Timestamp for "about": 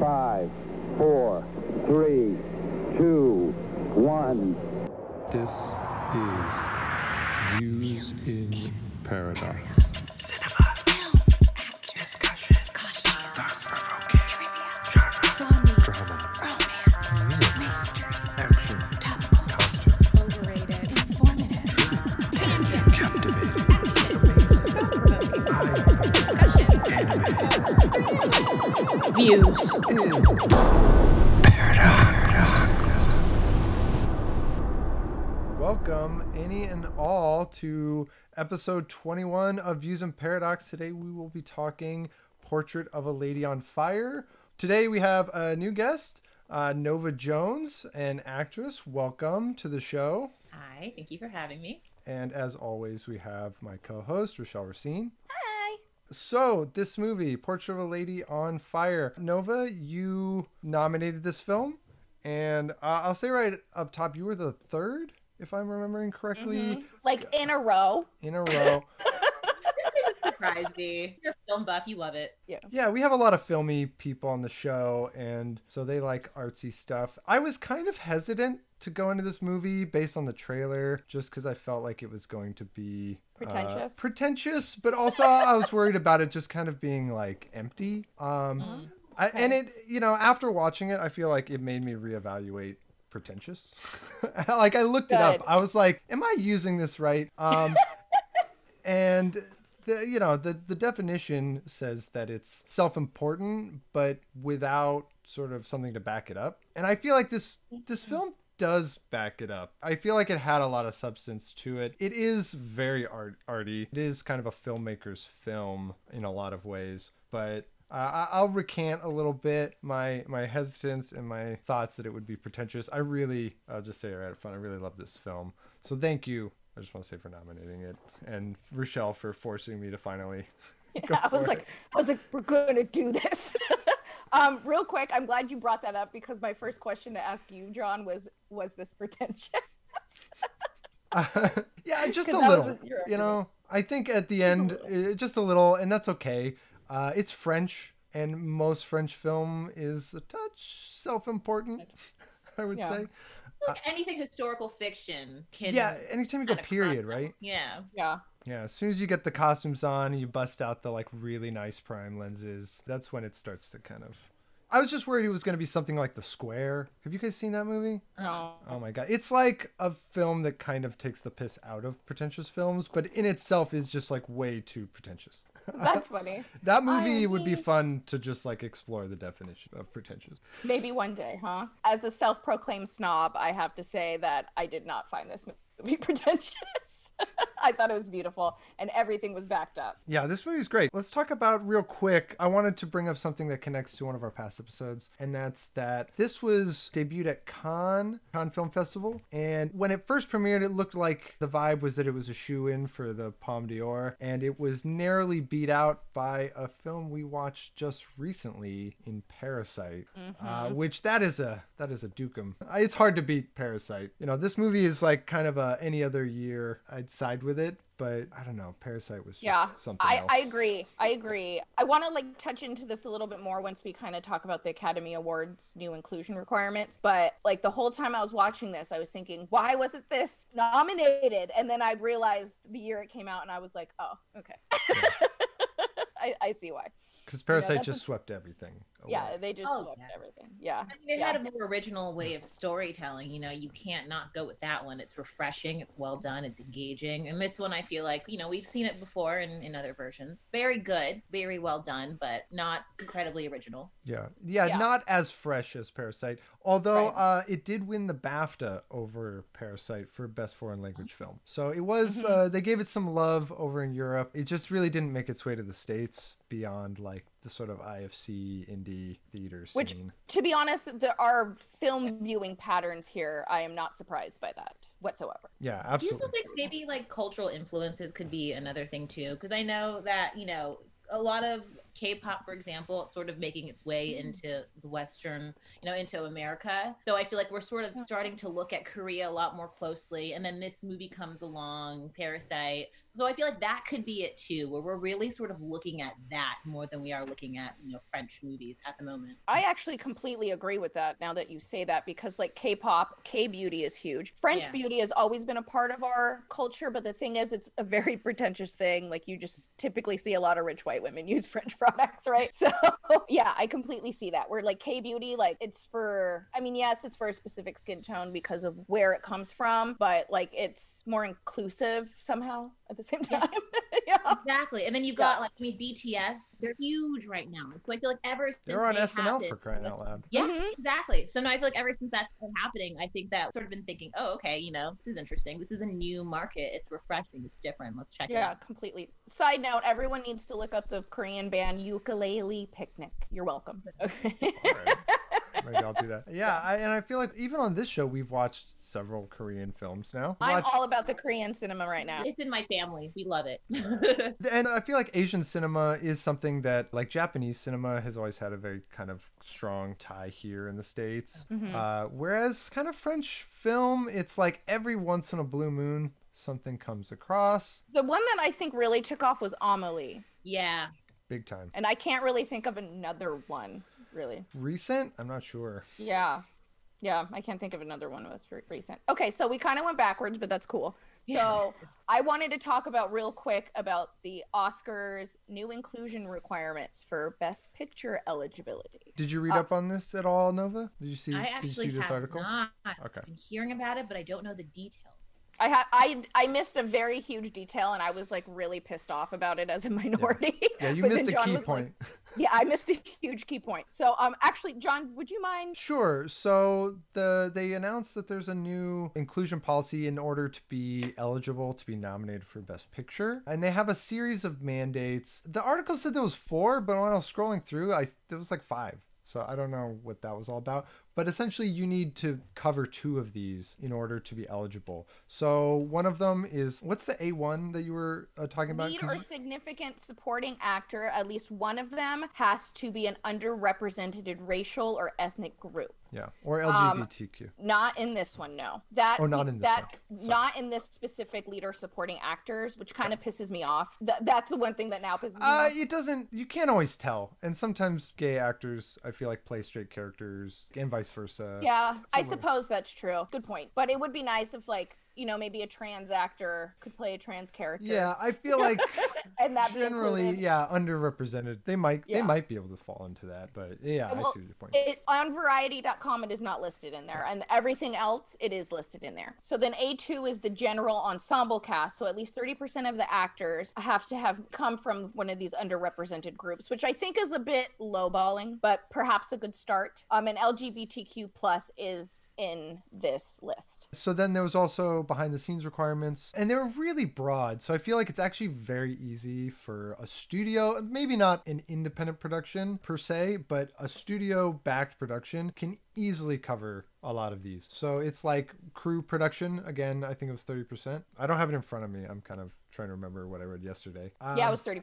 85.96-86.20, 191.30-191.66, 224.44-224.62, 350.84-351.06, 382.88-383.12, 383.76-384.10, 393.70-393.96, 399.34-399.58, 420.58-420.86, 428.70-428.90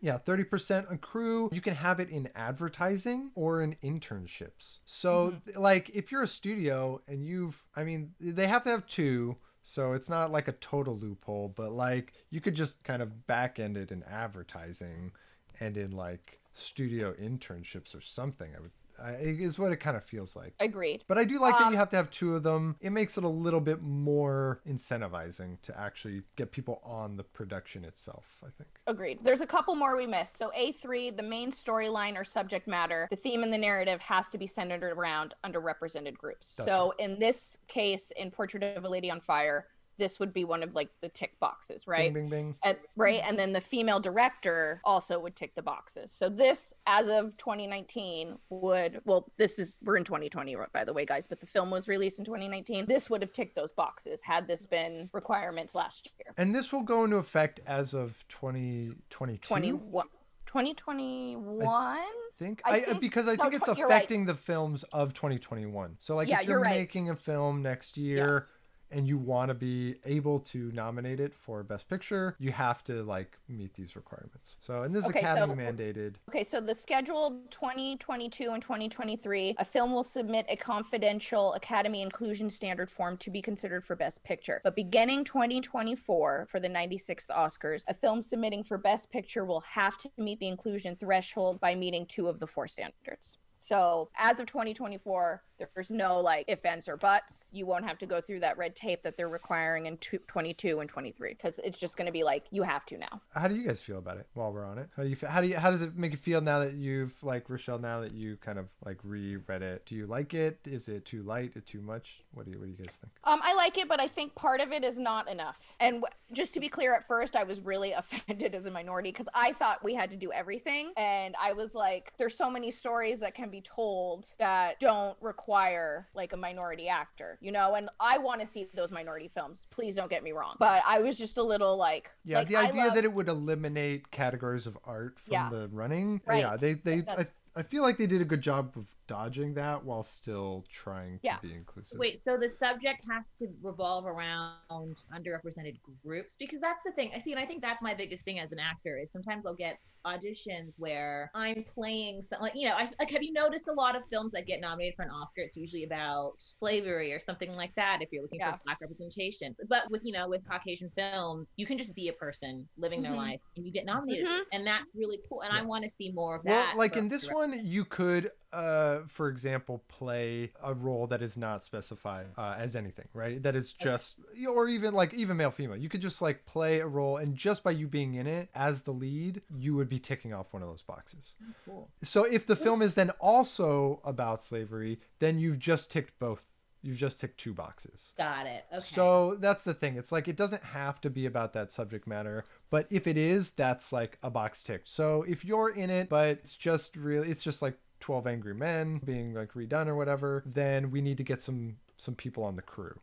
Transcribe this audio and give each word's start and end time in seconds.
Yeah, 0.00 0.18
30% 0.18 0.92
accrue. 0.92 1.48
You 1.52 1.60
can 1.60 1.74
have 1.74 2.00
it 2.00 2.10
in 2.10 2.28
advertising 2.34 3.30
or 3.34 3.62
in 3.62 3.74
internships. 3.76 4.80
So, 4.84 5.28
mm-hmm. 5.28 5.38
th- 5.44 5.56
like, 5.56 5.90
if 5.90 6.12
you're 6.12 6.22
a 6.22 6.28
studio 6.28 7.00
and 7.08 7.24
you've, 7.24 7.64
I 7.74 7.84
mean, 7.84 8.12
they 8.20 8.46
have 8.46 8.62
to 8.64 8.70
have 8.70 8.86
two. 8.86 9.36
So 9.62 9.94
it's 9.94 10.08
not 10.08 10.30
like 10.30 10.46
a 10.46 10.52
total 10.52 10.96
loophole, 10.96 11.48
but 11.48 11.72
like 11.72 12.12
you 12.30 12.40
could 12.40 12.54
just 12.54 12.84
kind 12.84 13.02
of 13.02 13.26
back 13.26 13.58
end 13.58 13.76
it 13.76 13.90
in 13.90 14.04
advertising 14.04 15.10
and 15.58 15.76
in 15.76 15.90
like 15.90 16.40
studio 16.52 17.12
internships 17.14 17.96
or 17.96 18.00
something. 18.00 18.52
I 18.56 18.60
would, 18.60 18.70
I, 19.02 19.12
is 19.20 19.58
what 19.58 19.72
it 19.72 19.76
kind 19.76 19.96
of 19.96 20.04
feels 20.04 20.36
like. 20.36 20.54
Agreed. 20.60 21.04
But 21.08 21.18
I 21.18 21.24
do 21.24 21.40
like 21.40 21.58
that 21.58 21.66
Um, 21.66 21.72
you 21.72 21.78
have 21.78 21.88
to 21.90 21.96
have 21.96 22.10
two 22.10 22.34
of 22.34 22.42
them. 22.42 22.76
It 22.80 22.90
makes 22.90 23.18
it 23.18 23.24
a 23.24 23.28
little 23.28 23.60
bit 23.60 23.82
more 23.82 24.60
incentivizing 24.68 25.60
to 25.62 25.78
actually 25.78 26.22
get 26.36 26.52
people 26.52 26.80
on 26.84 27.16
the 27.16 27.24
production 27.24 27.84
itself, 27.84 28.24
I 28.42 28.50
think. 28.56 28.70
Agreed. 28.86 29.20
There's 29.22 29.40
a 29.40 29.46
couple 29.46 29.74
more 29.74 29.96
we 29.96 30.06
missed. 30.06 30.38
So 30.38 30.50
A3, 30.56 31.16
the 31.16 31.22
main 31.22 31.50
storyline 31.50 32.16
or 32.16 32.24
subject 32.24 32.66
matter, 32.66 33.06
the 33.10 33.16
theme 33.16 33.42
and 33.42 33.52
the 33.52 33.58
narrative 33.58 34.00
has 34.00 34.28
to 34.30 34.38
be 34.38 34.46
centered 34.46 34.82
around 34.82 35.34
underrepresented 35.44 36.16
groups. 36.16 36.54
That's 36.56 36.68
so 36.68 36.94
in 36.98 37.18
this 37.18 37.58
case, 37.68 38.12
in 38.16 38.30
Portrait 38.30 38.62
of 38.62 38.84
a 38.84 38.88
Lady 38.88 39.10
on 39.10 39.20
Fire, 39.20 39.66
this 39.98 40.20
would 40.20 40.32
be 40.32 40.44
one 40.44 40.62
of 40.62 40.74
like 40.74 40.90
the 41.00 41.08
tick 41.08 41.38
boxes, 41.40 41.86
right? 41.86 42.12
Bing, 42.12 42.28
bing, 42.28 42.30
bing. 42.30 42.56
And, 42.62 42.76
right, 42.96 43.20
and 43.24 43.38
then 43.38 43.52
the 43.52 43.60
female 43.60 44.00
director 44.00 44.80
also 44.84 45.18
would 45.18 45.36
tick 45.36 45.54
the 45.54 45.62
boxes. 45.62 46.12
So 46.12 46.28
this, 46.28 46.74
as 46.86 47.08
of 47.08 47.36
2019, 47.36 48.38
would 48.50 49.00
well, 49.04 49.30
this 49.36 49.58
is 49.58 49.74
we're 49.82 49.96
in 49.96 50.04
2020 50.04 50.56
by 50.72 50.84
the 50.84 50.92
way, 50.92 51.04
guys, 51.04 51.26
but 51.26 51.40
the 51.40 51.46
film 51.46 51.70
was 51.70 51.88
released 51.88 52.18
in 52.18 52.24
2019. 52.24 52.86
This 52.86 53.10
would 53.10 53.22
have 53.22 53.32
ticked 53.32 53.56
those 53.56 53.72
boxes 53.72 54.20
had 54.22 54.46
this 54.46 54.66
been 54.66 55.08
requirements 55.12 55.74
last 55.74 56.10
year. 56.18 56.34
And 56.36 56.54
this 56.54 56.72
will 56.72 56.82
go 56.82 57.04
into 57.04 57.16
effect 57.16 57.60
as 57.66 57.94
of 57.94 58.24
2022. 58.28 59.46
21 59.46 60.06
2021 60.46 61.66
I 61.66 62.06
think. 62.38 62.62
I 62.64 62.82
I, 62.88 62.92
because 62.94 63.28
I 63.28 63.34
no, 63.34 63.44
think 63.44 63.54
it's 63.54 63.66
you're 63.66 63.86
right. 63.88 63.96
affecting 63.96 64.26
the 64.26 64.34
films 64.34 64.84
of 64.92 65.12
2021. 65.12 65.96
So 65.98 66.14
like 66.16 66.28
Yeah, 66.28 66.40
if 66.40 66.46
you're, 66.46 66.56
you're 66.56 66.62
right. 66.62 66.78
making 66.78 67.10
a 67.10 67.16
film 67.16 67.62
next 67.62 67.96
year, 67.96 68.46
and 68.90 69.06
you 69.08 69.18
want 69.18 69.48
to 69.48 69.54
be 69.54 69.96
able 70.04 70.38
to 70.40 70.70
nominate 70.72 71.20
it 71.20 71.34
for 71.34 71.62
best 71.62 71.88
picture, 71.88 72.36
you 72.38 72.52
have 72.52 72.84
to 72.84 73.02
like 73.02 73.36
meet 73.48 73.74
these 73.74 73.96
requirements. 73.96 74.56
So, 74.60 74.82
and 74.82 74.94
this 74.94 75.04
is 75.04 75.10
Okay, 75.10 75.20
academy 75.20 75.54
so- 75.54 75.72
mandated. 75.72 76.14
Okay, 76.28 76.44
so 76.44 76.60
the 76.60 76.74
scheduled 76.74 77.50
2022 77.50 78.50
and 78.50 78.62
2023, 78.62 79.54
a 79.58 79.64
film 79.64 79.92
will 79.92 80.04
submit 80.04 80.46
a 80.48 80.56
confidential 80.56 81.52
Academy 81.54 82.02
Inclusion 82.02 82.48
Standard 82.50 82.90
form 82.90 83.16
to 83.18 83.30
be 83.30 83.42
considered 83.42 83.84
for 83.84 83.96
Best 83.96 84.22
Picture. 84.24 84.60
But 84.64 84.76
beginning 84.76 85.24
2024, 85.24 86.46
for 86.48 86.60
the 86.60 86.68
96th 86.68 87.26
Oscars, 87.28 87.84
a 87.88 87.94
film 87.94 88.22
submitting 88.22 88.62
for 88.62 88.78
Best 88.78 89.10
Picture 89.10 89.44
will 89.44 89.60
have 89.60 89.98
to 89.98 90.10
meet 90.16 90.38
the 90.40 90.48
inclusion 90.48 90.96
threshold 90.96 91.60
by 91.60 91.74
meeting 91.74 92.06
two 92.06 92.28
of 92.28 92.40
the 92.40 92.46
four 92.46 92.68
standards. 92.68 93.38
So 93.66 94.10
as 94.16 94.38
of 94.38 94.46
2024, 94.46 95.42
there's 95.74 95.90
no 95.90 96.20
like 96.20 96.44
if, 96.46 96.64
ands, 96.64 96.88
or 96.88 96.96
buts. 96.96 97.48
You 97.52 97.66
won't 97.66 97.84
have 97.84 97.98
to 97.98 98.06
go 98.06 98.20
through 98.20 98.40
that 98.40 98.56
red 98.58 98.76
tape 98.76 99.02
that 99.02 99.16
they're 99.16 99.28
requiring 99.28 99.86
in 99.86 99.96
22 99.98 100.78
and 100.78 100.88
23 100.88 101.30
because 101.30 101.58
it's 101.64 101.78
just 101.78 101.96
going 101.96 102.06
to 102.06 102.12
be 102.12 102.22
like 102.22 102.44
you 102.50 102.62
have 102.62 102.84
to 102.86 102.98
now. 102.98 103.22
How 103.34 103.48
do 103.48 103.56
you 103.56 103.66
guys 103.66 103.80
feel 103.80 103.98
about 103.98 104.18
it 104.18 104.26
while 104.34 104.52
we're 104.52 104.64
on 104.64 104.78
it? 104.78 104.88
How 104.96 105.02
do 105.02 105.08
you 105.08 105.16
how 105.28 105.40
do 105.40 105.48
you 105.48 105.56
how 105.56 105.70
does 105.72 105.82
it 105.82 105.96
make 105.96 106.12
you 106.12 106.18
feel 106.18 106.40
now 106.40 106.60
that 106.60 106.74
you've 106.74 107.20
like 107.22 107.48
Rochelle 107.48 107.78
now 107.78 108.00
that 108.00 108.12
you 108.12 108.36
kind 108.36 108.58
of 108.58 108.66
like 108.84 108.98
reread 109.02 109.62
it? 109.62 109.84
Do 109.86 109.94
you 109.94 110.06
like 110.06 110.32
it? 110.32 110.60
Is 110.64 110.88
it 110.88 111.04
too 111.04 111.22
light? 111.22 111.50
Is 111.50 111.56
it 111.56 111.66
too 111.66 111.80
much? 111.80 112.22
What 112.32 112.44
do 112.44 112.52
you 112.52 112.58
what 112.58 112.66
do 112.66 112.70
you 112.70 112.76
guys 112.76 112.96
think? 112.96 113.12
Um, 113.24 113.40
I 113.42 113.54
like 113.54 113.78
it, 113.78 113.88
but 113.88 114.00
I 114.00 114.06
think 114.06 114.34
part 114.36 114.60
of 114.60 114.70
it 114.72 114.84
is 114.84 114.98
not 114.98 115.28
enough. 115.28 115.58
And 115.80 116.02
w- 116.02 116.12
just 116.32 116.54
to 116.54 116.60
be 116.60 116.68
clear, 116.68 116.94
at 116.94 117.06
first 117.06 117.34
I 117.34 117.44
was 117.44 117.60
really 117.60 117.92
offended 117.96 118.54
as 118.54 118.66
a 118.66 118.70
minority 118.70 119.10
because 119.10 119.28
I 119.34 119.52
thought 119.52 119.82
we 119.82 119.94
had 119.94 120.10
to 120.10 120.16
do 120.16 120.32
everything, 120.32 120.92
and 120.96 121.34
I 121.40 121.52
was 121.52 121.74
like, 121.74 122.12
"There's 122.18 122.36
so 122.36 122.50
many 122.50 122.70
stories 122.70 123.20
that 123.20 123.34
can 123.34 123.50
be 123.50 123.55
told 123.60 124.30
that 124.38 124.80
don't 124.80 125.16
require 125.20 126.08
like 126.14 126.32
a 126.32 126.36
minority 126.36 126.88
actor, 126.88 127.38
you 127.40 127.52
know." 127.52 127.74
And 127.74 127.88
I 128.00 128.18
want 128.18 128.40
to 128.40 128.46
see 128.46 128.68
those 128.74 128.90
minority 128.90 129.28
films. 129.28 129.62
Please 129.70 129.94
don't 129.94 130.10
get 130.10 130.22
me 130.24 130.32
wrong, 130.32 130.56
but 130.58 130.82
I 130.86 131.00
was 131.00 131.16
just 131.18 131.36
a 131.36 131.42
little 131.42 131.76
like, 131.76 132.10
Yeah, 132.24 132.38
like, 132.38 132.48
the 132.48 132.56
idea 132.56 132.84
love- 132.86 132.94
that 132.94 133.04
it 133.04 133.12
would 133.12 133.28
eliminate 133.28 134.10
categories 134.10 134.66
of 134.66 134.76
art 134.84 135.18
from 135.20 135.32
Yeah. 135.32 135.50
the 135.50 135.68
running. 135.68 136.20
Right. 136.26 136.40
Yeah, 136.40 136.56
they 136.56 136.74
they 136.74 137.04
I, 137.08 137.26
I 137.54 137.62
feel 137.62 137.82
like 137.82 137.96
they 137.98 138.06
did 138.06 138.20
a 138.20 138.24
good 138.24 138.40
job 138.42 138.72
of 138.76 138.86
dodging 139.06 139.54
that 139.54 139.84
while 139.84 140.02
still 140.02 140.64
trying 140.68 141.20
Yeah. 141.22 141.36
to 141.36 141.42
be 141.48 141.54
inclusive. 141.54 141.98
Wait, 141.98 142.18
so 142.18 142.36
the 142.36 142.50
subject 142.50 143.04
has 143.08 143.36
to 143.38 143.48
revolve 143.62 144.06
around 144.06 145.02
underrepresented 145.12 145.78
groups 146.04 146.36
because 146.38 146.60
that's 146.60 146.82
the 146.84 146.92
thing. 146.92 147.10
I 147.14 147.18
see, 147.18 147.32
and 147.32 147.40
I 147.40 147.44
think 147.46 147.62
that's 147.62 147.82
my 147.82 147.94
biggest 147.94 148.24
thing 148.24 148.38
as 148.38 148.52
an 148.52 148.58
actor 148.58 148.98
is 148.98 149.10
sometimes 149.12 149.46
I'll 149.46 149.54
get 149.54 149.78
auditions 150.06 150.72
where 150.76 151.32
I'm 151.34 151.64
playing 151.64 152.22
some 152.22 152.40
like 152.40 152.52
you 152.54 152.68
know, 152.68 152.76
I 152.76 152.88
like 153.00 153.10
have 153.10 153.24
you 153.24 153.32
noticed 153.32 153.66
a 153.66 153.72
lot 153.72 153.96
of 153.96 154.02
films 154.08 154.30
that 154.32 154.46
get 154.46 154.60
nominated 154.60 154.94
for 154.94 155.02
an 155.02 155.10
Oscar? 155.10 155.40
It's 155.40 155.56
usually 155.56 155.82
about 155.82 156.34
slavery 156.38 157.12
or 157.12 157.18
something 157.18 157.50
like 157.56 157.74
that. 157.74 157.98
If 158.02 158.12
you're 158.12 158.22
looking 158.22 158.38
Yeah. 158.38 158.52
for 158.52 158.60
black 158.64 158.80
representation, 158.80 159.56
but 159.68 159.90
with 159.90 160.02
you 160.04 160.12
know 160.12 160.28
with 160.28 160.46
Caucasian 160.48 160.90
films, 160.96 161.52
you 161.56 161.66
can 161.66 161.76
just 161.76 161.92
be 161.94 162.06
a 162.08 162.12
person 162.12 162.68
living 162.76 163.02
their 163.02 163.12
Mhm. 163.12 163.16
life 163.16 163.40
and 163.56 163.66
you 163.66 163.72
get 163.72 163.84
nominated, 163.84 164.26
Mhm. 164.26 164.42
and 164.52 164.64
that's 164.66 164.94
really 164.94 165.20
cool. 165.28 165.40
And 165.42 165.52
I 165.52 165.62
want 165.62 165.82
to 165.82 165.90
see 165.90 166.12
more 166.12 166.36
of 166.36 166.44
that. 166.44 166.50
Well, 166.50 166.66
that. 166.66 166.76
like 166.76 166.96
in 166.96 167.08
this 167.08 167.28
one, 167.30 167.66
you 167.66 167.84
could, 167.84 168.30
uh, 168.52 169.00
for 169.08 169.28
example, 169.28 169.82
play 169.88 170.52
a 170.62 170.74
role 170.74 171.06
that 171.08 171.22
is 171.22 171.36
not 171.36 171.64
specified 171.64 172.26
uh, 172.36 172.54
as 172.58 172.76
anything, 172.76 173.08
right? 173.12 173.42
That 173.42 173.56
is 173.56 173.72
just, 173.72 174.16
or 174.48 174.68
even 174.68 174.94
like 174.94 175.12
even 175.14 175.36
male 175.36 175.50
female. 175.50 175.76
You 175.76 175.88
could 175.88 176.02
just 176.02 176.22
like 176.22 176.46
play 176.46 176.80
a 176.80 176.86
role, 176.86 177.16
and 177.16 177.36
just 177.36 177.62
by 177.62 177.72
you 177.72 177.88
being 177.88 178.14
in 178.14 178.26
it 178.26 178.48
as 178.54 178.82
the 178.82 178.92
lead, 178.92 179.42
you 179.56 179.74
would 179.74 179.88
be 179.88 179.98
ticking 179.98 180.32
off 180.32 180.52
one 180.52 180.62
of 180.62 180.68
those 180.68 180.82
boxes. 180.82 181.34
Cool. 181.64 181.88
So 182.02 182.24
if 182.24 182.46
the 182.46 182.56
film 182.56 182.82
is 182.82 182.94
then 182.94 183.10
also 183.20 184.00
about 184.04 184.42
slavery, 184.42 185.00
then 185.18 185.38
you've 185.38 185.58
just 185.58 185.90
ticked 185.90 186.18
both. 186.18 186.52
You've 186.82 186.98
just 186.98 187.20
ticked 187.20 187.38
two 187.38 187.52
boxes. 187.52 188.14
Got 188.16 188.46
it. 188.46 188.64
Okay. 188.70 188.80
So 188.80 189.34
that's 189.34 189.64
the 189.64 189.74
thing. 189.74 189.96
It's 189.96 190.12
like 190.12 190.28
it 190.28 190.36
doesn't 190.36 190.62
have 190.62 191.00
to 191.00 191.10
be 191.10 191.26
about 191.26 191.52
that 191.54 191.72
subject 191.72 192.06
matter, 192.06 192.44
but 192.70 192.86
if 192.92 193.08
it 193.08 193.16
is, 193.16 193.50
that's 193.50 193.92
like 193.92 194.18
a 194.22 194.30
box 194.30 194.62
ticked. 194.62 194.88
So 194.88 195.24
if 195.26 195.44
you're 195.44 195.70
in 195.70 195.90
it, 195.90 196.08
but 196.08 196.28
it's 196.28 196.54
just 196.54 196.94
really, 196.94 197.28
it's 197.28 197.42
just 197.42 197.60
like 197.60 197.76
12 198.06 198.28
Angry 198.28 198.54
Men 198.54 199.00
being 199.04 199.34
like 199.34 199.54
redone 199.54 199.88
or 199.88 199.96
whatever, 199.96 200.44
then 200.46 200.92
we 200.92 201.00
need 201.00 201.16
to 201.16 201.24
get 201.24 201.42
some 201.42 201.78
some 201.96 202.14
people 202.14 202.44
on 202.44 202.54
the 202.54 202.62
crew, 202.62 202.96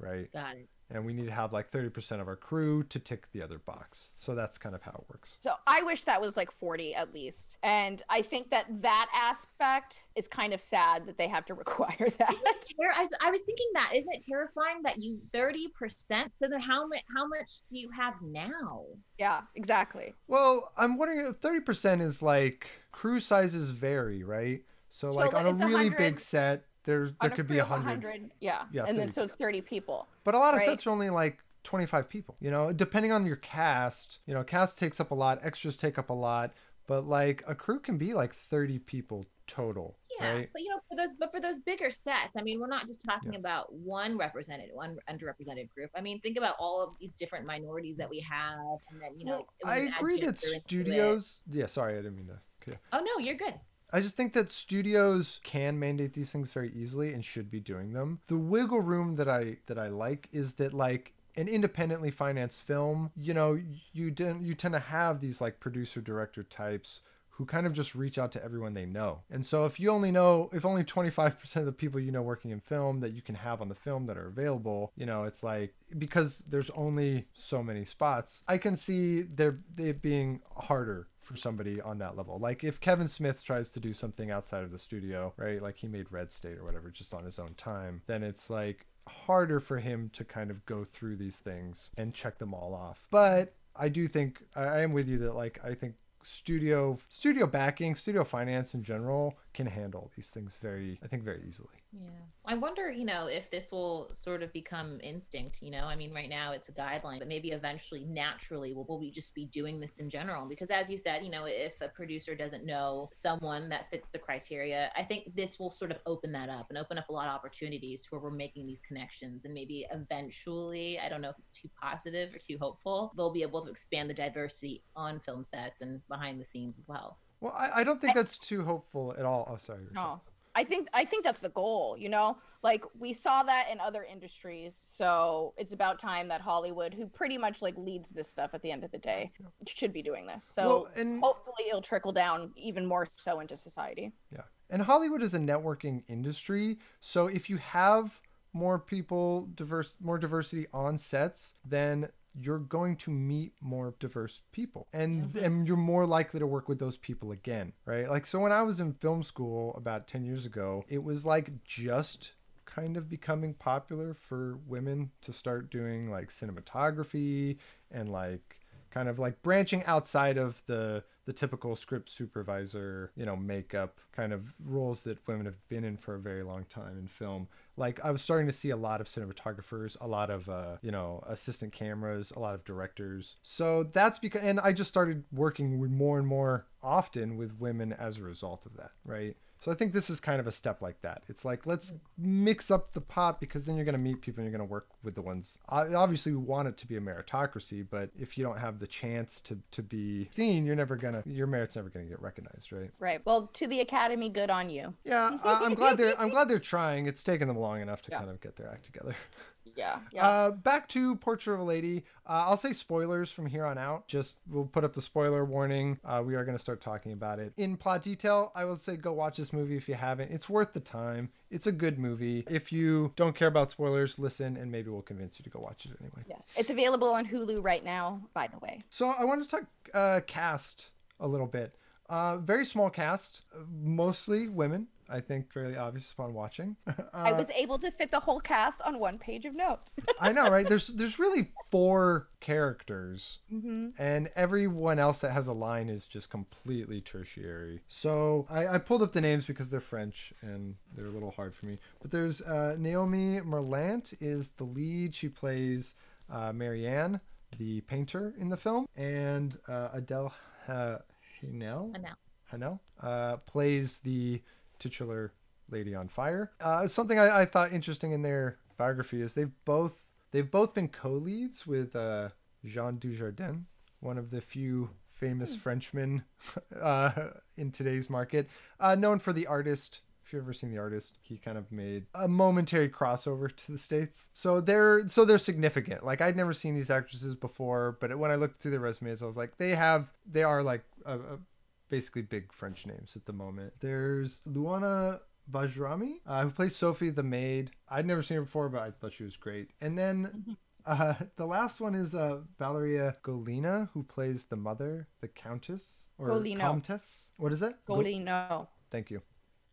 right? 0.00 0.32
Got 0.32 0.56
it. 0.56 0.68
And 0.90 1.04
we 1.04 1.12
need 1.12 1.26
to 1.26 1.32
have 1.32 1.52
like 1.52 1.70
30% 1.70 2.20
of 2.20 2.28
our 2.28 2.36
crew 2.36 2.82
to 2.84 2.98
tick 2.98 3.28
the 3.32 3.42
other 3.42 3.58
box. 3.58 4.12
So 4.16 4.34
that's 4.34 4.56
kind 4.56 4.74
of 4.74 4.82
how 4.82 4.92
it 4.92 5.04
works. 5.10 5.36
So 5.40 5.52
I 5.66 5.82
wish 5.82 6.04
that 6.04 6.20
was 6.20 6.36
like 6.36 6.50
40 6.50 6.94
at 6.94 7.12
least. 7.12 7.58
And 7.62 8.02
I 8.08 8.22
think 8.22 8.50
that 8.50 8.66
that 8.82 9.08
aspect 9.14 10.04
is 10.16 10.26
kind 10.28 10.52
of 10.52 10.60
sad 10.60 11.06
that 11.06 11.18
they 11.18 11.28
have 11.28 11.44
to 11.46 11.54
require 11.62 11.96
that. 11.98 12.30
Isn't 12.30 12.76
ter- 12.80 12.92
I, 12.96 13.00
was, 13.00 13.14
I 13.22 13.30
was 13.30 13.42
thinking 13.42 13.66
that 13.74 13.92
isn't 13.94 14.12
it 14.12 14.24
terrifying 14.26 14.82
that 14.84 14.98
you 14.98 15.20
30% 15.34 15.68
so 16.36 16.48
then 16.48 16.60
how 16.60 16.86
much 16.86 17.02
how 17.14 17.26
much 17.26 17.50
do 17.70 17.78
you 17.78 17.90
have 17.90 18.14
now 18.22 18.84
yeah, 19.18 19.42
exactly. 19.56 20.14
Well, 20.28 20.72
I'm 20.76 20.96
wondering 20.96 21.26
30% 21.26 22.00
is 22.00 22.22
like 22.22 22.82
crew 22.92 23.18
sizes 23.18 23.70
vary, 23.70 24.22
right? 24.22 24.62
So 24.90 25.10
like 25.10 25.34
on 25.34 25.44
a 25.44 25.52
really 25.52 25.90
100 25.90 25.98
big 25.98 26.20
set, 26.20 26.64
there 26.88 27.10
there 27.20 27.30
could 27.30 27.46
be 27.46 27.58
of 27.58 27.68
100. 27.68 28.30
Yeah. 28.40 28.62
Yeah, 28.72 28.84
and 28.86 28.98
then 28.98 29.08
so 29.08 29.22
it's 29.22 29.34
30 29.34 29.60
people. 29.60 30.08
But 30.24 30.34
a 30.34 30.38
lot 30.38 30.54
of 30.54 30.60
right? 30.60 30.68
sets 30.68 30.86
are 30.86 30.90
only 30.90 31.10
like 31.10 31.38
25 31.64 32.08
people, 32.08 32.36
you 32.40 32.50
know, 32.50 32.72
depending 32.72 33.12
on 33.12 33.26
your 33.26 33.36
cast. 33.36 34.20
You 34.26 34.34
know, 34.34 34.42
cast 34.42 34.78
takes 34.78 34.98
up 34.98 35.10
a 35.10 35.14
lot, 35.14 35.38
extras 35.42 35.76
take 35.76 35.98
up 35.98 36.08
a 36.08 36.14
lot, 36.14 36.54
but 36.86 37.06
like 37.06 37.44
a 37.46 37.54
crew 37.54 37.78
can 37.78 37.98
be 37.98 38.14
like 38.14 38.34
30 38.34 38.78
people 38.78 39.26
total, 39.46 39.98
yeah 40.20 40.32
right? 40.32 40.48
but 40.52 40.60
you 40.60 40.68
know 40.68 40.78
for 40.88 40.96
those 40.96 41.14
but 41.18 41.32
for 41.32 41.40
those 41.40 41.58
bigger 41.60 41.90
sets 41.90 42.36
i 42.36 42.42
mean 42.42 42.60
we're 42.60 42.66
not 42.66 42.86
just 42.86 43.02
talking 43.02 43.34
about 43.34 43.72
one 43.72 44.18
represented 44.18 44.68
one 44.74 44.98
underrepresented 45.08 45.70
group 45.74 45.90
i 45.96 46.02
mean 46.02 46.20
think 46.20 46.36
about 46.36 46.54
all 46.58 46.82
of 46.82 46.90
these 47.00 47.14
different 47.14 47.46
minorities 47.46 47.96
that 47.96 48.10
we 48.10 48.20
have 48.20 48.58
and 48.90 49.00
then 49.00 49.18
you 49.18 49.24
know 49.24 49.46
Well, 49.64 49.72
I 49.72 49.88
agree 49.98 50.16
that 50.16 50.20
gender 50.20 50.26
into 50.26 50.56
it- 50.56 50.62
studios. 50.66 51.40
Yeah, 51.50 51.64
sorry, 51.64 51.94
I 51.94 51.96
didn't 51.96 52.16
mean 52.16 52.26
to. 52.26 52.38
Okay. 52.62 52.78
oh 52.92 52.98
no 52.98 53.24
you're 53.24 53.36
good 53.36 53.54
I 53.90 54.00
just 54.00 54.16
think 54.16 54.34
that 54.34 54.50
studios 54.50 55.40
can 55.44 55.78
mandate 55.78 56.12
these 56.12 56.30
things 56.30 56.50
very 56.50 56.70
easily 56.74 57.14
and 57.14 57.24
should 57.24 57.50
be 57.50 57.60
doing 57.60 57.92
them. 57.92 58.20
The 58.26 58.36
wiggle 58.36 58.82
room 58.82 59.16
that 59.16 59.28
I 59.28 59.58
that 59.66 59.78
I 59.78 59.88
like 59.88 60.28
is 60.32 60.54
that 60.54 60.74
like 60.74 61.14
an 61.36 61.48
independently 61.48 62.10
financed 62.10 62.60
film, 62.62 63.12
you 63.16 63.32
know, 63.32 63.60
you 63.92 64.10
didn't 64.10 64.44
you 64.44 64.54
tend 64.54 64.74
to 64.74 64.80
have 64.80 65.20
these 65.20 65.40
like 65.40 65.60
producer 65.60 66.00
director 66.00 66.42
types 66.42 67.00
who 67.30 67.46
kind 67.46 67.68
of 67.68 67.72
just 67.72 67.94
reach 67.94 68.18
out 68.18 68.32
to 68.32 68.44
everyone 68.44 68.74
they 68.74 68.84
know. 68.84 69.20
And 69.30 69.46
so 69.46 69.64
if 69.64 69.78
you 69.78 69.90
only 69.90 70.10
know 70.10 70.50
if 70.52 70.64
only 70.64 70.82
25% 70.82 71.56
of 71.56 71.66
the 71.66 71.72
people 71.72 72.00
you 72.00 72.10
know 72.10 72.20
working 72.20 72.50
in 72.50 72.58
film 72.58 72.98
that 73.00 73.12
you 73.12 73.22
can 73.22 73.36
have 73.36 73.62
on 73.62 73.68
the 73.68 73.76
film 73.76 74.06
that 74.06 74.18
are 74.18 74.26
available, 74.26 74.90
you 74.96 75.06
know, 75.06 75.22
it's 75.22 75.44
like 75.44 75.72
because 75.96 76.42
there's 76.48 76.70
only 76.70 77.26
so 77.34 77.62
many 77.62 77.84
spots, 77.84 78.42
I 78.48 78.58
can 78.58 78.76
see 78.76 79.22
there 79.22 79.60
it 79.78 80.02
being 80.02 80.40
harder 80.56 81.06
for 81.28 81.36
somebody 81.36 81.80
on 81.80 81.98
that 81.98 82.16
level. 82.16 82.38
Like 82.38 82.64
if 82.64 82.80
Kevin 82.80 83.06
Smith 83.06 83.44
tries 83.44 83.68
to 83.70 83.80
do 83.80 83.92
something 83.92 84.30
outside 84.30 84.64
of 84.64 84.70
the 84.70 84.78
studio, 84.78 85.34
right? 85.36 85.62
Like 85.62 85.76
he 85.76 85.86
made 85.86 86.06
Red 86.10 86.32
State 86.32 86.58
or 86.58 86.64
whatever 86.64 86.90
just 86.90 87.12
on 87.12 87.24
his 87.24 87.38
own 87.38 87.54
time, 87.54 88.02
then 88.06 88.22
it's 88.22 88.48
like 88.48 88.86
harder 89.06 89.60
for 89.60 89.78
him 89.78 90.10
to 90.14 90.24
kind 90.24 90.50
of 90.50 90.64
go 90.64 90.84
through 90.84 91.16
these 91.16 91.38
things 91.38 91.90
and 91.98 92.14
check 92.14 92.38
them 92.38 92.54
all 92.54 92.74
off. 92.74 93.06
But 93.10 93.54
I 93.76 93.88
do 93.90 94.08
think 94.08 94.42
I 94.56 94.80
am 94.80 94.92
with 94.92 95.06
you 95.06 95.18
that 95.18 95.34
like 95.34 95.60
I 95.62 95.74
think 95.74 95.94
studio 96.22 96.98
studio 97.08 97.46
backing, 97.46 97.94
studio 97.94 98.24
finance 98.24 98.74
in 98.74 98.82
general 98.82 99.38
can 99.52 99.66
handle 99.66 100.10
these 100.16 100.30
things 100.30 100.56
very 100.60 100.98
I 101.04 101.08
think 101.08 101.22
very 101.22 101.42
easily. 101.46 101.77
Yeah. 101.92 102.10
I 102.44 102.54
wonder, 102.54 102.90
you 102.90 103.04
know, 103.04 103.26
if 103.26 103.50
this 103.50 103.70
will 103.72 104.10
sort 104.12 104.42
of 104.42 104.52
become 104.52 105.00
instinct, 105.02 105.60
you 105.62 105.70
know? 105.70 105.84
I 105.84 105.96
mean, 105.96 106.14
right 106.14 106.28
now 106.28 106.52
it's 106.52 106.68
a 106.68 106.72
guideline, 106.72 107.18
but 107.18 107.28
maybe 107.28 107.50
eventually, 107.50 108.04
naturally, 108.04 108.74
will, 108.74 108.84
will 108.84 108.98
we 108.98 109.10
just 109.10 109.34
be 109.34 109.46
doing 109.46 109.80
this 109.80 109.98
in 109.98 110.08
general? 110.08 110.46
Because 110.46 110.70
as 110.70 110.88
you 110.90 110.98
said, 110.98 111.24
you 111.24 111.30
know, 111.30 111.46
if 111.46 111.74
a 111.80 111.88
producer 111.88 112.34
doesn't 112.34 112.64
know 112.64 113.08
someone 113.12 113.68
that 113.70 113.90
fits 113.90 114.10
the 114.10 114.18
criteria, 114.18 114.90
I 114.96 115.02
think 115.02 115.34
this 115.34 115.58
will 115.58 115.70
sort 115.70 115.90
of 115.90 115.98
open 116.06 116.32
that 116.32 116.48
up 116.48 116.66
and 116.68 116.78
open 116.78 116.98
up 116.98 117.08
a 117.08 117.12
lot 117.12 117.28
of 117.28 117.34
opportunities 117.34 118.00
to 118.02 118.08
where 118.10 118.20
we're 118.20 118.30
making 118.30 118.66
these 118.66 118.80
connections. 118.80 119.44
And 119.44 119.54
maybe 119.54 119.86
eventually, 119.90 120.98
I 120.98 121.08
don't 121.08 121.22
know 121.22 121.30
if 121.30 121.38
it's 121.38 121.52
too 121.52 121.68
positive 121.80 122.34
or 122.34 122.38
too 122.38 122.58
hopeful, 122.60 123.12
they'll 123.16 123.32
be 123.32 123.42
able 123.42 123.62
to 123.62 123.70
expand 123.70 124.08
the 124.08 124.14
diversity 124.14 124.82
on 124.94 125.20
film 125.20 125.44
sets 125.44 125.80
and 125.80 126.00
behind 126.08 126.40
the 126.40 126.44
scenes 126.44 126.78
as 126.78 126.86
well. 126.86 127.18
Well, 127.40 127.54
I, 127.56 127.80
I 127.80 127.84
don't 127.84 128.00
think 128.00 128.14
that's 128.14 128.36
too 128.36 128.64
hopeful 128.64 129.14
at 129.18 129.24
all. 129.24 129.48
Oh, 129.50 129.56
sorry. 129.58 129.84
Rochelle. 129.84 130.22
No. 130.24 130.32
I 130.58 130.64
think 130.64 130.88
I 130.92 131.04
think 131.04 131.22
that's 131.22 131.38
the 131.38 131.50
goal, 131.50 131.96
you 131.96 132.08
know? 132.08 132.36
Like 132.64 132.82
we 132.98 133.12
saw 133.12 133.44
that 133.44 133.68
in 133.70 133.78
other 133.78 134.02
industries. 134.02 134.76
So 134.84 135.54
it's 135.56 135.72
about 135.72 136.00
time 136.00 136.26
that 136.28 136.40
Hollywood, 136.40 136.92
who 136.92 137.06
pretty 137.06 137.38
much 137.38 137.62
like 137.62 137.76
leads 137.76 138.10
this 138.10 138.28
stuff 138.28 138.50
at 138.54 138.62
the 138.62 138.72
end 138.72 138.82
of 138.82 138.90
the 138.90 138.98
day, 138.98 139.30
should 139.68 139.92
be 139.92 140.02
doing 140.02 140.26
this. 140.26 140.44
So 140.44 140.66
Well, 140.66 140.88
and- 140.96 141.20
hopefully 141.22 141.68
it'll 141.68 141.80
trickle 141.80 142.10
down 142.10 142.50
even 142.56 142.84
more 142.84 143.06
so 143.14 143.38
into 143.38 143.56
society. 143.56 144.10
Yeah. 144.32 144.42
And 144.68 144.82
Hollywood 144.82 145.22
is 145.22 145.32
a 145.32 145.38
networking 145.38 146.02
industry. 146.08 146.78
So 147.00 147.28
if 147.28 147.48
you 147.48 147.58
have 147.58 148.20
more 148.52 148.80
people, 148.80 149.48
diverse, 149.54 149.94
more 150.00 150.18
diversity 150.18 150.66
on 150.72 150.98
sets, 150.98 151.54
then 151.64 152.08
you're 152.40 152.58
going 152.58 152.96
to 152.96 153.10
meet 153.10 153.52
more 153.60 153.94
diverse 153.98 154.42
people. 154.52 154.86
And 154.92 155.24
mm-hmm. 155.32 155.44
and 155.44 155.68
you're 155.68 155.76
more 155.76 156.06
likely 156.06 156.40
to 156.40 156.46
work 156.46 156.68
with 156.68 156.78
those 156.78 156.96
people 156.96 157.32
again 157.32 157.72
right? 157.84 158.08
Like 158.08 158.26
so 158.26 158.38
when 158.40 158.52
i 158.52 158.62
was 158.62 158.80
in 158.80 158.92
film 158.94 159.22
school 159.22 159.74
about 159.76 160.06
10 160.06 160.24
years 160.24 160.46
ago 160.46 160.84
it 160.88 161.02
was 161.02 161.24
like 161.24 161.64
just 161.64 162.32
kind 162.64 162.96
of 162.96 163.08
becoming 163.08 163.54
popular 163.54 164.14
for 164.14 164.58
women 164.66 165.10
to 165.22 165.32
start 165.32 165.70
doing 165.70 166.10
like 166.10 166.28
cinematography 166.28 167.56
and 167.90 168.08
like 168.10 168.60
kind 168.98 169.08
of 169.08 169.20
like 169.20 169.40
branching 169.42 169.84
outside 169.84 170.36
of 170.36 170.60
the 170.66 171.04
the 171.24 171.32
typical 171.32 171.76
script 171.76 172.08
supervisor, 172.08 173.12
you 173.14 173.24
know, 173.24 173.36
makeup 173.36 174.00
kind 174.12 174.32
of 174.32 174.54
roles 174.64 175.04
that 175.04 175.18
women 175.28 175.44
have 175.44 175.68
been 175.68 175.84
in 175.84 175.96
for 175.96 176.16
a 176.16 176.18
very 176.18 176.42
long 176.42 176.64
time 176.64 176.98
in 176.98 177.06
film. 177.06 177.46
Like 177.76 178.04
I 178.04 178.10
was 178.10 178.22
starting 178.22 178.48
to 178.48 178.52
see 178.52 178.70
a 178.70 178.76
lot 178.76 179.00
of 179.00 179.06
cinematographers, 179.06 179.96
a 180.00 180.08
lot 180.08 180.30
of 180.30 180.48
uh, 180.48 180.78
you 180.82 180.90
know, 180.90 181.22
assistant 181.28 181.72
cameras, 181.72 182.32
a 182.34 182.40
lot 182.40 182.56
of 182.56 182.64
directors. 182.64 183.36
So 183.42 183.84
that's 183.84 184.18
because 184.18 184.42
and 184.42 184.58
I 184.58 184.72
just 184.72 184.88
started 184.88 185.22
working 185.30 185.78
with 185.78 185.92
more 185.92 186.18
and 186.18 186.26
more 186.26 186.66
often 186.82 187.36
with 187.36 187.60
women 187.60 187.92
as 187.92 188.18
a 188.18 188.24
result 188.24 188.66
of 188.66 188.76
that, 188.78 188.92
right? 189.04 189.36
So 189.60 189.72
I 189.72 189.74
think 189.74 189.92
this 189.92 190.08
is 190.08 190.20
kind 190.20 190.38
of 190.40 190.46
a 190.46 190.52
step 190.52 190.80
like 190.80 191.00
that. 191.02 191.22
It's 191.28 191.44
like 191.44 191.66
let's 191.66 191.94
mix 192.16 192.70
up 192.70 192.92
the 192.92 193.00
pot 193.00 193.40
because 193.40 193.64
then 193.64 193.74
you're 193.76 193.84
going 193.84 193.94
to 193.94 193.98
meet 193.98 194.20
people 194.20 194.42
and 194.42 194.50
you're 194.50 194.56
going 194.56 194.66
to 194.68 194.72
work 194.72 194.86
with 195.02 195.14
the 195.14 195.22
ones. 195.22 195.58
Obviously, 195.68 196.32
we 196.32 196.38
want 196.38 196.68
it 196.68 196.76
to 196.78 196.86
be 196.86 196.96
a 196.96 197.00
meritocracy, 197.00 197.84
but 197.88 198.10
if 198.18 198.38
you 198.38 198.44
don't 198.44 198.58
have 198.58 198.78
the 198.78 198.86
chance 198.86 199.40
to 199.42 199.58
to 199.72 199.82
be 199.82 200.28
seen, 200.30 200.64
you're 200.64 200.76
never 200.76 200.96
gonna 200.96 201.22
your 201.26 201.46
merit's 201.46 201.76
never 201.76 201.88
going 201.88 202.06
to 202.06 202.10
get 202.10 202.20
recognized, 202.22 202.72
right? 202.72 202.90
Right. 202.98 203.20
Well, 203.24 203.48
to 203.54 203.66
the 203.66 203.80
Academy, 203.80 204.28
good 204.28 204.50
on 204.50 204.70
you. 204.70 204.94
Yeah, 205.04 205.38
I, 205.44 205.64
I'm 205.64 205.74
glad 205.74 205.96
they're 205.98 206.18
I'm 206.20 206.28
glad 206.30 206.48
they're 206.48 206.58
trying. 206.58 207.06
It's 207.06 207.22
taken 207.22 207.48
them 207.48 207.58
long 207.58 207.80
enough 207.80 208.02
to 208.02 208.10
Yeah. 208.12 208.18
kind 208.18 208.30
of 208.30 208.40
get 208.40 208.56
their 208.56 208.68
act 208.68 208.84
together. 208.84 209.14
Yeah. 209.78 210.00
Yeah. 210.12 210.26
Uh, 210.26 210.50
back 210.50 210.88
to 210.88 211.14
Portrait 211.16 211.54
of 211.54 211.60
a 211.60 211.62
Lady. 211.62 212.04
Uh, 212.26 212.46
I'll 212.48 212.56
say 212.56 212.72
spoilers 212.72 213.30
from 213.30 213.46
here 213.46 213.64
on 213.64 213.78
out. 213.78 214.08
Just 214.08 214.38
we'll 214.50 214.64
put 214.64 214.82
up 214.82 214.92
the 214.92 215.00
spoiler 215.00 215.44
warning. 215.44 216.00
Uh, 216.04 216.20
we 216.26 216.34
are 216.34 216.44
going 216.44 216.56
to 216.56 216.62
start 216.62 216.80
talking 216.80 217.12
about 217.12 217.38
it 217.38 217.52
in 217.56 217.76
plot 217.76 218.02
detail. 218.02 218.50
I 218.56 218.64
would 218.64 218.80
say 218.80 218.96
go 218.96 219.12
watch 219.12 219.36
this 219.36 219.52
movie 219.52 219.76
if 219.76 219.88
you 219.88 219.94
haven't. 219.94 220.32
It's 220.32 220.50
worth 220.50 220.72
the 220.72 220.80
time. 220.80 221.30
It's 221.50 221.68
a 221.68 221.72
good 221.72 221.96
movie. 221.96 222.44
If 222.50 222.72
you 222.72 223.12
don't 223.14 223.36
care 223.36 223.48
about 223.48 223.70
spoilers, 223.70 224.18
listen, 224.18 224.56
and 224.56 224.72
maybe 224.72 224.90
we'll 224.90 225.00
convince 225.00 225.38
you 225.38 225.44
to 225.44 225.50
go 225.50 225.60
watch 225.60 225.86
it 225.86 225.92
anyway. 226.00 226.24
yeah. 226.28 226.36
It's 226.56 226.70
available 226.70 227.10
on 227.10 227.24
Hulu 227.26 227.64
right 227.64 227.84
now, 227.84 228.20
by 228.34 228.48
the 228.48 228.58
way. 228.58 228.82
So 228.90 229.14
I 229.16 229.24
want 229.24 229.44
to 229.44 229.48
talk 229.48 229.66
uh, 229.94 230.20
cast 230.26 230.90
a 231.20 231.28
little 231.28 231.46
bit. 231.46 231.76
Uh, 232.08 232.38
very 232.38 232.66
small 232.66 232.90
cast, 232.90 233.42
mostly 233.70 234.48
women. 234.48 234.88
I 235.08 235.20
think 235.20 235.52
fairly 235.52 235.76
obvious 235.76 236.12
upon 236.12 236.34
watching. 236.34 236.76
I 237.14 237.32
was 237.32 237.48
able 237.50 237.78
to 237.78 237.90
fit 237.90 238.10
the 238.10 238.20
whole 238.20 238.40
cast 238.40 238.82
on 238.82 238.98
one 238.98 239.18
page 239.18 239.44
of 239.44 239.54
notes. 239.54 239.94
I 240.20 240.32
know, 240.32 240.50
right? 240.50 240.68
There's 240.68 240.88
there's 240.88 241.18
really 241.18 241.52
four 241.70 242.28
characters, 242.40 243.38
and 243.98 244.28
everyone 244.36 244.98
else 244.98 245.20
that 245.20 245.32
has 245.32 245.46
a 245.46 245.52
line 245.52 245.88
is 245.88 246.06
just 246.06 246.30
completely 246.30 247.00
tertiary. 247.00 247.80
So 247.88 248.46
I, 248.50 248.66
I 248.66 248.78
pulled 248.78 249.02
up 249.02 249.12
the 249.12 249.20
names 249.20 249.46
because 249.46 249.70
they're 249.70 249.80
French 249.80 250.32
and 250.42 250.74
they're 250.94 251.06
a 251.06 251.10
little 251.10 251.30
hard 251.30 251.54
for 251.54 251.66
me. 251.66 251.78
But 252.00 252.10
there's 252.10 252.42
uh, 252.42 252.76
Naomi 252.78 253.40
Merlant 253.40 254.14
is 254.20 254.50
the 254.50 254.64
lead. 254.64 255.14
She 255.14 255.28
plays 255.28 255.94
uh, 256.30 256.52
Marianne, 256.52 257.20
the 257.56 257.80
painter 257.82 258.34
in 258.38 258.48
the 258.48 258.56
film, 258.56 258.88
and 258.96 259.58
uh, 259.68 259.88
Adele 259.92 260.34
uh, 260.68 260.98
Haenel. 261.40 261.92
And. 261.94 262.06
Hanel 262.52 262.80
uh, 263.02 263.36
plays 263.38 263.98
the 263.98 264.42
titular 264.78 265.32
Lady 265.70 265.94
on 265.94 266.08
Fire. 266.08 266.50
Uh, 266.60 266.86
something 266.86 267.18
I, 267.18 267.42
I 267.42 267.44
thought 267.44 267.72
interesting 267.72 268.12
in 268.12 268.22
their 268.22 268.58
biography 268.76 269.20
is 269.20 269.34
they've 269.34 269.52
both 269.64 270.06
they've 270.30 270.50
both 270.50 270.74
been 270.74 270.88
co-leads 270.88 271.66
with 271.66 271.94
uh, 271.94 272.30
Jean 272.64 272.98
Dujardin, 272.98 273.64
one 274.00 274.18
of 274.18 274.30
the 274.30 274.40
few 274.40 274.90
famous 275.12 275.56
Frenchmen 275.56 276.22
uh, 276.80 277.10
in 277.56 277.70
today's 277.70 278.08
market, 278.08 278.48
uh, 278.80 278.94
known 278.94 279.18
for 279.18 279.32
the 279.32 279.46
artist. 279.46 280.00
If 280.24 280.34
you've 280.34 280.42
ever 280.42 280.52
seen 280.52 280.70
the 280.70 280.78
artist, 280.78 281.16
he 281.22 281.38
kind 281.38 281.56
of 281.56 281.72
made 281.72 282.04
a 282.14 282.28
momentary 282.28 282.90
crossover 282.90 283.54
to 283.54 283.72
the 283.72 283.78
states. 283.78 284.28
So 284.34 284.60
they're 284.60 285.08
so 285.08 285.24
they're 285.24 285.38
significant. 285.38 286.04
Like 286.04 286.20
I'd 286.20 286.36
never 286.36 286.52
seen 286.52 286.74
these 286.74 286.90
actresses 286.90 287.34
before, 287.34 287.96
but 287.98 288.16
when 288.18 288.30
I 288.30 288.34
looked 288.34 288.60
through 288.60 288.72
their 288.72 288.80
resumes, 288.80 289.22
I 289.22 289.26
was 289.26 289.38
like, 289.38 289.56
they 289.56 289.70
have 289.70 290.10
they 290.30 290.42
are 290.42 290.62
like 290.62 290.84
a, 291.06 291.18
a 291.18 291.38
basically 291.88 292.22
big 292.22 292.52
French 292.52 292.86
names 292.86 293.16
at 293.16 293.24
the 293.24 293.32
moment. 293.32 293.74
There's 293.80 294.42
Luana 294.48 295.20
Bajrami, 295.50 296.16
uh, 296.26 296.44
who 296.44 296.50
plays 296.50 296.76
Sophie 296.76 297.10
the 297.10 297.22
maid. 297.22 297.70
I'd 297.88 298.06
never 298.06 298.22
seen 298.22 298.36
her 298.36 298.42
before, 298.42 298.68
but 298.68 298.82
I 298.82 298.90
thought 298.90 299.12
she 299.12 299.24
was 299.24 299.36
great. 299.36 299.70
And 299.80 299.98
then 299.98 300.56
uh, 300.86 301.14
the 301.36 301.46
last 301.46 301.80
one 301.80 301.94
is 301.94 302.14
uh, 302.14 302.40
Valeria 302.58 303.16
Golina, 303.22 303.88
who 303.92 304.02
plays 304.02 304.46
the 304.46 304.56
mother, 304.56 305.08
the 305.20 305.28
countess 305.28 306.08
or 306.18 306.28
Golino. 306.28 306.60
comtesse. 306.60 307.30
What 307.36 307.52
is 307.52 307.60
that? 307.60 307.84
Go- 307.86 307.96
Golino. 307.96 308.68
Thank 308.90 309.10
you. 309.10 309.22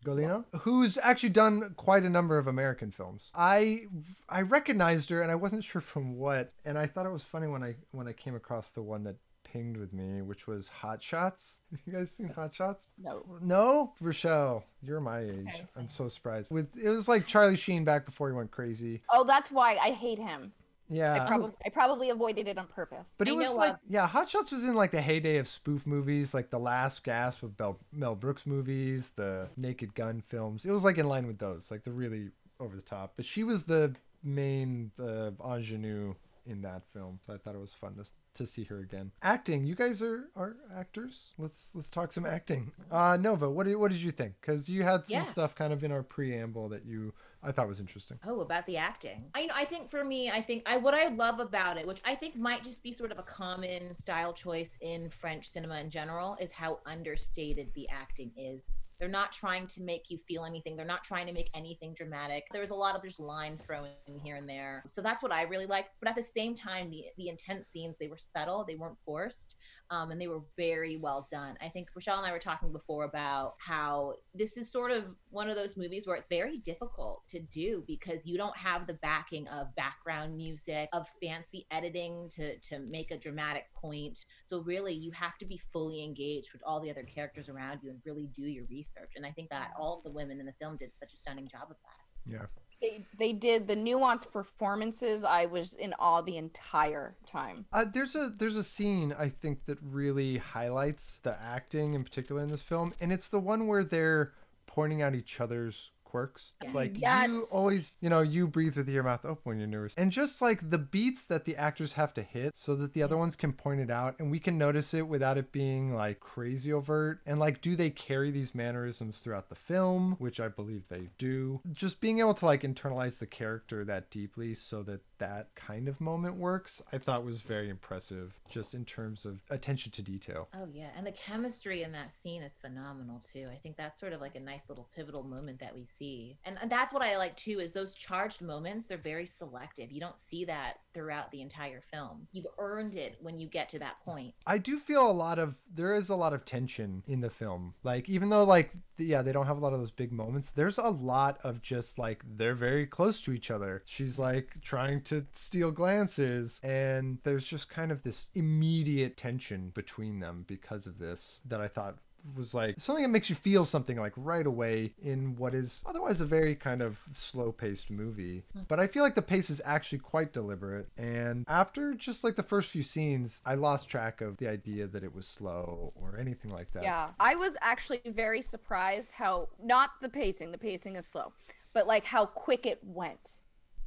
Golino, 0.05 0.45
who's 0.61 0.99
actually 0.99 1.29
done 1.29 1.73
quite 1.77 2.03
a 2.03 2.09
number 2.11 2.37
of 2.37 2.45
American 2.45 2.91
films. 2.91 3.31
I 3.33 3.87
I 4.29 4.43
recognized 4.43 5.09
her 5.09 5.23
and 5.23 5.31
I 5.31 5.35
wasn't 5.35 5.63
sure 5.63 5.81
from 5.81 6.15
what, 6.15 6.53
and 6.63 6.77
I 6.77 6.85
thought 6.85 7.07
it 7.07 7.11
was 7.11 7.23
funny 7.23 7.47
when 7.47 7.63
I 7.63 7.77
when 7.89 8.07
I 8.07 8.13
came 8.13 8.35
across 8.35 8.69
the 8.69 8.83
one 8.83 9.03
that 9.05 9.15
pinged 9.55 9.77
with 9.77 9.93
me, 9.93 10.21
which 10.21 10.47
was 10.47 10.67
Hot 10.67 11.01
Shots. 11.01 11.59
Have 11.71 11.79
you 11.85 11.93
guys 11.93 12.11
seen 12.11 12.27
Hot 12.29 12.53
Shots? 12.53 12.91
No. 13.01 13.23
No, 13.41 13.93
Rochelle, 14.01 14.65
you're 14.81 14.99
my 14.99 15.19
age. 15.19 15.47
Okay. 15.47 15.65
I'm 15.77 15.89
so 15.89 16.09
surprised. 16.09 16.51
With 16.51 16.75
it 16.77 16.89
was 16.89 17.07
like 17.07 17.25
Charlie 17.25 17.55
Sheen 17.55 17.85
back 17.85 18.05
before 18.05 18.29
he 18.29 18.35
went 18.35 18.51
crazy. 18.51 19.01
Oh, 19.09 19.23
that's 19.23 19.51
why 19.51 19.77
I 19.77 19.91
hate 19.91 20.19
him. 20.19 20.51
Yeah, 20.87 21.23
I 21.23 21.27
probably 21.27 21.51
I 21.65 21.69
probably 21.69 22.09
avoided 22.11 22.47
it 22.47 22.59
on 22.59 22.67
purpose. 22.67 23.07
But 23.17 23.27
it 23.27 23.35
was 23.35 23.55
like, 23.55 23.77
yeah, 23.87 24.05
Hot 24.07 24.29
Shots 24.29 24.51
was 24.51 24.65
in 24.65 24.75
like 24.75 24.91
the 24.91 25.01
heyday 25.01 25.37
of 25.37 25.47
spoof 25.47 25.87
movies, 25.87 26.33
like 26.33 26.51
the 26.51 26.59
last 26.59 27.03
gasp 27.03 27.41
of 27.41 27.57
Bel- 27.57 27.79
Mel 27.91 28.13
Brooks 28.13 28.45
movies, 28.45 29.11
the 29.15 29.47
Naked 29.57 29.95
Gun 29.95 30.21
films. 30.27 30.63
It 30.65 30.71
was 30.71 30.83
like 30.83 30.97
in 30.99 31.07
line 31.07 31.25
with 31.25 31.39
those, 31.39 31.71
like 31.71 31.83
the 31.85 31.91
really 31.91 32.29
over 32.59 32.75
the 32.75 32.83
top. 32.83 33.13
But 33.15 33.25
she 33.25 33.43
was 33.43 33.63
the 33.63 33.95
main 34.23 34.91
uh, 34.99 35.31
ingenue 35.43 36.13
in 36.45 36.61
that 36.61 36.83
film, 36.93 37.19
so 37.25 37.33
I 37.33 37.37
thought 37.37 37.55
it 37.55 37.61
was 37.61 37.73
fun 37.73 37.95
to 37.95 38.05
to 38.35 38.45
see 38.45 38.63
her 38.65 38.79
again. 38.79 39.11
Acting, 39.21 39.65
you 39.65 39.75
guys 39.75 40.01
are 40.01 40.29
are 40.35 40.55
actors. 40.75 41.33
Let's 41.37 41.71
let's 41.73 41.89
talk 41.89 42.11
some 42.11 42.25
acting. 42.25 42.71
Uh, 42.91 43.17
Nova, 43.19 43.49
what 43.49 43.65
did 43.65 43.75
what 43.77 43.91
did 43.91 44.01
you 44.01 44.11
think? 44.11 44.35
Because 44.39 44.69
you 44.69 44.83
had 44.83 45.05
some 45.07 45.19
Yeah. 45.19 45.23
stuff 45.23 45.55
kind 45.55 45.73
of 45.73 45.83
in 45.83 45.91
our 45.91 46.03
preamble 46.03 46.69
that 46.69 46.85
you 46.85 47.13
I 47.43 47.51
thought 47.51 47.67
was 47.67 47.79
interesting. 47.79 48.19
Oh, 48.25 48.41
about 48.41 48.65
the 48.65 48.77
acting. 48.77 49.25
I 49.35 49.49
I 49.53 49.65
think 49.65 49.89
for 49.91 50.03
me, 50.03 50.29
I 50.31 50.41
think 50.41 50.63
I 50.65 50.77
what 50.77 50.93
I 50.93 51.07
love 51.09 51.39
about 51.39 51.77
it, 51.77 51.85
which 51.87 52.01
I 52.05 52.15
think 52.15 52.35
might 52.35 52.63
just 52.63 52.83
be 52.83 52.91
sort 52.91 53.11
of 53.11 53.19
a 53.19 53.23
common 53.23 53.93
style 53.95 54.33
choice 54.33 54.77
in 54.81 55.09
French 55.09 55.47
cinema 55.47 55.79
in 55.79 55.89
general, 55.89 56.37
is 56.39 56.51
how 56.51 56.79
understated 56.85 57.71
the 57.73 57.87
acting 57.89 58.31
is. 58.37 58.77
They're 58.99 59.09
not 59.09 59.31
trying 59.31 59.67
to 59.67 59.81
make 59.81 60.09
you 60.09 60.17
feel 60.17 60.45
anything. 60.45 60.75
They're 60.75 60.85
not 60.85 61.03
trying 61.03 61.27
to 61.27 61.33
make 61.33 61.49
anything 61.53 61.93
dramatic. 61.93 62.45
There's 62.51 62.69
a 62.69 62.75
lot 62.75 62.95
of 62.95 63.03
just 63.03 63.19
line 63.19 63.59
throwing 63.65 63.91
here 64.23 64.35
and 64.35 64.47
there. 64.47 64.83
So 64.87 65.01
that's 65.01 65.21
what 65.21 65.31
I 65.31 65.43
really 65.43 65.65
liked. 65.65 65.89
But 65.99 66.09
at 66.09 66.15
the 66.15 66.23
same 66.23 66.55
time, 66.55 66.89
the 66.89 67.05
the 67.17 67.29
intense 67.29 67.67
scenes 67.67 67.97
they 67.97 68.07
were 68.07 68.17
subtle. 68.17 68.65
They 68.67 68.75
weren't 68.75 68.97
forced. 69.05 69.55
Um, 69.91 70.09
and 70.09 70.19
they 70.19 70.27
were 70.27 70.41
very 70.57 70.97
well 70.97 71.27
done. 71.29 71.57
I 71.61 71.69
think 71.69 71.89
Rochelle 71.95 72.17
and 72.17 72.25
I 72.25 72.31
were 72.31 72.39
talking 72.39 72.71
before 72.71 73.03
about 73.03 73.53
how 73.59 74.15
this 74.33 74.57
is 74.57 74.71
sort 74.71 74.89
of 74.89 75.03
one 75.29 75.47
of 75.47 75.55
those 75.55 75.77
movies 75.77 76.07
where 76.07 76.15
it's 76.15 76.27
very 76.27 76.57
difficult 76.57 77.21
to 77.27 77.39
do 77.39 77.83
because 77.85 78.25
you 78.25 78.35
don't 78.35 78.57
have 78.57 78.87
the 78.87 78.95
backing 78.95 79.47
of 79.47 79.75
background 79.75 80.35
music, 80.35 80.89
of 80.91 81.05
fancy 81.21 81.67
editing 81.69 82.29
to 82.35 82.57
to 82.59 82.79
make 82.79 83.11
a 83.11 83.17
dramatic 83.17 83.65
point. 83.75 84.25
So 84.41 84.61
really, 84.61 84.93
you 84.93 85.11
have 85.11 85.37
to 85.37 85.45
be 85.45 85.61
fully 85.71 86.03
engaged 86.03 86.51
with 86.51 86.63
all 86.65 86.79
the 86.79 86.89
other 86.89 87.03
characters 87.03 87.47
around 87.47 87.81
you 87.83 87.91
and 87.91 87.99
really 88.05 88.27
do 88.33 88.47
your 88.47 88.65
research. 88.65 88.84
And 89.15 89.25
I 89.25 89.31
think 89.31 89.49
that 89.49 89.71
all 89.79 89.97
of 89.97 90.03
the 90.03 90.11
women 90.11 90.39
in 90.39 90.45
the 90.45 90.53
film 90.53 90.77
did 90.77 90.91
such 90.95 91.13
a 91.13 91.17
stunning 91.17 91.47
job 91.47 91.63
of 91.69 91.77
that. 91.83 92.31
Yeah. 92.31 92.45
They 92.81 93.05
they 93.17 93.33
did 93.33 93.67
the 93.67 93.75
nuanced 93.75 94.31
performances. 94.31 95.23
I 95.23 95.45
was 95.45 95.73
in 95.73 95.93
awe 95.97 96.21
the 96.21 96.37
entire 96.37 97.15
time. 97.25 97.65
Uh, 97.71 97.85
there's 97.85 98.15
a 98.15 98.29
there's 98.29 98.57
a 98.57 98.63
scene 98.63 99.15
I 99.17 99.29
think 99.29 99.65
that 99.65 99.77
really 99.81 100.37
highlights 100.37 101.19
the 101.23 101.37
acting 101.41 101.93
in 101.93 102.03
particular 102.03 102.43
in 102.43 102.49
this 102.49 102.61
film, 102.61 102.93
and 102.99 103.13
it's 103.13 103.29
the 103.29 103.39
one 103.39 103.67
where 103.67 103.83
they're 103.83 104.33
pointing 104.67 105.01
out 105.01 105.15
each 105.15 105.39
other's 105.39 105.91
quirks. 106.15 106.53
It's 106.61 106.73
like 106.73 106.97
you 106.97 107.45
always, 107.51 107.97
you 107.99 108.09
know, 108.09 108.21
you 108.21 108.47
breathe 108.47 108.77
with 108.77 108.87
your 108.87 109.03
mouth 109.03 109.25
open 109.25 109.41
when 109.43 109.59
you're 109.59 109.67
nervous, 109.67 109.95
and 109.95 110.13
just 110.13 110.41
like 110.41 110.69
the 110.69 110.77
beats 110.77 111.25
that 111.25 111.43
the 111.43 111.57
actors 111.57 111.93
have 111.93 112.13
to 112.13 112.21
hit, 112.21 112.55
so 112.55 112.73
that 112.75 112.93
the 112.93 113.03
other 113.03 113.17
ones 113.17 113.35
can 113.35 113.51
point 113.51 113.81
it 113.81 113.91
out, 113.91 114.15
and 114.17 114.31
we 114.31 114.39
can 114.39 114.57
notice 114.57 114.93
it 114.93 115.09
without 115.09 115.37
it 115.37 115.51
being 115.51 115.93
like 115.93 116.21
crazy 116.21 116.71
overt. 116.71 117.19
And 117.25 117.37
like, 117.37 117.59
do 117.59 117.75
they 117.75 117.89
carry 117.89 118.31
these 118.31 118.55
mannerisms 118.55 119.19
throughout 119.19 119.49
the 119.49 119.55
film? 119.55 120.15
Which 120.17 120.39
I 120.39 120.47
believe 120.47 120.87
they 120.87 121.09
do. 121.17 121.59
Just 121.73 121.99
being 121.99 122.19
able 122.19 122.33
to 122.35 122.45
like 122.45 122.61
internalize 122.61 123.19
the 123.19 123.27
character 123.27 123.83
that 123.83 124.09
deeply, 124.09 124.53
so 124.55 124.83
that 124.83 125.01
that 125.19 125.53
kind 125.55 125.87
of 125.87 125.99
moment 126.01 126.35
works, 126.35 126.81
I 126.91 126.97
thought 126.97 127.23
was 127.23 127.41
very 127.41 127.69
impressive, 127.69 128.33
just 128.49 128.73
in 128.73 128.85
terms 128.85 129.25
of 129.25 129.41
attention 129.49 129.91
to 129.93 130.01
detail. 130.01 130.47
Oh 130.53 130.67
yeah, 130.71 130.89
and 130.97 131.05
the 131.05 131.11
chemistry 131.11 131.83
in 131.83 131.91
that 131.93 132.11
scene 132.11 132.41
is 132.41 132.57
phenomenal 132.57 133.19
too. 133.19 133.47
I 133.51 133.55
think 133.55 133.77
that's 133.77 133.99
sort 133.99 134.13
of 134.13 134.21
like 134.21 134.35
a 134.35 134.39
nice 134.39 134.69
little 134.69 134.89
pivotal 134.95 135.23
moment 135.23 135.59
that 135.59 135.75
we 135.75 135.85
see. 135.85 136.37
And 136.45 136.57
and 136.61 136.71
that's 136.71 136.93
what 136.93 137.01
I 137.01 137.17
like 137.17 137.35
too 137.35 137.59
is 137.59 137.71
those 137.71 137.95
charged 137.95 138.41
moments, 138.41 138.85
they're 138.85 138.97
very 138.97 139.25
selective. 139.25 139.91
You 139.91 139.99
don't 139.99 140.17
see 140.17 140.45
that 140.45 140.75
throughout 140.93 141.31
the 141.31 141.41
entire 141.41 141.81
film. 141.81 142.27
You've 142.31 142.47
earned 142.57 142.95
it 142.95 143.17
when 143.21 143.37
you 143.37 143.47
get 143.47 143.69
to 143.69 143.79
that 143.79 143.99
point. 144.03 144.33
I 144.45 144.57
do 144.57 144.79
feel 144.79 145.09
a 145.09 145.11
lot 145.11 145.39
of 145.39 145.59
there 145.73 145.93
is 145.93 146.09
a 146.09 146.15
lot 146.15 146.33
of 146.33 146.45
tension 146.45 147.03
in 147.07 147.21
the 147.21 147.29
film. 147.29 147.73
Like 147.83 148.09
even 148.09 148.29
though 148.29 148.43
like 148.43 148.71
yeah, 148.97 149.21
they 149.21 149.33
don't 149.33 149.47
have 149.47 149.57
a 149.57 149.59
lot 149.59 149.73
of 149.73 149.79
those 149.79 149.91
big 149.91 150.11
moments, 150.11 150.51
there's 150.51 150.77
a 150.77 150.89
lot 150.89 151.39
of 151.43 151.61
just 151.61 151.99
like 151.99 152.23
they're 152.37 152.55
very 152.55 152.85
close 152.85 153.21
to 153.23 153.31
each 153.31 153.51
other. 153.51 153.83
She's 153.85 154.17
like 154.17 154.57
trying 154.61 155.01
to 155.05 155.25
steal 155.31 155.71
glances 155.71 156.59
and 156.63 157.19
there's 157.23 157.45
just 157.45 157.69
kind 157.69 157.91
of 157.91 158.03
this 158.03 158.31
immediate 158.35 159.17
tension 159.17 159.71
between 159.73 160.19
them 160.19 160.45
because 160.47 160.87
of 160.87 160.99
this 160.99 161.41
that 161.45 161.61
I 161.61 161.67
thought 161.67 161.97
was 162.35 162.53
like 162.53 162.75
something 162.79 163.03
that 163.03 163.09
makes 163.09 163.29
you 163.29 163.35
feel 163.35 163.65
something 163.65 163.97
like 163.97 164.13
right 164.15 164.45
away 164.45 164.93
in 165.01 165.35
what 165.35 165.53
is 165.53 165.83
otherwise 165.85 166.21
a 166.21 166.25
very 166.25 166.55
kind 166.55 166.81
of 166.81 166.97
slow 167.13 167.51
paced 167.51 167.91
movie. 167.91 168.43
Hmm. 168.53 168.63
But 168.67 168.79
I 168.79 168.87
feel 168.87 169.03
like 169.03 169.15
the 169.15 169.21
pace 169.21 169.49
is 169.49 169.61
actually 169.63 169.99
quite 169.99 170.33
deliberate. 170.33 170.89
And 170.97 171.45
after 171.47 171.93
just 171.93 172.23
like 172.23 172.35
the 172.35 172.43
first 172.43 172.69
few 172.69 172.83
scenes, 172.83 173.41
I 173.45 173.55
lost 173.55 173.89
track 173.89 174.21
of 174.21 174.37
the 174.37 174.47
idea 174.47 174.87
that 174.87 175.03
it 175.03 175.13
was 175.13 175.27
slow 175.27 175.93
or 175.95 176.17
anything 176.17 176.51
like 176.51 176.71
that. 176.73 176.83
Yeah. 176.83 177.09
I 177.19 177.35
was 177.35 177.57
actually 177.61 178.01
very 178.05 178.41
surprised 178.41 179.11
how 179.13 179.49
not 179.61 179.91
the 180.01 180.09
pacing, 180.09 180.51
the 180.51 180.57
pacing 180.57 180.95
is 180.95 181.05
slow, 181.05 181.33
but 181.73 181.87
like 181.87 182.05
how 182.05 182.25
quick 182.25 182.65
it 182.65 182.79
went. 182.83 183.33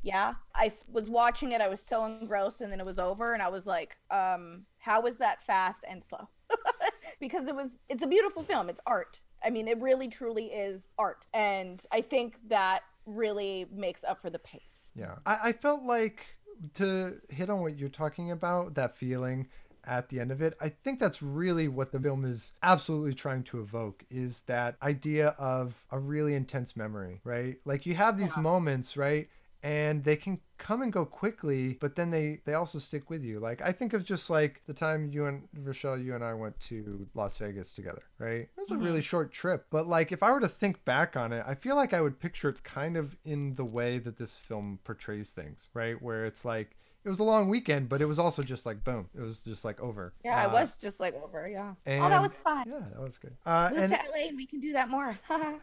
Yeah. 0.02 0.34
I 0.54 0.66
f- 0.66 0.84
was 0.90 1.10
watching 1.10 1.52
it, 1.52 1.60
I 1.60 1.68
was 1.68 1.80
so 1.80 2.04
engrossed 2.04 2.60
and 2.60 2.72
then 2.72 2.80
it 2.80 2.86
was 2.86 2.98
over 2.98 3.34
and 3.34 3.42
I 3.42 3.48
was 3.48 3.66
like, 3.66 3.96
um, 4.10 4.64
how 4.78 5.02
was 5.02 5.16
that 5.18 5.42
fast 5.42 5.84
and 5.88 6.02
slow? 6.02 6.26
because 7.20 7.48
it 7.48 7.54
was 7.54 7.78
it's 7.88 8.02
a 8.02 8.06
beautiful 8.06 8.42
film. 8.42 8.68
It's 8.68 8.80
art. 8.86 9.20
I 9.44 9.50
mean, 9.50 9.68
it 9.68 9.80
really 9.80 10.08
truly 10.08 10.46
is 10.46 10.88
art. 10.98 11.26
And 11.32 11.84
I 11.92 12.00
think 12.00 12.38
that 12.48 12.80
really 13.06 13.66
makes 13.72 14.04
up 14.04 14.20
for 14.20 14.30
the 14.30 14.38
pace. 14.38 14.90
Yeah. 14.94 15.16
I, 15.26 15.38
I 15.44 15.52
felt 15.52 15.82
like 15.82 16.36
to 16.74 17.20
hit 17.28 17.50
on 17.50 17.60
what 17.60 17.78
you're 17.78 17.88
talking 17.88 18.30
about, 18.30 18.74
that 18.74 18.96
feeling 18.96 19.48
at 19.84 20.08
the 20.08 20.20
end 20.20 20.30
of 20.30 20.42
it, 20.42 20.54
I 20.60 20.68
think 20.68 20.98
that's 20.98 21.22
really 21.22 21.66
what 21.66 21.92
the 21.92 22.00
film 22.00 22.24
is 22.24 22.52
absolutely 22.62 23.14
trying 23.14 23.42
to 23.44 23.60
evoke 23.60 24.04
is 24.10 24.42
that 24.42 24.76
idea 24.82 25.28
of 25.38 25.82
a 25.90 25.98
really 25.98 26.34
intense 26.34 26.76
memory, 26.76 27.20
right? 27.24 27.56
Like 27.64 27.86
you 27.86 27.94
have 27.94 28.18
these 28.18 28.36
moments, 28.36 28.96
right? 28.96 29.28
And 29.62 30.04
they 30.04 30.16
can 30.16 30.40
come 30.58 30.82
and 30.82 30.92
go 30.92 31.04
quickly, 31.04 31.78
but 31.80 31.96
then 31.96 32.10
they 32.10 32.40
they 32.44 32.54
also 32.54 32.78
stick 32.78 33.10
with 33.10 33.24
you. 33.24 33.40
Like 33.40 33.60
I 33.62 33.72
think 33.72 33.92
of 33.92 34.04
just 34.04 34.30
like 34.30 34.62
the 34.66 34.74
time 34.74 35.10
you 35.12 35.26
and 35.26 35.48
Rochelle, 35.56 35.98
you 35.98 36.14
and 36.14 36.22
I 36.22 36.34
went 36.34 36.58
to 36.60 37.08
Las 37.14 37.36
Vegas 37.38 37.72
together, 37.72 38.02
right? 38.18 38.42
It 38.42 38.50
was 38.56 38.70
a 38.70 38.76
really 38.76 39.00
short 39.00 39.32
trip, 39.32 39.66
but 39.70 39.86
like 39.88 40.12
if 40.12 40.22
I 40.22 40.30
were 40.30 40.40
to 40.40 40.48
think 40.48 40.84
back 40.84 41.16
on 41.16 41.32
it, 41.32 41.44
I 41.46 41.54
feel 41.54 41.74
like 41.76 41.92
I 41.92 42.00
would 42.00 42.20
picture 42.20 42.48
it 42.50 42.62
kind 42.62 42.96
of 42.96 43.16
in 43.24 43.54
the 43.54 43.64
way 43.64 43.98
that 43.98 44.16
this 44.16 44.34
film 44.36 44.78
portrays 44.84 45.30
things, 45.30 45.70
right? 45.74 46.00
Where 46.00 46.24
it's 46.24 46.44
like 46.44 46.76
it 47.04 47.08
was 47.08 47.18
a 47.20 47.24
long 47.24 47.48
weekend, 47.48 47.88
but 47.88 48.02
it 48.02 48.06
was 48.06 48.18
also 48.18 48.42
just 48.42 48.66
like 48.66 48.84
boom, 48.84 49.08
it 49.16 49.20
was 49.22 49.42
just 49.42 49.64
like 49.64 49.80
over. 49.80 50.12
Yeah, 50.24 50.44
Uh, 50.44 50.50
it 50.50 50.52
was 50.52 50.74
just 50.74 51.00
like 51.00 51.14
over. 51.14 51.48
Yeah. 51.48 51.74
oh, 51.86 52.08
that 52.08 52.22
was 52.22 52.36
fun. 52.36 52.64
Yeah, 52.68 52.80
that 52.80 53.00
was 53.00 53.18
good. 53.18 53.36
Uh, 53.46 53.70
Move 53.72 53.80
and 53.82 53.92
to 53.92 53.98
LA 54.10 54.28
and 54.28 54.36
we 54.36 54.46
can 54.46 54.60
do 54.60 54.72
that 54.74 54.88
more. 54.88 55.14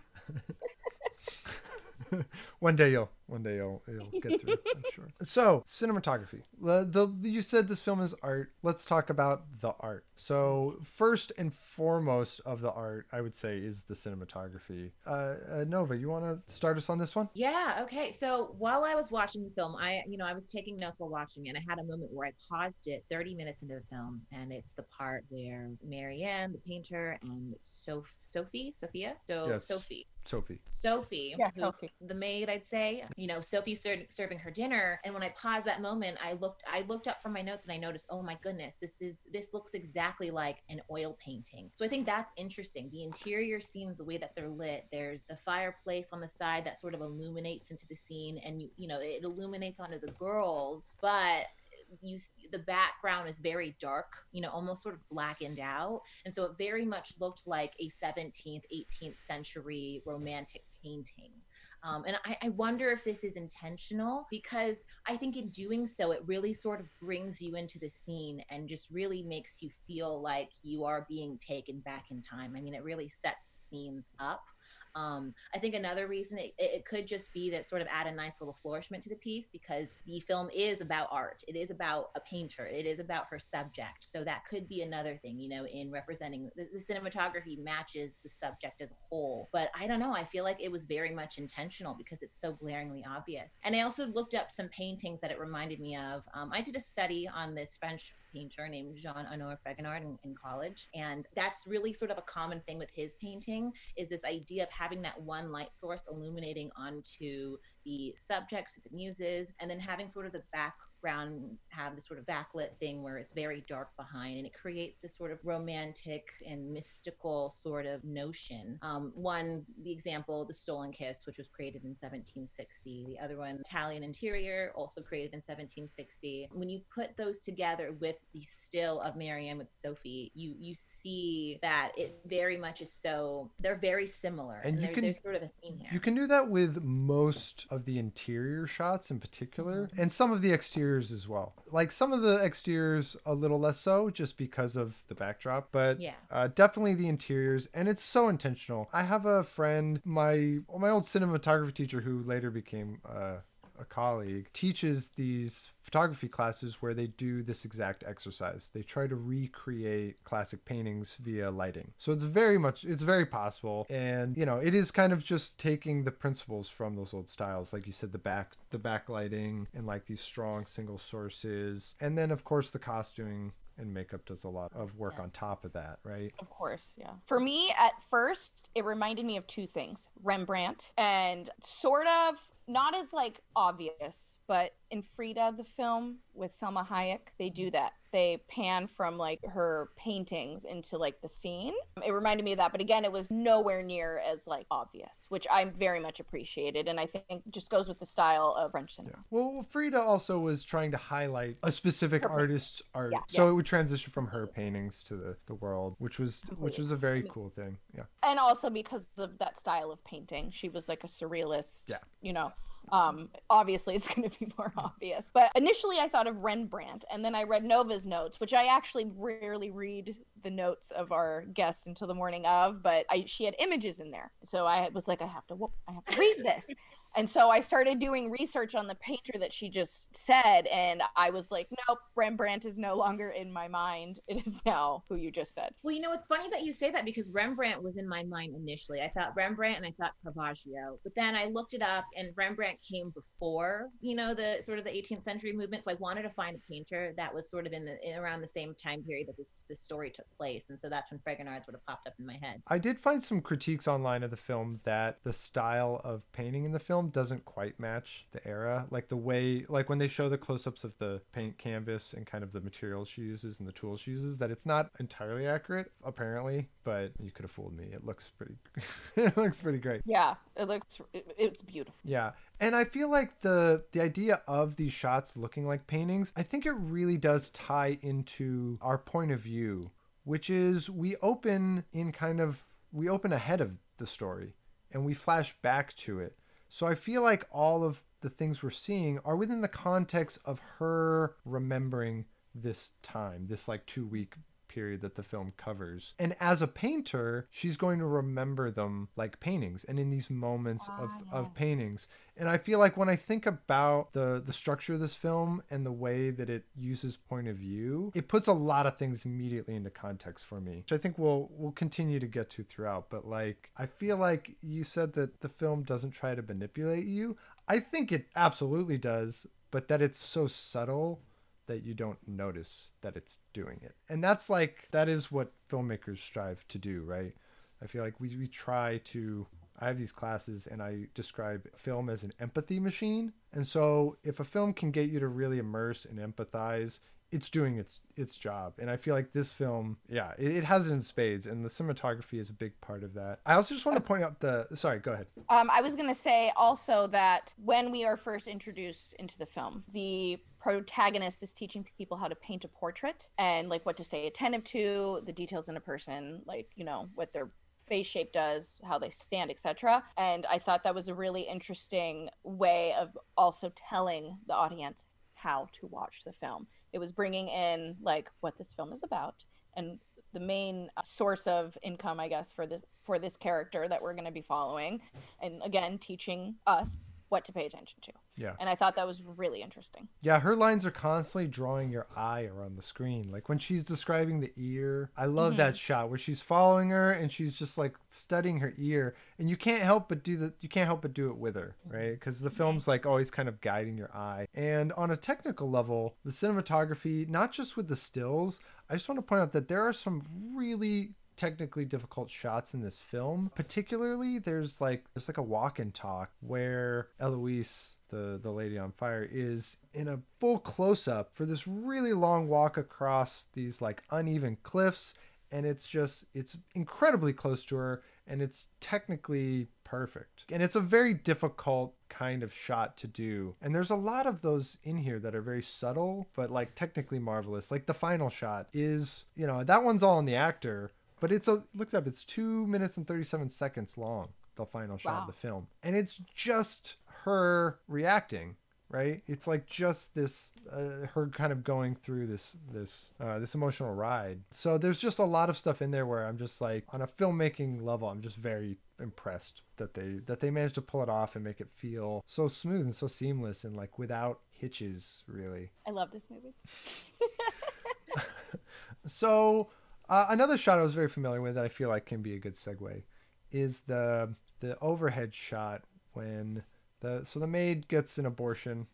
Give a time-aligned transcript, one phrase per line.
[2.59, 5.09] one day you'll one day you'll, you'll get through I'm sure.
[5.23, 6.43] So cinematography.
[6.61, 8.51] The, the you said this film is art.
[8.63, 10.05] Let's talk about the art.
[10.15, 14.91] So first and foremost of the art, I would say, is the cinematography.
[15.05, 17.29] Uh, uh, Nova, you want to start us on this one?
[17.33, 17.79] Yeah.
[17.81, 18.11] Okay.
[18.11, 21.09] So while I was watching the film, I, you know, I was taking notes while
[21.09, 21.55] watching it.
[21.55, 24.73] I had a moment where I paused it 30 minutes into the film, and it's
[24.73, 29.67] the part where Marianne, the painter, and Soph- Sophie, Sophia, so Yes.
[29.67, 30.59] Sophie, Sophie.
[30.65, 31.93] Sophie, Yeah, who- Sophie.
[32.01, 33.05] the maid, I'd say.
[33.15, 36.63] You know, Sophie ser- serving her dinner, and when I paused that moment, I looked,
[36.67, 39.53] I looked up from my notes, and I noticed, oh my goodness, this is this
[39.53, 41.69] looks exactly like an oil painting.
[41.73, 42.89] So I think that's interesting.
[42.91, 44.85] The interior scenes, the way that they're lit.
[44.91, 48.69] There's the fireplace on the side that sort of illuminates into the scene, and you,
[48.77, 51.45] you know, it illuminates onto the girls, but
[52.01, 52.17] you
[52.51, 56.51] the background is very dark you know almost sort of blackened out and so it
[56.57, 61.31] very much looked like a 17th 18th century romantic painting
[61.85, 66.11] um, and I, I wonder if this is intentional because I think in doing so,
[66.11, 70.19] it really sort of brings you into the scene and just really makes you feel
[70.19, 72.55] like you are being taken back in time.
[72.57, 74.41] I mean, it really sets the scenes up.
[74.95, 78.11] Um, I think another reason it, it could just be that sort of add a
[78.11, 81.43] nice little flourishment to the piece because the film is about art.
[81.47, 82.65] It is about a painter.
[82.65, 84.03] It is about her subject.
[84.03, 88.29] So that could be another thing, you know, in representing the, the cinematography matches the
[88.29, 89.49] subject as a whole.
[89.51, 90.13] But I don't know.
[90.13, 93.59] I feel like it was very much intentional because it's so glaringly obvious.
[93.63, 96.23] And I also looked up some paintings that it reminded me of.
[96.33, 100.35] Um, I did a study on this French painter named Jean Honoré Fragonard in, in
[100.35, 100.87] college.
[100.93, 104.69] And that's really sort of a common thing with his painting is this idea of
[104.69, 110.25] having that one light source illuminating onto the subjects, the muses, and then having sort
[110.25, 110.43] of the
[111.05, 115.01] background have this sort of backlit thing where it's very dark behind and it creates
[115.01, 118.79] this sort of romantic and mystical sort of notion.
[118.81, 123.05] Um, one, the example, The Stolen Kiss, which was created in 1760.
[123.07, 126.49] The other one, Italian Interior, also created in 1760.
[126.51, 131.59] When you put those together with the still of Marianne with Sophie, you you see
[131.61, 134.61] that it very much is so they're very similar.
[134.63, 135.89] And you there- can- there's sort of a theme here.
[135.91, 140.41] You can do that with most of the interior shots in particular, and some of
[140.41, 140.51] the
[141.11, 141.53] as well.
[141.71, 145.99] Like some of the exteriors, a little less so, just because of the backdrop, but
[145.99, 146.13] Yeah.
[146.31, 148.89] uh, definitely the interiors, and it's so intentional.
[148.93, 153.37] I have a friend, my my old cinematography teacher, who later became uh,
[153.79, 158.71] a colleague, teaches these photography classes where they do this exact exercise.
[158.73, 161.91] They try to recreate classic paintings via lighting.
[161.97, 165.59] So it's very much it's very possible and you know, it is kind of just
[165.59, 169.85] taking the principles from those old styles like you said the back the backlighting and
[169.85, 174.49] like these strong single sources and then of course the costuming and makeup does a
[174.49, 176.33] lot of work on top of that, right?
[176.39, 177.11] Of course, yeah.
[177.25, 182.35] For me, at first, it reminded me of two things Rembrandt and sort of
[182.67, 187.93] not as like obvious, but in Frida, the film with Salma Hayek, they do that.
[188.15, 191.73] They pan from like her paintings into like the scene.
[192.05, 195.45] It reminded me of that, but again, it was nowhere near as like obvious, which
[195.51, 199.17] I very much appreciated, and I think just goes with the style of French cinema.
[199.31, 203.19] Well, Frida also was trying to highlight a specific Her artist's art, Yeah.
[203.27, 206.91] so it would transition from her paintings to the, the world, which was which was
[206.91, 207.77] a very cool thing.
[207.93, 208.03] Yeah.
[208.23, 211.97] and also because of that style of painting she was like a surrealist Yeah.
[212.21, 212.51] you know
[212.91, 215.25] um obviously it's going to be more obvious.
[215.33, 219.09] But initially i thought of rembrandt and then i read nova's notes which i actually
[219.15, 223.55] rarely read the notes of our guests until the morning of but i she had
[223.59, 224.31] images in there.
[224.43, 226.69] So i was like i have to i have to read this
[227.15, 231.29] and so i started doing research on the painter that she just said and i
[231.29, 235.31] was like nope rembrandt is no longer in my mind it is now who you
[235.31, 238.07] just said Well, you know, it's funny that you say that because Rembrandt was in
[238.07, 239.01] my mind initially.
[239.01, 242.79] I thought Rembrandt and I thought Caravaggio, but then I looked it up and Rembrandt
[242.89, 245.83] came before, you know, the sort of the 18th century movement.
[245.83, 248.41] So I wanted to find a painter that was sort of in the in around
[248.41, 251.65] the same time period that this this story took place, and so that's when Fragonard
[251.65, 252.61] sort of popped up in my head.
[252.67, 256.71] I did find some critiques online of the film that the style of painting in
[256.71, 258.87] the film doesn't quite match the era.
[258.89, 262.25] Like the way, like when they show the close ups of the paint canvas and
[262.25, 265.47] kind of the materials she uses and the tools she uses, that it's not entirely
[265.47, 267.85] accurate, apparently, but you could have fooled me.
[267.91, 268.55] It looks pretty,
[269.15, 270.01] it looks pretty great.
[270.05, 272.31] yeah it looks it, it's beautiful Yeah.
[272.59, 276.65] And I feel like the the idea of these shots looking like paintings, I think
[276.65, 279.91] it really does tie into our point of view,
[280.23, 284.53] which is we open in kind of we open ahead of the story
[284.91, 286.37] and we flash back to it.
[286.75, 290.59] So I feel like all of the things we're seeing are within the context of
[290.77, 294.35] her remembering this time, this like 2 week
[294.75, 296.13] period that the film covers.
[296.19, 300.89] And as a painter, she's going to remember them like paintings and in these moments
[300.99, 302.07] of, ah, of paintings.
[302.35, 305.85] And I feel like when I think about the the structure of this film and
[305.85, 309.75] the way that it uses point of view, it puts a lot of things immediately
[309.75, 313.09] into context for me, which I think we'll we'll continue to get to throughout.
[313.09, 317.37] But like I feel like you said that the film doesn't try to manipulate you.
[317.69, 321.21] I think it absolutely does, but that it's so subtle
[321.67, 323.95] that you don't notice that it's doing it.
[324.09, 327.33] And that's like that is what filmmakers strive to do, right?
[327.81, 329.47] I feel like we, we try to
[329.79, 333.33] I have these classes and I describe film as an empathy machine.
[333.51, 336.99] And so if a film can get you to really immerse and empathize,
[337.35, 338.73] it's doing its its job.
[338.79, 341.69] And I feel like this film, yeah, it, it has it in spades and the
[341.69, 343.39] cinematography is a big part of that.
[343.45, 345.27] I also just want to point out the sorry, go ahead.
[345.49, 349.45] Um, I was going to say also that when we are first introduced into the
[349.45, 354.03] film, the protagonist is teaching people how to paint a portrait and like what to
[354.03, 358.31] stay attentive to, the details in a person, like, you know, what their face shape
[358.31, 360.03] does, how they stand, etc.
[360.17, 365.03] And I thought that was a really interesting way of also telling the audience
[365.35, 366.67] how to watch the film.
[366.95, 369.43] It was bringing in like what this film is about
[369.75, 369.99] and
[370.31, 374.13] the main uh, source of income i guess for this for this character that we're
[374.13, 375.01] going to be following.
[375.41, 378.53] And again teaching us what to pay attention to Yeah.
[378.59, 382.45] and i thought that was really interesting Yeah, her lines are constantly drawing your eye
[382.45, 383.31] around the screen.
[383.31, 385.77] Like when she's describing the ear, I love that mm-hmm.
[385.77, 389.83] shot where she's following her and she's just like studying her ear, and you can't
[389.83, 391.95] help but do the you can't help but do it with her, mm-hmm.
[391.95, 392.11] right?
[392.11, 394.47] Because the film's like always kind of guiding your eye.
[394.55, 399.19] And on a technical level, the cinematography, not just with the stills, I just want
[399.19, 400.23] to point out that there are some
[400.55, 403.51] really technically difficult shots in this film.
[403.55, 408.91] Particularly, there's like there's like a walk and talk where Eloise, the the lady on
[408.91, 414.03] fire, is in a full close up for this really long walk across these like
[414.11, 415.13] uneven cliffs,
[415.51, 420.43] and it's just it's incredibly close to her, and it's technically perfect.
[420.51, 423.55] And it's a very difficult kind of shot to do.
[423.61, 427.19] And there's a lot of those in here that are very subtle, but like technically
[427.19, 427.71] marvelous.
[427.71, 431.47] Like the final shot is, you know, that one's all on the actor, but it's
[431.47, 435.21] a looked up, it's two minutes and 37 seconds long, the final shot Wow.
[435.21, 435.67] of the film.
[435.83, 438.55] And it's just her reacting.
[438.87, 443.55] Right, it's like just this, uh, her kind of going through this this uh, this
[443.55, 444.41] emotional ride.
[444.51, 447.07] So there's just a lot of stuff in there where I'm just like, on a
[447.07, 451.35] filmmaking level, I'm just very impressed that they that they managed to pull it off
[451.35, 455.91] and make it feel so smooth and so seamless and like without hitches really i
[455.91, 456.53] love this movie
[459.05, 459.69] so
[460.09, 462.39] uh, another shot i was very familiar with that i feel like can be a
[462.39, 463.03] good segue
[463.51, 465.81] is the the overhead shot
[466.13, 466.63] when
[467.01, 468.87] the so the maid gets an abortion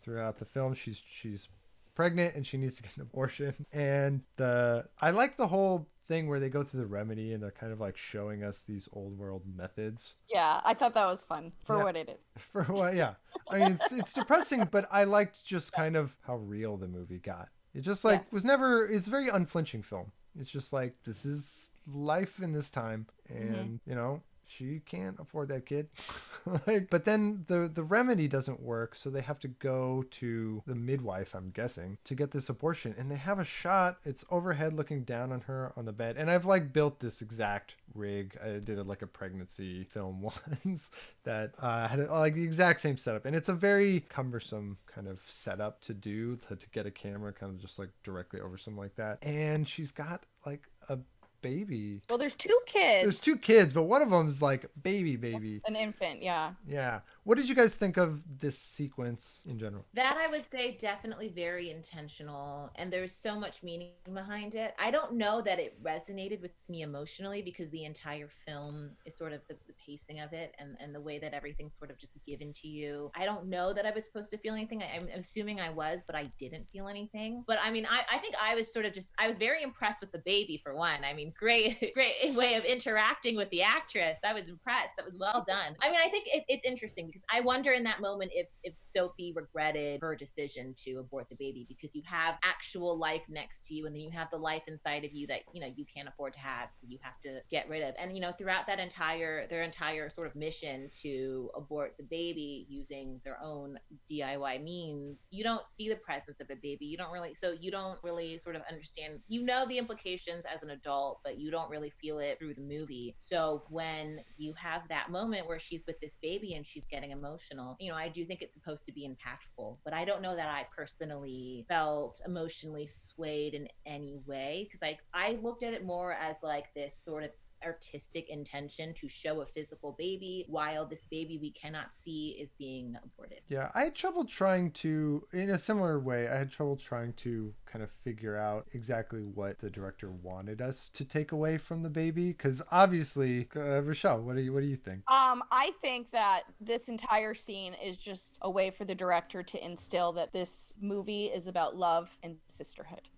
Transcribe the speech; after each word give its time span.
throughout 0.00 0.38
the 0.38 0.44
film 0.44 0.74
she's 0.74 1.02
she's 1.06 1.48
pregnant 1.94 2.34
and 2.34 2.46
she 2.46 2.56
needs 2.56 2.76
to 2.76 2.82
get 2.82 2.96
an 2.96 3.02
abortion 3.02 3.66
and 3.72 4.22
the 4.36 4.84
i 5.00 5.10
like 5.10 5.36
the 5.36 5.48
whole 5.48 5.88
thing 6.06 6.26
where 6.28 6.40
they 6.40 6.48
go 6.48 6.62
through 6.62 6.80
the 6.80 6.86
remedy 6.86 7.32
and 7.34 7.42
they're 7.42 7.50
kind 7.50 7.72
of 7.72 7.80
like 7.80 7.96
showing 7.96 8.42
us 8.42 8.62
these 8.62 8.88
old 8.92 9.18
world 9.18 9.42
methods 9.56 10.14
yeah 10.32 10.60
i 10.64 10.72
thought 10.72 10.94
that 10.94 11.06
was 11.06 11.22
fun 11.24 11.52
for 11.64 11.76
Yeah. 11.76 11.84
what 11.84 11.96
it 11.96 12.08
is 12.08 12.42
for 12.52 12.62
what 12.64 12.94
yeah 12.94 13.14
i 13.50 13.58
mean 13.58 13.72
it's 13.72 13.92
it's 13.92 14.12
depressing 14.14 14.66
but 14.70 14.86
i 14.90 15.04
liked 15.04 15.44
just 15.44 15.72
kind 15.72 15.96
of 15.96 16.16
how 16.26 16.36
real 16.36 16.76
the 16.76 16.88
movie 16.88 17.18
got 17.18 17.48
It 17.74 17.80
just 17.82 18.04
like 18.04 18.20
Yes. 18.22 18.32
was 18.32 18.44
never. 18.44 18.86
It's 18.88 19.06
a 19.08 19.10
very 19.10 19.28
unflinching 19.28 19.82
film. 19.82 20.12
It's 20.38 20.50
just 20.50 20.72
like 20.72 20.94
this 21.04 21.24
is 21.24 21.68
life 21.86 22.40
in 22.40 22.52
this 22.52 22.70
time, 22.70 23.06
Mm-hmm. 23.32 23.54
and 23.54 23.80
you 23.86 23.94
know 23.94 24.22
she 24.48 24.80
can't 24.84 25.18
afford 25.20 25.48
that 25.48 25.66
kid. 25.66 25.88
like, 26.66 26.90
but 26.90 27.04
then 27.04 27.44
the 27.46 27.70
the 27.72 27.82
remedy 27.82 28.26
doesn't 28.26 28.60
work, 28.60 28.94
so 28.94 29.10
they 29.10 29.20
have 29.20 29.38
to 29.40 29.48
go 29.48 30.04
to 30.10 30.62
the 30.66 30.74
midwife. 30.74 31.34
I'm 31.34 31.50
guessing 31.50 31.98
to 32.04 32.14
get 32.14 32.30
this 32.30 32.48
abortion, 32.48 32.94
and 32.98 33.10
they 33.10 33.16
have 33.16 33.38
a 33.38 33.44
shot. 33.44 33.98
It's 34.04 34.24
overhead 34.30 34.72
looking 34.72 35.04
down 35.04 35.32
on 35.32 35.42
her 35.42 35.72
on 35.76 35.84
the 35.84 35.92
bed, 35.92 36.16
and 36.16 36.30
I've 36.30 36.46
like 36.46 36.72
built 36.72 37.00
this 37.00 37.22
exact 37.22 37.76
rig. 37.94 38.36
I 38.42 38.58
did 38.58 38.78
a, 38.78 38.82
like 38.82 39.02
a 39.02 39.06
pregnancy 39.06 39.84
film 39.84 40.22
once 40.64 40.90
that 41.24 41.54
uh, 41.60 41.86
had 41.88 42.00
like 42.08 42.34
the 42.34 42.44
exact 42.44 42.80
same 42.80 42.96
setup, 42.96 43.26
and 43.26 43.36
it's 43.36 43.48
a 43.48 43.54
very 43.54 44.00
cumbersome 44.08 44.78
kind 44.86 45.06
of 45.06 45.20
setup 45.24 45.80
to 45.82 45.94
do 45.94 46.36
to, 46.36 46.56
to 46.56 46.70
get 46.70 46.86
a 46.86 46.90
camera 46.90 47.32
kind 47.32 47.52
of 47.52 47.60
just 47.60 47.78
like 47.78 47.90
directly 48.02 48.40
over 48.40 48.56
something 48.56 48.80
like 48.80 48.96
that. 48.96 49.18
And 49.22 49.68
she's 49.68 49.92
got 49.92 50.24
like 50.46 50.68
a 50.88 50.98
baby. 51.42 52.00
Well, 52.08 52.18
there's 52.18 52.34
two 52.34 52.58
kids. 52.66 53.04
There's 53.04 53.20
two 53.20 53.36
kids, 53.36 53.72
but 53.72 53.84
one 53.84 54.02
of 54.02 54.10
them's 54.10 54.42
like 54.42 54.66
baby, 54.82 55.16
baby. 55.16 55.60
An 55.66 55.76
infant, 55.76 56.22
yeah. 56.22 56.52
Yeah. 56.66 57.00
What 57.28 57.36
did 57.36 57.46
you 57.46 57.54
guys 57.54 57.76
think 57.76 57.98
of 57.98 58.24
this 58.40 58.58
sequence 58.58 59.42
in 59.44 59.58
general? 59.58 59.84
That 59.92 60.16
I 60.16 60.28
would 60.28 60.46
say 60.50 60.78
definitely 60.80 61.28
very 61.28 61.70
intentional, 61.70 62.70
and 62.76 62.90
there's 62.90 63.14
so 63.14 63.38
much 63.38 63.62
meaning 63.62 63.90
behind 64.14 64.54
it. 64.54 64.74
I 64.78 64.90
don't 64.90 65.12
know 65.12 65.42
that 65.42 65.60
it 65.60 65.76
resonated 65.84 66.40
with 66.40 66.52
me 66.70 66.80
emotionally 66.80 67.42
because 67.42 67.68
the 67.68 67.84
entire 67.84 68.30
film 68.46 68.92
is 69.04 69.14
sort 69.14 69.34
of 69.34 69.42
the, 69.46 69.56
the 69.66 69.74
pacing 69.86 70.20
of 70.20 70.32
it 70.32 70.54
and, 70.58 70.78
and 70.80 70.94
the 70.94 71.02
way 71.02 71.18
that 71.18 71.34
everything's 71.34 71.76
sort 71.76 71.90
of 71.90 71.98
just 71.98 72.14
given 72.26 72.54
to 72.54 72.66
you. 72.66 73.10
I 73.14 73.26
don't 73.26 73.46
know 73.46 73.74
that 73.74 73.84
I 73.84 73.90
was 73.90 74.06
supposed 74.06 74.30
to 74.30 74.38
feel 74.38 74.54
anything. 74.54 74.82
I, 74.82 74.96
I'm 74.96 75.08
assuming 75.18 75.60
I 75.60 75.68
was, 75.68 76.00
but 76.06 76.16
I 76.16 76.32
didn't 76.38 76.66
feel 76.72 76.88
anything. 76.88 77.44
But 77.46 77.58
I 77.62 77.70
mean, 77.70 77.84
I, 77.84 78.04
I 78.10 78.16
think 78.20 78.36
I 78.42 78.54
was 78.54 78.72
sort 78.72 78.86
of 78.86 78.94
just, 78.94 79.12
I 79.18 79.28
was 79.28 79.36
very 79.36 79.62
impressed 79.62 80.00
with 80.00 80.12
the 80.12 80.22
baby 80.24 80.62
for 80.64 80.74
one. 80.74 81.04
I 81.04 81.12
mean, 81.12 81.34
great, 81.38 81.78
great 81.94 82.34
way 82.34 82.54
of 82.54 82.64
interacting 82.64 83.36
with 83.36 83.50
the 83.50 83.60
actress. 83.60 84.18
I 84.24 84.32
was 84.32 84.48
impressed. 84.48 84.94
That 84.96 85.04
was 85.04 85.14
well 85.18 85.44
done. 85.46 85.76
I 85.82 85.90
mean, 85.90 86.00
I 86.02 86.08
think 86.08 86.26
it, 86.32 86.44
it's 86.48 86.64
interesting 86.64 87.06
because 87.06 87.17
I 87.32 87.40
wonder 87.40 87.72
in 87.72 87.84
that 87.84 88.00
moment 88.00 88.32
if 88.34 88.50
if 88.62 88.74
Sophie 88.74 89.32
regretted 89.34 90.00
her 90.02 90.14
decision 90.16 90.74
to 90.84 90.98
abort 90.98 91.28
the 91.28 91.36
baby 91.36 91.66
because 91.68 91.94
you 91.94 92.02
have 92.06 92.36
actual 92.44 92.98
life 92.98 93.22
next 93.28 93.66
to 93.66 93.74
you 93.74 93.86
and 93.86 93.94
then 93.94 94.02
you 94.02 94.10
have 94.10 94.30
the 94.30 94.36
life 94.36 94.62
inside 94.66 95.04
of 95.04 95.12
you 95.12 95.26
that 95.28 95.40
you 95.52 95.60
know 95.60 95.72
you 95.74 95.84
can't 95.84 96.08
afford 96.08 96.32
to 96.34 96.40
have 96.40 96.68
so 96.72 96.86
you 96.88 96.98
have 97.02 97.18
to 97.20 97.40
get 97.50 97.68
rid 97.68 97.82
of. 97.82 97.94
And 97.98 98.14
you 98.14 98.20
know 98.20 98.32
throughout 98.32 98.66
that 98.66 98.78
entire 98.78 99.46
their 99.48 99.62
entire 99.62 100.10
sort 100.10 100.26
of 100.26 100.34
mission 100.34 100.88
to 101.02 101.50
abort 101.56 101.94
the 101.98 102.04
baby 102.04 102.66
using 102.68 103.20
their 103.24 103.38
own 103.42 103.78
DIY 104.10 104.62
means 104.62 105.26
you 105.30 105.44
don't 105.44 105.68
see 105.68 105.88
the 105.88 105.96
presence 105.96 106.40
of 106.40 106.50
a 106.50 106.56
baby. 106.56 106.86
You 106.86 106.96
don't 106.96 107.12
really 107.12 107.34
so 107.34 107.54
you 107.58 107.70
don't 107.70 107.98
really 108.02 108.38
sort 108.38 108.56
of 108.56 108.62
understand 108.68 109.20
you 109.28 109.42
know 109.42 109.66
the 109.68 109.78
implications 109.78 110.44
as 110.52 110.62
an 110.62 110.70
adult 110.70 111.20
but 111.24 111.38
you 111.38 111.50
don't 111.50 111.70
really 111.70 111.90
feel 111.90 112.18
it 112.18 112.38
through 112.38 112.54
the 112.54 112.62
movie. 112.62 113.14
So 113.18 113.64
when 113.68 114.20
you 114.36 114.54
have 114.54 114.82
that 114.88 115.10
moment 115.10 115.46
where 115.46 115.58
she's 115.58 115.84
with 115.86 116.00
this 116.00 116.16
baby 116.20 116.54
and 116.54 116.66
she's 116.66 116.86
getting 116.86 117.07
emotional. 117.10 117.76
You 117.80 117.90
know 117.90 117.96
I 117.96 118.08
do 118.08 118.24
think 118.24 118.42
it's 118.42 118.54
supposed 118.54 118.86
to 118.86 118.92
be 118.92 119.08
impactful 119.08 119.78
but 119.84 119.92
I 119.92 120.04
don't 120.04 120.22
know 120.22 120.36
that 120.36 120.48
I 120.48 120.66
personally 120.74 121.64
felt 121.68 122.20
emotionally 122.26 122.86
swayed 122.86 123.54
in 123.54 123.68
any 123.86 124.20
way 124.26 124.66
because 124.68 124.82
I 124.82 124.98
I 125.14 125.38
looked 125.42 125.62
at 125.62 125.72
it 125.72 125.84
more 125.84 126.12
as 126.12 126.42
like 126.42 126.72
this 126.74 126.96
sort 126.96 127.24
of 127.24 127.30
artistic 127.64 128.28
intention 128.28 128.94
to 128.94 129.08
show 129.08 129.40
a 129.40 129.46
physical 129.46 129.94
baby 129.98 130.44
while 130.48 130.86
this 130.86 131.04
baby 131.04 131.38
we 131.38 131.50
cannot 131.50 131.94
see 131.94 132.36
is 132.40 132.52
being 132.52 132.96
aborted. 133.02 133.40
Yeah, 133.48 133.70
I 133.74 133.84
had 133.84 133.94
trouble 133.94 134.24
trying 134.24 134.70
to, 134.72 135.26
in 135.32 135.50
a 135.50 135.58
similar 135.58 135.98
way, 135.98 136.28
I 136.28 136.38
had 136.38 136.50
trouble 136.50 136.76
trying 136.76 137.12
to 137.14 137.54
kind 137.66 137.82
of 137.82 137.90
figure 138.04 138.36
out 138.36 138.66
exactly 138.72 139.22
what 139.22 139.58
the 139.58 139.70
director 139.70 140.10
wanted 140.10 140.60
us 140.60 140.88
to 140.94 141.04
take 141.04 141.32
away 141.32 141.58
from 141.58 141.82
the 141.82 141.90
baby. 141.90 142.28
Because 142.28 142.62
obviously, 142.70 143.48
uh, 143.56 143.82
Rochelle, 143.82 144.20
what 144.20 144.36
do 144.36 144.42
you 144.42 144.52
what 144.52 144.60
do 144.60 144.66
you 144.66 144.76
think? 144.76 145.10
Um, 145.10 145.42
I 145.50 145.72
think 145.82 146.10
that 146.12 146.42
this 146.60 146.88
entire 146.88 147.34
scene 147.34 147.74
is 147.74 147.98
just 147.98 148.38
a 148.42 148.50
way 148.50 148.70
for 148.70 148.84
the 148.84 148.94
director 148.94 149.42
to 149.42 149.64
instill 149.64 150.12
that 150.12 150.32
this 150.32 150.72
movie 150.80 151.26
is 151.26 151.46
about 151.46 151.76
love 151.76 152.16
and 152.22 152.36
sisterhood. 152.46 153.08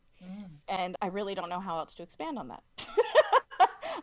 And 0.69 0.97
I 1.01 1.07
really 1.07 1.35
don't 1.35 1.49
know 1.49 1.61
how 1.61 1.79
else 1.79 1.95
to 1.95 2.03
expand 2.03 2.39
on 2.39 2.49
that. 2.49 2.63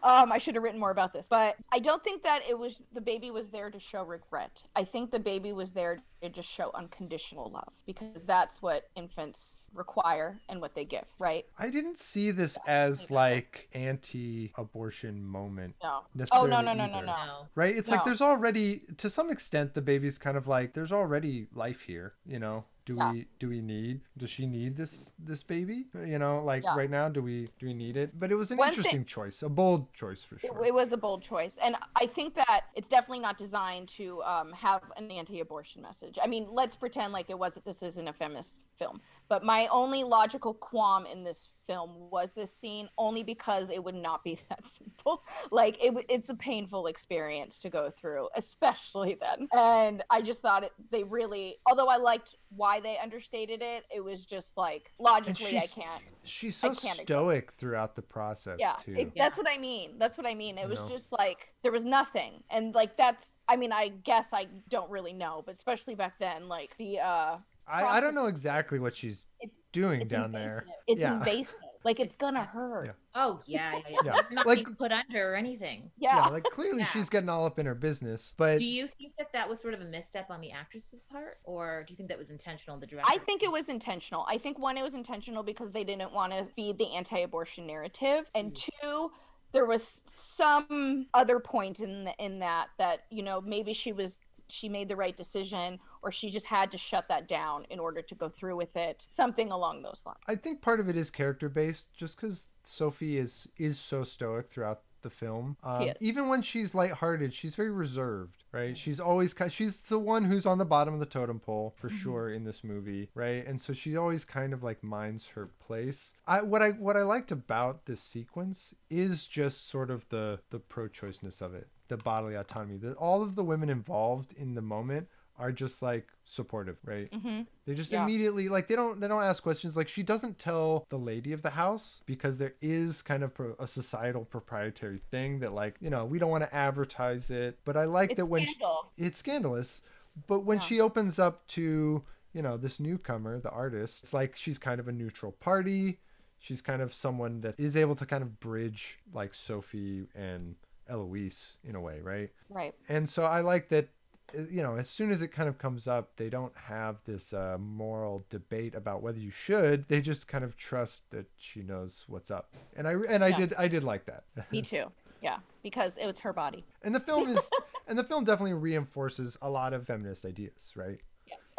um, 0.04 0.32
I 0.32 0.38
should 0.38 0.56
have 0.56 0.64
written 0.64 0.80
more 0.80 0.92
about 0.92 1.14
this, 1.14 1.28
but 1.30 1.56
I 1.72 1.80
don't 1.80 2.04
think 2.04 2.24
that 2.24 2.42
it 2.48 2.58
was 2.58 2.84
the 2.94 3.02
baby 3.02 3.32
was 3.32 3.50
there 3.50 3.70
to 3.70 3.80
show 3.80 4.04
regret. 4.04 4.64
I 4.76 4.84
think 4.84 5.12
the 5.12 5.20
baby 5.20 5.54
was 5.54 5.72
there 5.72 6.00
to 6.22 6.30
just 6.30 6.50
show 6.50 6.72
unconditional 6.74 7.52
love 7.52 7.72
because 7.86 8.24
that's 8.26 8.62
what 8.62 8.90
infants 8.96 9.68
require 9.74 10.40
and 10.50 10.62
what 10.62 10.76
they 10.76 10.86
give, 10.86 11.06
right? 11.20 11.46
I 11.60 11.70
didn't 11.70 12.00
see 12.00 12.32
this 12.32 12.58
as 12.68 13.12
like 13.12 13.70
anti-abortion 13.74 15.26
moment. 15.26 15.76
No. 15.84 16.02
Oh 16.32 16.46
no 16.46 16.62
no 16.62 16.74
no 16.74 16.86
no 16.86 16.98
either. 16.98 17.06
no. 17.06 17.26
No. 17.26 17.48
Right? 17.56 17.76
It's 17.76 17.90
like 17.90 18.04
there's 18.04 18.22
already 18.22 18.82
to 18.98 19.10
some 19.10 19.30
extent 19.30 19.74
the 19.74 19.82
baby's 19.82 20.18
kind 20.18 20.38
of 20.38 20.48
like 20.48 20.74
there's 20.74 20.92
already 20.92 21.48
life 21.54 21.82
here, 21.82 22.14
you 22.26 22.40
know. 22.40 22.66
Do 22.88 22.96
Yeah. 22.96 23.12
we 23.12 23.28
do 23.38 23.50
we 23.50 23.60
need 23.62 24.00
does 24.18 24.30
she 24.30 24.48
need 24.48 24.78
this 24.78 25.12
this 25.20 25.44
baby? 25.44 25.88
You 25.94 26.20
know, 26.20 26.42
like 26.42 26.64
Yeah. 26.64 26.74
right 26.82 26.90
now 26.90 27.10
do 27.10 27.22
we 27.22 27.50
do 27.60 27.66
we 27.66 27.74
need 27.74 27.98
it? 27.98 28.18
But 28.18 28.32
it 28.32 28.36
was 28.36 28.50
an 28.50 28.58
One 28.58 28.70
thing- 28.70 28.78
interesting 28.78 29.04
choice, 29.04 29.44
a 29.44 29.50
bold 29.50 29.94
choice 29.94 30.24
for 30.24 30.40
sure. 30.40 30.66
It 30.66 30.74
was 30.74 30.94
a 30.94 30.98
bold 30.98 31.22
choice, 31.22 31.58
and 31.58 31.76
I 31.98 32.06
think 32.08 32.34
that 32.36 32.62
it's 32.76 32.88
definitely 32.88 33.20
not 33.20 33.38
designed 33.38 33.90
to 34.00 34.24
um, 34.24 34.54
have 34.54 34.84
an 34.96 35.12
anti-abortion 35.12 35.82
message. 35.82 36.18
I 36.24 36.28
mean, 36.28 36.48
let's 36.50 36.78
pretend 36.78 37.12
like 37.12 37.30
it 37.30 37.38
wasn't. 37.38 37.66
This 37.66 37.84
isn't 37.84 38.08
a 38.08 38.14
feminist 38.14 38.60
film, 38.78 39.02
but 39.30 39.44
my 39.44 39.68
only 39.68 40.04
logical 40.04 40.54
qualm 40.54 41.06
in 41.06 41.24
this 41.24 41.50
film 41.66 42.10
was 42.10 42.32
this 42.34 42.54
scene 42.56 42.88
only 42.98 43.24
because 43.24 43.70
it 43.70 43.84
would 43.84 43.96
not 43.96 44.24
be 44.24 44.38
that 44.50 44.66
simple. 44.66 45.22
Like 45.52 45.78
it, 45.84 45.88
w- 45.90 46.06
it's 46.10 46.30
a 46.30 46.36
painful 46.36 46.88
experience 46.88 47.60
to 47.60 47.70
go 47.70 47.90
through, 47.90 48.30
especially 48.36 49.18
then. 49.20 49.50
And 49.54 50.04
I 50.10 50.22
just 50.22 50.42
thought 50.42 50.64
it. 50.64 50.72
They 50.92 51.04
really, 51.04 51.58
although 51.70 51.88
I 51.88 51.98
liked 51.98 52.36
why 52.50 52.80
they 52.80 52.98
understated 52.98 53.62
it, 53.62 53.84
it 53.94 54.02
was 54.02 54.26
just 54.26 54.56
like 54.58 54.92
logically 55.00 55.58
I 55.58 55.66
can't. 55.68 56.02
She's 56.24 56.56
so 56.56 56.68
can't 56.70 56.78
accept 56.80 57.02
stoic 57.08 57.52
throughout 57.54 57.96
the 57.96 58.02
process 58.02 58.58
Yeah, 58.60 58.74
too. 58.80 58.96
it- 58.98 59.14
that's 59.18 59.38
what 59.38 59.48
I 59.50 59.58
mean. 59.58 59.98
That's 59.98 60.18
what 60.18 60.28
I 60.28 60.36
mean. 60.36 60.58
It 60.58 60.64
You 60.64 60.68
was 60.70 60.80
know? 60.82 60.88
just 60.90 61.12
like 61.12 61.54
there 61.64 61.72
was 61.72 61.84
nothing, 61.84 62.44
and 62.50 62.74
like 62.74 62.96
that's. 62.96 63.34
I 63.50 63.56
mean, 63.58 63.72
I 63.72 63.90
guess 63.90 64.30
I 64.34 64.48
don't 64.70 64.90
really 64.90 65.14
know, 65.14 65.42
but 65.46 65.56
especially 65.56 65.96
back 65.96 66.20
then, 66.20 66.48
like 66.50 66.76
the 66.78 67.00
uh, 67.00 67.38
I, 67.68 67.98
I 67.98 68.02
don't 68.02 68.16
know 68.16 68.28
exactly 68.28 68.80
what 68.80 68.96
she's 68.96 69.28
It- 69.40 69.52
doing 69.72 70.02
it's 70.02 70.10
down 70.10 70.32
there. 70.32 70.66
It's 70.88 71.02
Yeah. 71.02 71.18
invasive. 71.18 71.56
Like 71.84 72.00
it's 72.00 72.16
gonna 72.16 72.44
hurt. 72.44 72.88
Yeah. 72.88 72.92
Oh 73.16 73.40
yeah, 73.46 73.74
yeah, 73.76 73.82
yeah. 73.90 73.98
Yeah. 74.16 74.22
Not 74.32 74.46
Like- 74.46 74.66
being 74.66 74.76
put 74.76 74.92
under 74.92 75.34
or 75.34 75.36
anything. 75.36 75.92
Yeah. 75.98 76.16
Yeah, 76.16 76.28
like 76.28 76.44
clearly 76.44 76.80
Yeah. 76.80 76.86
she's 76.86 77.08
getting 77.10 77.30
all 77.30 77.46
up 77.46 77.60
in 77.60 77.66
her 77.66 77.76
business, 77.76 78.34
but 78.38 78.60
Do 78.60 78.66
you 78.66 78.88
think 78.88 79.14
that 79.18 79.32
that 79.34 79.48
was 79.48 79.60
sort 79.60 79.74
of 79.74 79.82
a 79.82 79.86
misstep 79.86 80.30
on 80.30 80.42
the 80.42 80.52
actress's 80.52 81.02
part, 81.10 81.38
or 81.44 81.84
do 81.88 81.94
you 81.94 81.96
think 81.96 82.10
that 82.10 82.18
was 82.18 82.30
intentional? 82.30 82.78
The 82.78 82.88
director. 82.88 83.10
I 83.14 83.20
think 83.20 83.44
it 83.44 83.52
was 83.52 83.70
intentional. 83.70 84.26
I 84.28 84.38
think 84.38 84.60
one, 84.60 84.78
it 84.78 84.84
was 84.84 84.94
intentional 84.94 85.44
because 85.44 85.72
they 85.72 85.84
didn't 85.84 86.12
want 86.12 86.34
to 86.34 86.46
feed 86.46 86.78
the 86.78 86.94
anti-abortion 86.94 87.68
narrative, 87.68 88.26
and 88.36 88.54
mm. 88.54 88.70
two, 88.82 89.12
there 89.54 89.66
was 89.66 90.02
some 90.16 91.08
other 91.14 91.40
point 91.40 91.80
in 91.80 92.06
the, 92.06 92.14
in 92.18 92.40
that 92.40 92.68
that 92.78 93.04
you 93.10 93.24
know 93.24 93.40
maybe 93.40 93.74
she 93.74 93.94
was 93.94 94.18
she 94.50 94.70
made 94.70 94.90
the 94.90 94.96
right 94.96 95.18
decision 95.18 95.80
or 96.02 96.12
she 96.12 96.30
just 96.30 96.46
had 96.46 96.72
to 96.72 96.78
shut 96.78 97.08
that 97.08 97.28
down 97.28 97.66
in 97.70 97.80
order 97.80 98.02
to 98.02 98.16
go 98.16 98.30
through 98.30 98.56
with 98.56 98.76
it 98.76 99.06
something 99.10 99.52
along 99.52 99.82
those 99.82 100.04
lines 100.06 100.18
I 100.28 100.36
think 100.36 100.62
part 100.62 100.80
of 100.80 100.90
it 100.90 100.96
is 100.96 101.10
character 101.10 101.50
based, 101.50 101.94
just 101.94 102.16
because 102.16 102.50
Sophie 102.64 103.18
is 103.18 103.48
is 103.58 103.80
so 103.80 104.04
stoic 104.04 104.50
throughout 104.50 104.82
the 105.02 105.10
film. 105.10 105.58
Um, 105.64 105.92
even 106.00 106.28
when 106.28 106.42
she's 106.42 106.74
lighthearted, 106.74 107.34
she's 107.34 107.56
very 107.56 107.70
reserved, 107.70 108.44
right? 108.52 108.76
She's 108.76 109.00
always 109.00 109.34
ki- 109.34 109.50
she's 109.50 109.80
the 109.80 110.00
one 110.00 110.26
who's 110.26 110.46
on 110.46 110.58
the 110.58 110.66
bottom 110.66 110.94
of 110.94 111.00
the 111.00 111.06
totem 111.06 111.40
pole 111.40 111.74
for 111.78 111.90
sure 111.90 112.30
in 112.30 112.44
this 112.44 112.64
movie, 112.64 113.10
right? 113.14 113.46
And 113.46 113.62
so 113.62 113.74
she 113.74 113.96
always 113.96 114.26
kind 114.26 114.54
of 114.54 114.64
like 114.64 114.84
minds 114.84 115.30
her 115.30 115.48
place. 115.60 116.14
I 116.26 116.42
what 116.42 116.62
I 116.62 116.72
what 116.72 116.98
I 116.98 117.04
liked 117.04 117.32
about 117.32 117.86
this 117.86 118.02
sequence 118.02 118.74
is 118.90 119.28
just 119.28 119.70
sort 119.70 119.90
of 119.92 120.10
the 120.10 120.40
the 120.50 120.60
pro-choiceness 120.60 121.42
of 121.42 121.54
it, 121.54 121.68
the 121.88 121.98
bodily 121.98 122.36
autonomy. 122.36 122.78
That 122.78 122.96
all 122.98 123.22
of 123.22 123.36
the 123.36 123.44
women 123.44 123.70
involved 123.70 124.34
in 124.38 124.56
the 124.56 124.62
moment 124.62 125.08
are 125.40 125.52
just 125.52 125.84
like 125.84 126.08
supportive, 126.26 126.78
right? 126.84 127.12
mm-hmm. 127.12 127.42
They 127.66 127.76
just 127.76 127.92
Yeah. 127.92 128.04
immediately 128.04 128.50
like 128.50 128.68
they 128.68 128.76
don't 128.76 129.00
they 129.00 129.08
don't 129.08 129.22
ask 129.22 129.44
questions. 129.44 129.78
Like 129.78 129.88
she 129.88 130.02
doesn't 130.04 130.40
tell 130.40 130.86
the 130.90 130.98
lady 130.98 131.32
of 131.32 131.44
the 131.44 131.52
house 131.52 132.02
because 132.08 132.40
there 132.40 132.56
is 132.62 133.02
kind 133.04 133.24
of 133.24 133.34
pro- 133.36 133.56
a 133.60 133.68
societal 133.68 134.26
proprietary 134.26 135.00
thing 135.12 135.40
that 135.40 135.54
like 135.54 135.76
you 135.80 135.90
know 135.92 136.06
we 136.06 136.18
don't 136.20 136.32
want 136.32 136.44
to 136.44 136.56
advertise 136.56 137.30
it. 137.30 137.60
But 137.66 137.78
I 137.78 137.86
like 137.86 138.12
it's 138.12 138.18
that 138.18 138.26
when 138.26 138.46
she, 138.46 138.56
it's 138.98 139.20
scandalous. 139.20 139.82
But 140.26 140.40
when 140.40 140.58
Yeah. 140.58 140.64
she 140.64 140.82
opens 140.82 141.20
up 141.20 141.46
to 141.50 142.04
you 142.34 142.42
know 142.42 142.58
this 142.58 142.80
newcomer, 142.80 143.40
the 143.40 143.52
artist, 143.52 144.04
it's 144.04 144.14
like 144.16 144.36
she's 144.36 144.58
kind 144.58 144.80
of 144.80 144.88
a 144.88 144.92
neutral 144.92 145.32
party. 145.34 146.00
She's 146.40 146.62
kind 146.62 146.82
of 146.82 146.94
someone 146.94 147.42
that 147.42 147.60
is 147.60 147.76
able 147.78 147.96
to 147.96 148.06
kind 148.08 148.22
of 148.24 148.40
bridge 148.40 149.00
like 149.14 149.34
Sophie 149.36 150.08
and 150.16 150.56
Eloise 150.90 151.58
in 151.64 151.76
a 151.76 151.82
way, 151.82 152.00
right? 152.02 152.30
right 152.50 152.74
And 152.90 153.08
so 153.10 153.26
I 153.26 153.42
like 153.42 153.70
that 153.70 153.90
uh, 154.38 154.42
you 154.50 154.62
know, 154.62 154.76
as 154.76 154.90
soon 154.90 155.10
as 155.10 155.22
it 155.22 155.30
kind 155.30 155.48
of 155.48 155.58
comes 155.58 155.88
up, 155.88 156.18
they 156.18 156.30
don't 156.30 156.56
have 156.56 156.98
this 157.06 157.34
uh, 157.34 157.58
moral 157.60 158.26
debate 158.30 158.76
about 158.76 159.02
whether 159.02 159.20
you 159.20 159.32
should. 159.32 159.88
They 159.88 160.02
just 160.02 160.28
kind 160.28 160.44
of 160.44 160.58
trust 160.58 161.10
that 161.12 161.28
she 161.38 161.62
knows 161.62 162.06
what's 162.08 162.30
up, 162.30 162.50
and 162.76 162.88
I 162.88 162.94
and 163.10 163.24
I 163.24 163.30
Yeah. 163.30 163.38
did 163.38 163.54
I 163.58 163.68
did 163.68 163.84
like 163.84 164.06
that. 164.06 164.26
Me 164.52 164.62
too. 164.62 164.92
Yeah, 165.22 165.38
because 165.64 165.98
it 165.98 166.06
was 166.06 166.20
her 166.20 166.34
body. 166.34 166.66
And 166.84 166.94
the 166.94 167.00
film 167.00 167.28
is, 167.28 167.50
and 167.88 167.98
the 167.98 168.04
film 168.04 168.24
definitely 168.24 168.54
reinforces 168.54 169.38
a 169.42 169.50
lot 169.50 169.74
of 169.74 169.88
feminist 169.88 170.26
ideas, 170.26 170.74
right? 170.76 171.00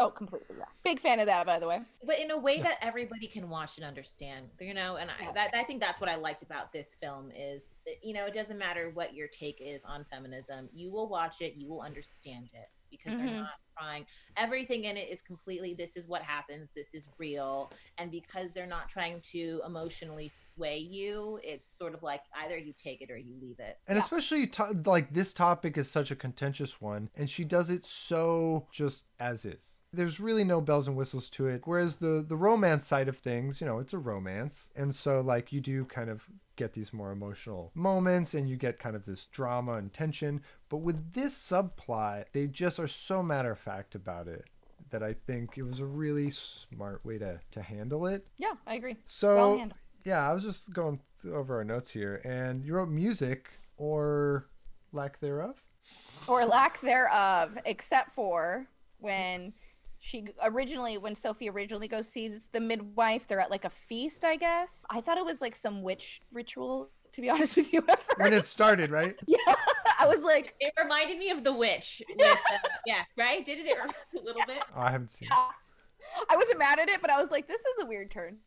Oh, 0.00 0.10
completely. 0.10 0.56
Yeah. 0.58 0.64
Big 0.84 1.00
fan 1.00 1.18
of 1.18 1.26
that, 1.26 1.44
by 1.44 1.58
the 1.58 1.66
way. 1.66 1.80
but 2.06 2.18
in 2.20 2.30
a 2.30 2.38
way 2.38 2.60
that 2.62 2.78
everybody 2.82 3.26
can 3.26 3.48
watch 3.50 3.76
and 3.78 3.84
understand 3.84 4.46
you 4.60 4.72
know 4.74 4.96
and 4.96 5.10
I, 5.10 5.32
that, 5.32 5.50
I 5.54 5.64
think 5.64 5.80
that's 5.80 6.00
what 6.00 6.08
i 6.08 6.14
liked 6.16 6.42
about 6.42 6.72
this 6.72 6.94
film 7.00 7.30
is 7.36 7.62
you 8.02 8.14
know 8.14 8.26
it 8.26 8.34
doesn't 8.34 8.58
matter 8.58 8.90
what 8.94 9.14
your 9.14 9.28
take 9.28 9.60
is 9.60 9.84
on 9.84 10.04
feminism 10.10 10.68
you 10.72 10.90
will 10.90 11.08
watch 11.08 11.40
it 11.40 11.54
you 11.56 11.68
will 11.68 11.80
understand 11.82 12.48
it 12.54 12.68
because 12.90 13.12
Mhm. 13.14 13.18
they're 13.18 13.40
not 13.40 13.58
trying 13.78 14.06
everything 14.36 14.84
in 14.84 14.96
it 14.96 15.08
is 15.08 15.22
completely 15.22 15.74
this 15.74 15.96
is 15.96 16.06
what 16.08 16.22
happens 16.22 16.72
this 16.72 16.94
is 16.94 17.08
real 17.18 17.70
and 17.98 18.10
because 18.10 18.52
they're 18.52 18.66
not 18.66 18.88
trying 18.88 19.20
to 19.20 19.60
emotionally 19.64 20.28
sway 20.28 20.78
you 20.78 21.38
it's 21.44 21.68
sort 21.70 21.94
of 21.94 22.02
like 22.02 22.22
either 22.42 22.56
you 22.56 22.72
take 22.72 23.00
it 23.02 23.10
or 23.10 23.16
you 23.16 23.34
leave 23.40 23.58
it 23.60 23.78
And 23.86 23.98
especially 23.98 24.46
to- 24.48 24.82
like 24.84 25.12
this 25.12 25.32
topic 25.32 25.76
is 25.76 25.90
such 25.90 26.10
a 26.10 26.16
contentious 26.16 26.80
one, 26.80 27.08
and 27.14 27.28
she 27.30 27.44
does 27.44 27.70
it 27.70 27.84
so 27.84 28.66
just 28.72 29.04
as 29.20 29.44
is. 29.44 29.80
There's 29.92 30.18
really 30.20 30.44
no 30.44 30.60
bells 30.60 30.86
and 30.88 30.96
whistles 30.96 31.28
to 31.30 31.46
it. 31.46 31.62
Whereas 31.64 31.96
the 31.96 32.24
the 32.26 32.36
romance 32.36 32.86
side 32.86 33.08
of 33.08 33.18
things, 33.18 33.60
you 33.60 33.66
know, 33.66 33.78
it's 33.78 33.94
a 33.94 33.98
romance, 33.98 34.70
and 34.76 34.94
so 34.94 35.20
like 35.20 35.52
you 35.52 35.60
do 35.60 35.84
kind 35.84 36.10
of 36.10 36.26
get 36.58 36.74
these 36.74 36.92
more 36.92 37.10
emotional 37.12 37.70
moments, 37.74 38.34
and 38.34 38.50
you 38.50 38.56
get 38.56 38.78
kind 38.78 38.94
of 38.94 39.06
this 39.06 39.26
drama 39.28 39.74
and 39.74 39.92
tension. 39.92 40.42
But 40.68 40.78
with 40.78 41.14
this 41.14 41.34
subplot, 41.34 42.26
they 42.34 42.46
just 42.48 42.78
are 42.78 42.86
so 42.86 43.22
matter 43.22 43.52
of 43.52 43.58
fact 43.58 43.94
about 43.94 44.28
it 44.28 44.44
that 44.90 45.02
I 45.02 45.14
think 45.14 45.56
it 45.56 45.62
was 45.62 45.80
a 45.80 45.86
really 45.86 46.28
smart 46.30 47.04
way 47.04 47.16
to 47.18 47.40
to 47.52 47.62
handle 47.62 48.06
it. 48.06 48.26
Yeah, 48.36 48.54
I 48.66 48.74
agree. 48.74 48.96
So 49.06 49.34
Well 49.34 49.70
yeah, 50.04 50.28
I 50.30 50.32
was 50.34 50.42
just 50.42 50.72
going 50.72 51.00
over 51.30 51.56
our 51.56 51.64
notes 51.64 51.90
here, 51.90 52.20
and 52.24 52.64
you 52.64 52.74
wrote 52.74 52.88
music 52.88 53.58
or 53.76 54.48
lack 54.92 55.20
thereof. 55.20 55.62
or 56.26 56.44
lack 56.46 56.80
thereof, 56.80 57.58
except 57.66 58.12
for 58.12 58.66
when 59.00 59.52
she 59.98 60.26
originally, 60.42 60.96
when 60.98 61.14
Sophie 61.14 61.48
originally 61.50 61.88
goes 61.88 62.08
sees 62.08 62.48
the 62.52 62.60
midwife, 62.60 63.26
they're 63.26 63.40
at 63.40 63.50
like 63.50 63.64
a 63.64 63.70
feast, 63.70 64.24
I 64.24 64.36
guess. 64.36 64.84
I 64.90 65.00
thought 65.00 65.18
it 65.18 65.24
was 65.24 65.40
like 65.40 65.56
some 65.56 65.82
witch 65.82 66.20
ritual, 66.32 66.90
to 67.12 67.20
be 67.20 67.28
honest 67.34 67.56
with 67.56 67.72
you. 67.72 67.84
When 68.16 68.32
it 68.32 68.46
started, 68.46 68.90
right? 68.90 69.16
yeah, 69.26 69.36
I 69.98 70.06
was 70.06 70.20
like, 70.20 70.54
it 70.60 70.72
reminded 70.80 71.18
me 71.18 71.30
of 71.30 71.42
the 71.44 71.52
witch 71.52 72.00
with, 72.16 72.26
uh, 72.26 72.36
yeah 72.86 73.02
right 73.16 73.44
didn't 73.44 73.66
it 73.66 73.76
a 73.78 74.22
little 74.24 74.42
bit 74.46 74.62
Oh, 74.76 74.80
I 74.80 74.90
haven't 74.90 75.10
seen. 75.10 75.26
It. 75.28 75.34
ah. 75.34 75.54
I 76.30 76.36
wasn't 76.36 76.58
mad 76.58 76.78
at 76.78 76.88
it, 76.88 77.00
but 77.02 77.10
I 77.10 77.20
was 77.20 77.30
like, 77.30 77.46
this 77.48 77.60
is 77.60 77.82
a 77.82 77.86
weird 77.86 78.10
turn. 78.10 78.38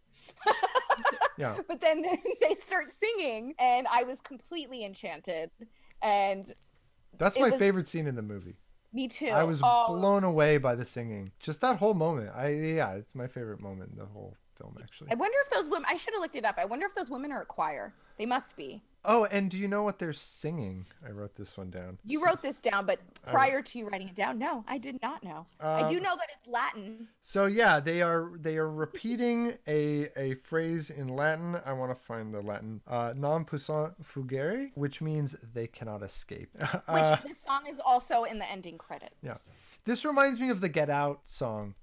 Yeah, 1.38 1.58
But 1.68 1.80
then 1.82 2.02
they 2.41 2.56
start 2.56 2.91
singing, 2.91 3.54
and 3.60 3.88
I 3.91 4.04
was 4.04 4.20
completely 4.22 4.84
enchanted. 4.86 5.49
And 6.02 6.52
that's 7.18 7.38
my 7.39 7.49
was- 7.49 7.60
favorite 7.60 7.88
scene 7.88 8.08
in 8.08 8.16
the 8.16 8.22
movie. 8.22 8.58
Me 8.94 9.08
too. 9.08 9.28
I 9.28 9.44
was 9.44 9.62
Oh, 9.64 9.96
blown 9.98 10.24
away 10.24 10.58
by 10.58 10.76
the 10.76 10.86
singing. 10.86 11.32
Just 11.39 11.62
that 11.62 11.78
whole 11.78 11.94
moment. 11.94 12.32
I 12.36 12.50
yeah, 12.50 12.94
it's 12.94 13.16
my 13.16 13.28
favorite 13.28 13.60
moment 13.60 13.92
in 13.92 13.98
the 13.98 14.06
whole 14.06 14.36
film 14.58 14.78
actually. 14.82 15.12
I 15.12 15.16
wonder 15.16 15.38
if 15.46 15.50
those 15.52 15.70
women. 15.70 15.86
I 15.89 15.98
should 15.98 16.14
have 16.14 16.22
looked 16.22 16.36
it 16.36 16.46
up. 16.46 16.56
I 16.58 16.66
wonder 16.66 16.86
if 16.86 16.96
those 16.96 17.10
women 17.10 17.32
are 17.32 17.42
a 17.42 17.46
choir. 17.46 17.94
They 18.18 18.26
must 18.26 18.56
be. 18.56 18.82
Oh, 19.04 19.26
and 19.32 19.49
do 19.49 19.58
you 19.58 19.68
know 19.68 19.82
what 19.84 19.97
they're 19.99 20.14
singing? 20.14 20.86
I 21.06 21.12
wrote 21.12 21.36
this 21.36 21.58
one 21.58 21.70
down. 21.72 21.97
You 22.06 22.24
wrote 22.24 22.41
this 22.41 22.60
down, 22.60 22.86
but 22.86 22.99
prior 23.26 23.62
to 23.62 23.80
you 23.80 23.88
writing 23.89 24.10
it 24.10 24.16
down, 24.16 24.38
no, 24.38 24.64
I 24.68 24.78
did 24.78 25.02
not 25.02 25.24
know. 25.24 25.47
I 25.60 25.88
do 25.89 25.97
Um, 25.97 26.04
know 26.04 26.16
that 26.16 26.28
it's 26.38 26.47
Latin. 26.47 27.08
So 27.22 27.45
yeah, 27.45 27.80
they 27.80 28.02
are 28.04 28.32
they 28.38 28.58
are 28.58 28.70
repeating 28.70 29.54
a 29.68 30.10
a 30.16 30.36
phrase 30.36 30.89
in 30.91 31.08
Latin. 31.08 31.60
I 31.66 31.74
want 31.74 31.91
to 31.91 31.95
find 32.04 32.34
the 32.34 32.41
Latin. 32.41 32.82
Uh, 32.88 33.14
non 33.16 33.43
puissant 33.45 34.02
fugere, 34.04 34.72
which 34.76 35.02
means 35.02 35.36
they 35.54 35.68
cannot 35.68 36.04
escape. 36.04 36.49
Which 36.60 36.72
Uh, 36.88 37.18
this 37.26 37.39
song 37.41 37.66
is 37.68 37.80
also 37.80 38.24
in 38.26 38.38
the 38.38 38.49
ending 38.52 38.78
credits. 38.78 39.16
yeah, 39.24 39.38
this 39.86 40.06
reminds 40.06 40.39
me 40.39 40.49
of 40.49 40.62
the 40.62 40.70
Get 40.70 40.89
Out 40.91 41.22
song, 41.24 41.74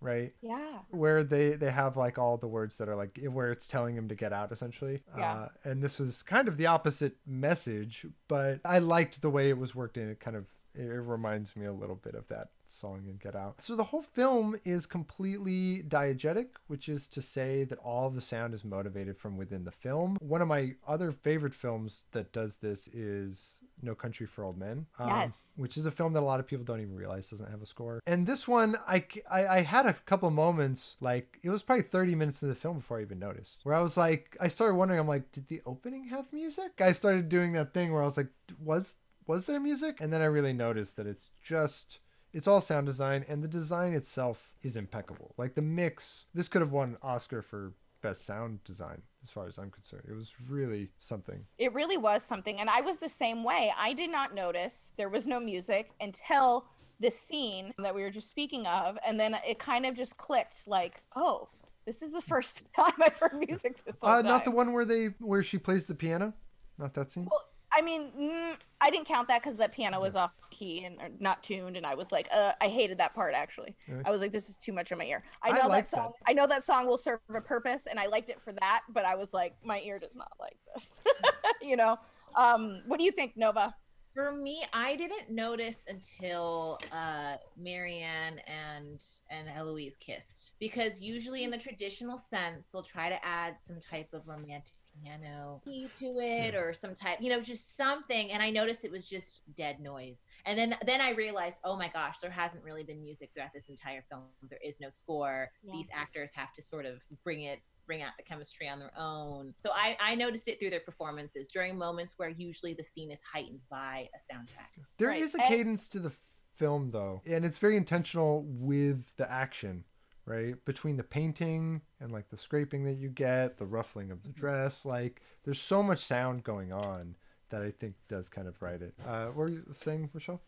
right? 0.00 0.32
Yeah. 0.42 0.78
Where 0.90 1.24
they 1.24 1.50
they 1.50 1.70
have 1.70 1.96
like 1.96 2.18
all 2.18 2.36
the 2.36 2.48
words 2.48 2.78
that 2.78 2.88
are 2.88 2.94
like 2.94 3.18
where 3.30 3.50
it's 3.50 3.66
telling 3.66 3.96
him 3.96 4.08
to 4.08 4.14
get 4.14 4.32
out 4.32 4.52
essentially. 4.52 5.02
Yeah. 5.16 5.32
Uh, 5.32 5.48
and 5.64 5.82
this 5.82 5.98
was 5.98 6.22
kind 6.22 6.48
of 6.48 6.56
the 6.56 6.66
opposite 6.66 7.16
message, 7.26 8.06
but 8.28 8.60
I 8.64 8.78
liked 8.78 9.22
the 9.22 9.30
way 9.30 9.48
it 9.48 9.58
was 9.58 9.74
worked 9.74 9.96
in. 9.96 10.08
It 10.08 10.20
kind 10.20 10.36
of 10.36 10.46
it 10.74 10.82
reminds 10.82 11.56
me 11.56 11.66
a 11.66 11.72
little 11.72 11.96
bit 11.96 12.14
of 12.14 12.26
that 12.28 12.48
song 12.74 13.04
in 13.08 13.16
Get 13.16 13.34
Out. 13.34 13.60
So 13.60 13.76
the 13.76 13.84
whole 13.84 14.02
film 14.02 14.56
is 14.64 14.86
completely 14.86 15.82
diegetic, 15.86 16.48
which 16.66 16.88
is 16.88 17.08
to 17.08 17.22
say 17.22 17.64
that 17.64 17.78
all 17.78 18.10
the 18.10 18.20
sound 18.20 18.54
is 18.54 18.64
motivated 18.64 19.16
from 19.18 19.36
within 19.36 19.64
the 19.64 19.70
film. 19.70 20.16
One 20.20 20.42
of 20.42 20.48
my 20.48 20.74
other 20.86 21.12
favorite 21.12 21.54
films 21.54 22.04
that 22.12 22.32
does 22.32 22.56
this 22.56 22.88
is 22.88 23.60
No 23.82 23.94
Country 23.94 24.26
for 24.26 24.44
Old 24.44 24.58
Men. 24.58 24.86
um, 24.98 25.08
Yes. 25.08 25.32
Which 25.56 25.76
is 25.76 25.86
a 25.86 25.92
film 25.92 26.14
that 26.14 26.20
a 26.20 26.26
lot 26.26 26.40
of 26.40 26.48
people 26.48 26.64
don't 26.64 26.80
even 26.80 26.96
realize 26.96 27.30
doesn't 27.30 27.48
have 27.48 27.62
a 27.62 27.66
score. 27.66 28.00
And 28.08 28.26
this 28.26 28.48
one, 28.48 28.74
I, 28.88 29.04
I, 29.30 29.46
I 29.46 29.60
had 29.62 29.86
a 29.86 29.92
couple 29.92 30.28
moments, 30.32 30.96
like, 31.00 31.38
it 31.44 31.48
was 31.50 31.62
probably 31.62 31.84
30 31.84 32.16
minutes 32.16 32.42
into 32.42 32.52
the 32.52 32.60
film 32.60 32.78
before 32.78 32.98
I 32.98 33.02
even 33.02 33.20
noticed, 33.20 33.60
where 33.62 33.76
I 33.76 33.80
was 33.80 33.96
like, 33.96 34.36
I 34.40 34.48
started 34.48 34.74
wondering, 34.74 34.98
I'm 34.98 35.06
like, 35.06 35.30
did 35.30 35.46
the 35.46 35.62
opening 35.64 36.08
have 36.08 36.32
music? 36.32 36.80
I 36.80 36.90
started 36.90 37.28
doing 37.28 37.52
that 37.52 37.72
thing 37.72 37.92
where 37.92 38.02
I 38.02 38.04
was 38.04 38.16
like, 38.16 38.30
was 38.58 38.96
was 39.26 39.46
there 39.46 39.60
music? 39.60 40.00
And 40.00 40.12
then 40.12 40.20
I 40.20 40.26
really 40.26 40.52
noticed 40.52 40.96
that 40.96 41.06
it's 41.06 41.30
just 41.42 41.98
it's 42.34 42.48
all 42.48 42.60
sound 42.60 42.86
design 42.86 43.24
and 43.28 43.42
the 43.42 43.48
design 43.48 43.94
itself 43.94 44.54
is 44.62 44.76
impeccable. 44.76 45.34
Like 45.38 45.54
the 45.54 45.62
mix, 45.62 46.26
this 46.34 46.48
could 46.48 46.60
have 46.60 46.72
won 46.72 46.98
Oscar 47.00 47.40
for 47.40 47.72
best 48.02 48.26
sound 48.26 48.62
design 48.64 49.02
as 49.22 49.30
far 49.30 49.46
as 49.46 49.56
I'm 49.56 49.70
concerned. 49.70 50.02
It 50.08 50.14
was 50.14 50.34
really 50.50 50.90
something. 50.98 51.46
It 51.58 51.72
really 51.72 51.96
was 51.96 52.22
something. 52.22 52.60
And 52.60 52.68
I 52.68 52.80
was 52.82 52.98
the 52.98 53.08
same 53.08 53.44
way. 53.44 53.72
I 53.78 53.94
did 53.94 54.10
not 54.10 54.34
notice 54.34 54.92
there 54.98 55.08
was 55.08 55.26
no 55.26 55.38
music 55.40 55.92
until 56.00 56.66
the 57.00 57.10
scene 57.10 57.72
that 57.78 57.94
we 57.94 58.02
were 58.02 58.10
just 58.10 58.30
speaking 58.30 58.66
of. 58.66 58.98
And 59.06 59.18
then 59.18 59.36
it 59.46 59.58
kind 59.58 59.86
of 59.86 59.94
just 59.94 60.16
clicked 60.16 60.66
like, 60.66 61.02
oh, 61.14 61.48
this 61.86 62.02
is 62.02 62.10
the 62.10 62.20
first 62.20 62.62
time 62.76 62.94
I've 63.00 63.16
heard 63.16 63.38
music 63.46 63.82
this 63.84 63.96
whole 64.00 64.10
Uh, 64.10 64.22
not 64.22 64.44
the 64.44 64.50
one 64.50 64.72
where 64.72 64.84
they 64.84 65.06
where 65.20 65.42
she 65.42 65.58
plays 65.58 65.86
the 65.86 65.94
piano. 65.94 66.34
Not 66.78 66.94
that 66.94 67.12
scene. 67.12 67.28
Well, 67.30 67.44
I 67.76 67.82
mean, 67.82 68.10
mm, 68.18 68.56
I 68.80 68.90
didn't 68.90 69.06
count 69.06 69.28
that 69.28 69.42
because 69.42 69.56
that 69.56 69.72
piano 69.72 70.00
was 70.00 70.14
off 70.14 70.32
key 70.50 70.84
and 70.84 71.00
or 71.00 71.08
not 71.18 71.42
tuned, 71.42 71.76
and 71.76 71.84
I 71.84 71.94
was 71.94 72.12
like, 72.12 72.28
uh, 72.32 72.52
I 72.60 72.68
hated 72.68 72.98
that 72.98 73.14
part 73.14 73.34
actually. 73.34 73.74
Really? 73.88 74.04
I 74.04 74.10
was 74.10 74.20
like, 74.20 74.32
this 74.32 74.48
is 74.48 74.56
too 74.56 74.72
much 74.72 74.92
in 74.92 74.98
my 74.98 75.04
ear. 75.04 75.24
I 75.42 75.50
I 75.50 75.62
know 75.62 75.68
like 75.68 75.84
that 75.84 75.96
song. 75.96 76.12
I 76.26 76.32
know 76.32 76.46
that 76.46 76.64
song 76.64 76.86
will 76.86 76.98
serve 76.98 77.20
a 77.34 77.40
purpose, 77.40 77.86
and 77.86 77.98
I 77.98 78.06
liked 78.06 78.30
it 78.30 78.40
for 78.40 78.52
that. 78.52 78.82
But 78.88 79.04
I 79.04 79.16
was 79.16 79.34
like, 79.34 79.56
my 79.64 79.80
ear 79.80 79.98
does 79.98 80.14
not 80.14 80.32
like 80.40 80.56
this. 80.74 81.00
you 81.62 81.76
know. 81.76 81.98
Um, 82.36 82.82
what 82.86 82.98
do 82.98 83.04
you 83.04 83.12
think, 83.12 83.36
Nova? 83.36 83.74
For 84.14 84.30
me, 84.30 84.64
I 84.72 84.94
didn't 84.94 85.30
notice 85.30 85.84
until 85.88 86.78
uh, 86.92 87.36
Marianne 87.56 88.40
and 88.46 89.02
and 89.30 89.48
Eloise 89.48 89.96
kissed 89.96 90.52
because 90.60 91.00
usually 91.00 91.42
in 91.42 91.50
the 91.50 91.58
traditional 91.58 92.16
sense 92.16 92.70
they'll 92.70 92.82
try 92.82 93.08
to 93.08 93.24
add 93.24 93.56
some 93.60 93.80
type 93.80 94.08
of 94.12 94.28
romantic 94.28 94.74
piano 95.02 95.60
key 95.64 95.88
to 95.98 96.18
it 96.20 96.54
or 96.54 96.72
some 96.72 96.94
type, 96.94 97.18
you 97.20 97.30
know, 97.30 97.40
just 97.40 97.76
something. 97.76 98.30
And 98.32 98.42
I 98.42 98.50
noticed 98.50 98.84
it 98.84 98.90
was 98.92 99.06
just 99.08 99.40
dead 99.56 99.80
noise. 99.80 100.22
And 100.46 100.58
then 100.58 100.76
then 100.86 101.00
I 101.00 101.10
realized, 101.10 101.60
oh 101.64 101.76
my 101.76 101.88
gosh, 101.88 102.18
there 102.20 102.30
hasn't 102.30 102.64
really 102.64 102.84
been 102.84 103.00
music 103.02 103.30
throughout 103.34 103.52
this 103.54 103.68
entire 103.68 104.02
film. 104.10 104.22
There 104.48 104.58
is 104.64 104.80
no 104.80 104.90
score. 104.90 105.50
Yeah. 105.62 105.72
These 105.74 105.88
actors 105.92 106.30
have 106.34 106.52
to 106.54 106.62
sort 106.62 106.86
of 106.86 107.02
bring 107.22 107.42
it 107.42 107.60
bring 107.86 108.00
out 108.02 108.12
the 108.16 108.22
chemistry 108.22 108.66
on 108.66 108.78
their 108.78 108.92
own. 108.98 109.52
So 109.58 109.70
I, 109.74 109.94
I 110.00 110.14
noticed 110.14 110.48
it 110.48 110.58
through 110.58 110.70
their 110.70 110.80
performances 110.80 111.48
during 111.48 111.76
moments 111.76 112.14
where 112.16 112.30
usually 112.30 112.72
the 112.72 112.82
scene 112.82 113.10
is 113.10 113.20
heightened 113.30 113.60
by 113.70 114.08
a 114.14 114.34
soundtrack. 114.34 114.82
There 114.96 115.12
is 115.12 115.34
Right, 115.34 115.42
a 115.42 115.46
and- 115.46 115.54
cadence 115.54 115.88
to 115.90 115.98
the 115.98 116.10
film 116.54 116.92
though, 116.92 117.20
and 117.28 117.44
it's 117.44 117.58
very 117.58 117.76
intentional 117.76 118.42
with 118.46 119.14
the 119.18 119.30
action, 119.30 119.84
right? 120.24 120.54
Between 120.64 120.96
the 120.96 121.04
painting 121.04 121.82
and 122.04 122.12
like 122.12 122.28
the 122.28 122.36
scraping 122.36 122.84
that 122.84 122.98
you 122.98 123.08
get, 123.08 123.56
the 123.56 123.64
ruffling 123.64 124.10
of 124.10 124.22
the 124.22 124.28
dress, 124.28 124.84
like 124.84 125.22
there's 125.42 125.60
so 125.60 125.82
much 125.82 126.00
sound 126.00 126.44
going 126.44 126.70
on 126.72 127.16
that 127.48 127.62
I 127.62 127.70
think 127.70 127.94
does 128.08 128.28
kind 128.28 128.46
of 128.46 128.60
write 128.60 128.82
it. 128.82 128.94
Uh, 129.04 129.26
what 129.26 129.36
were 129.36 129.48
you 129.48 129.64
saying, 129.72 130.10
Michelle? 130.12 130.42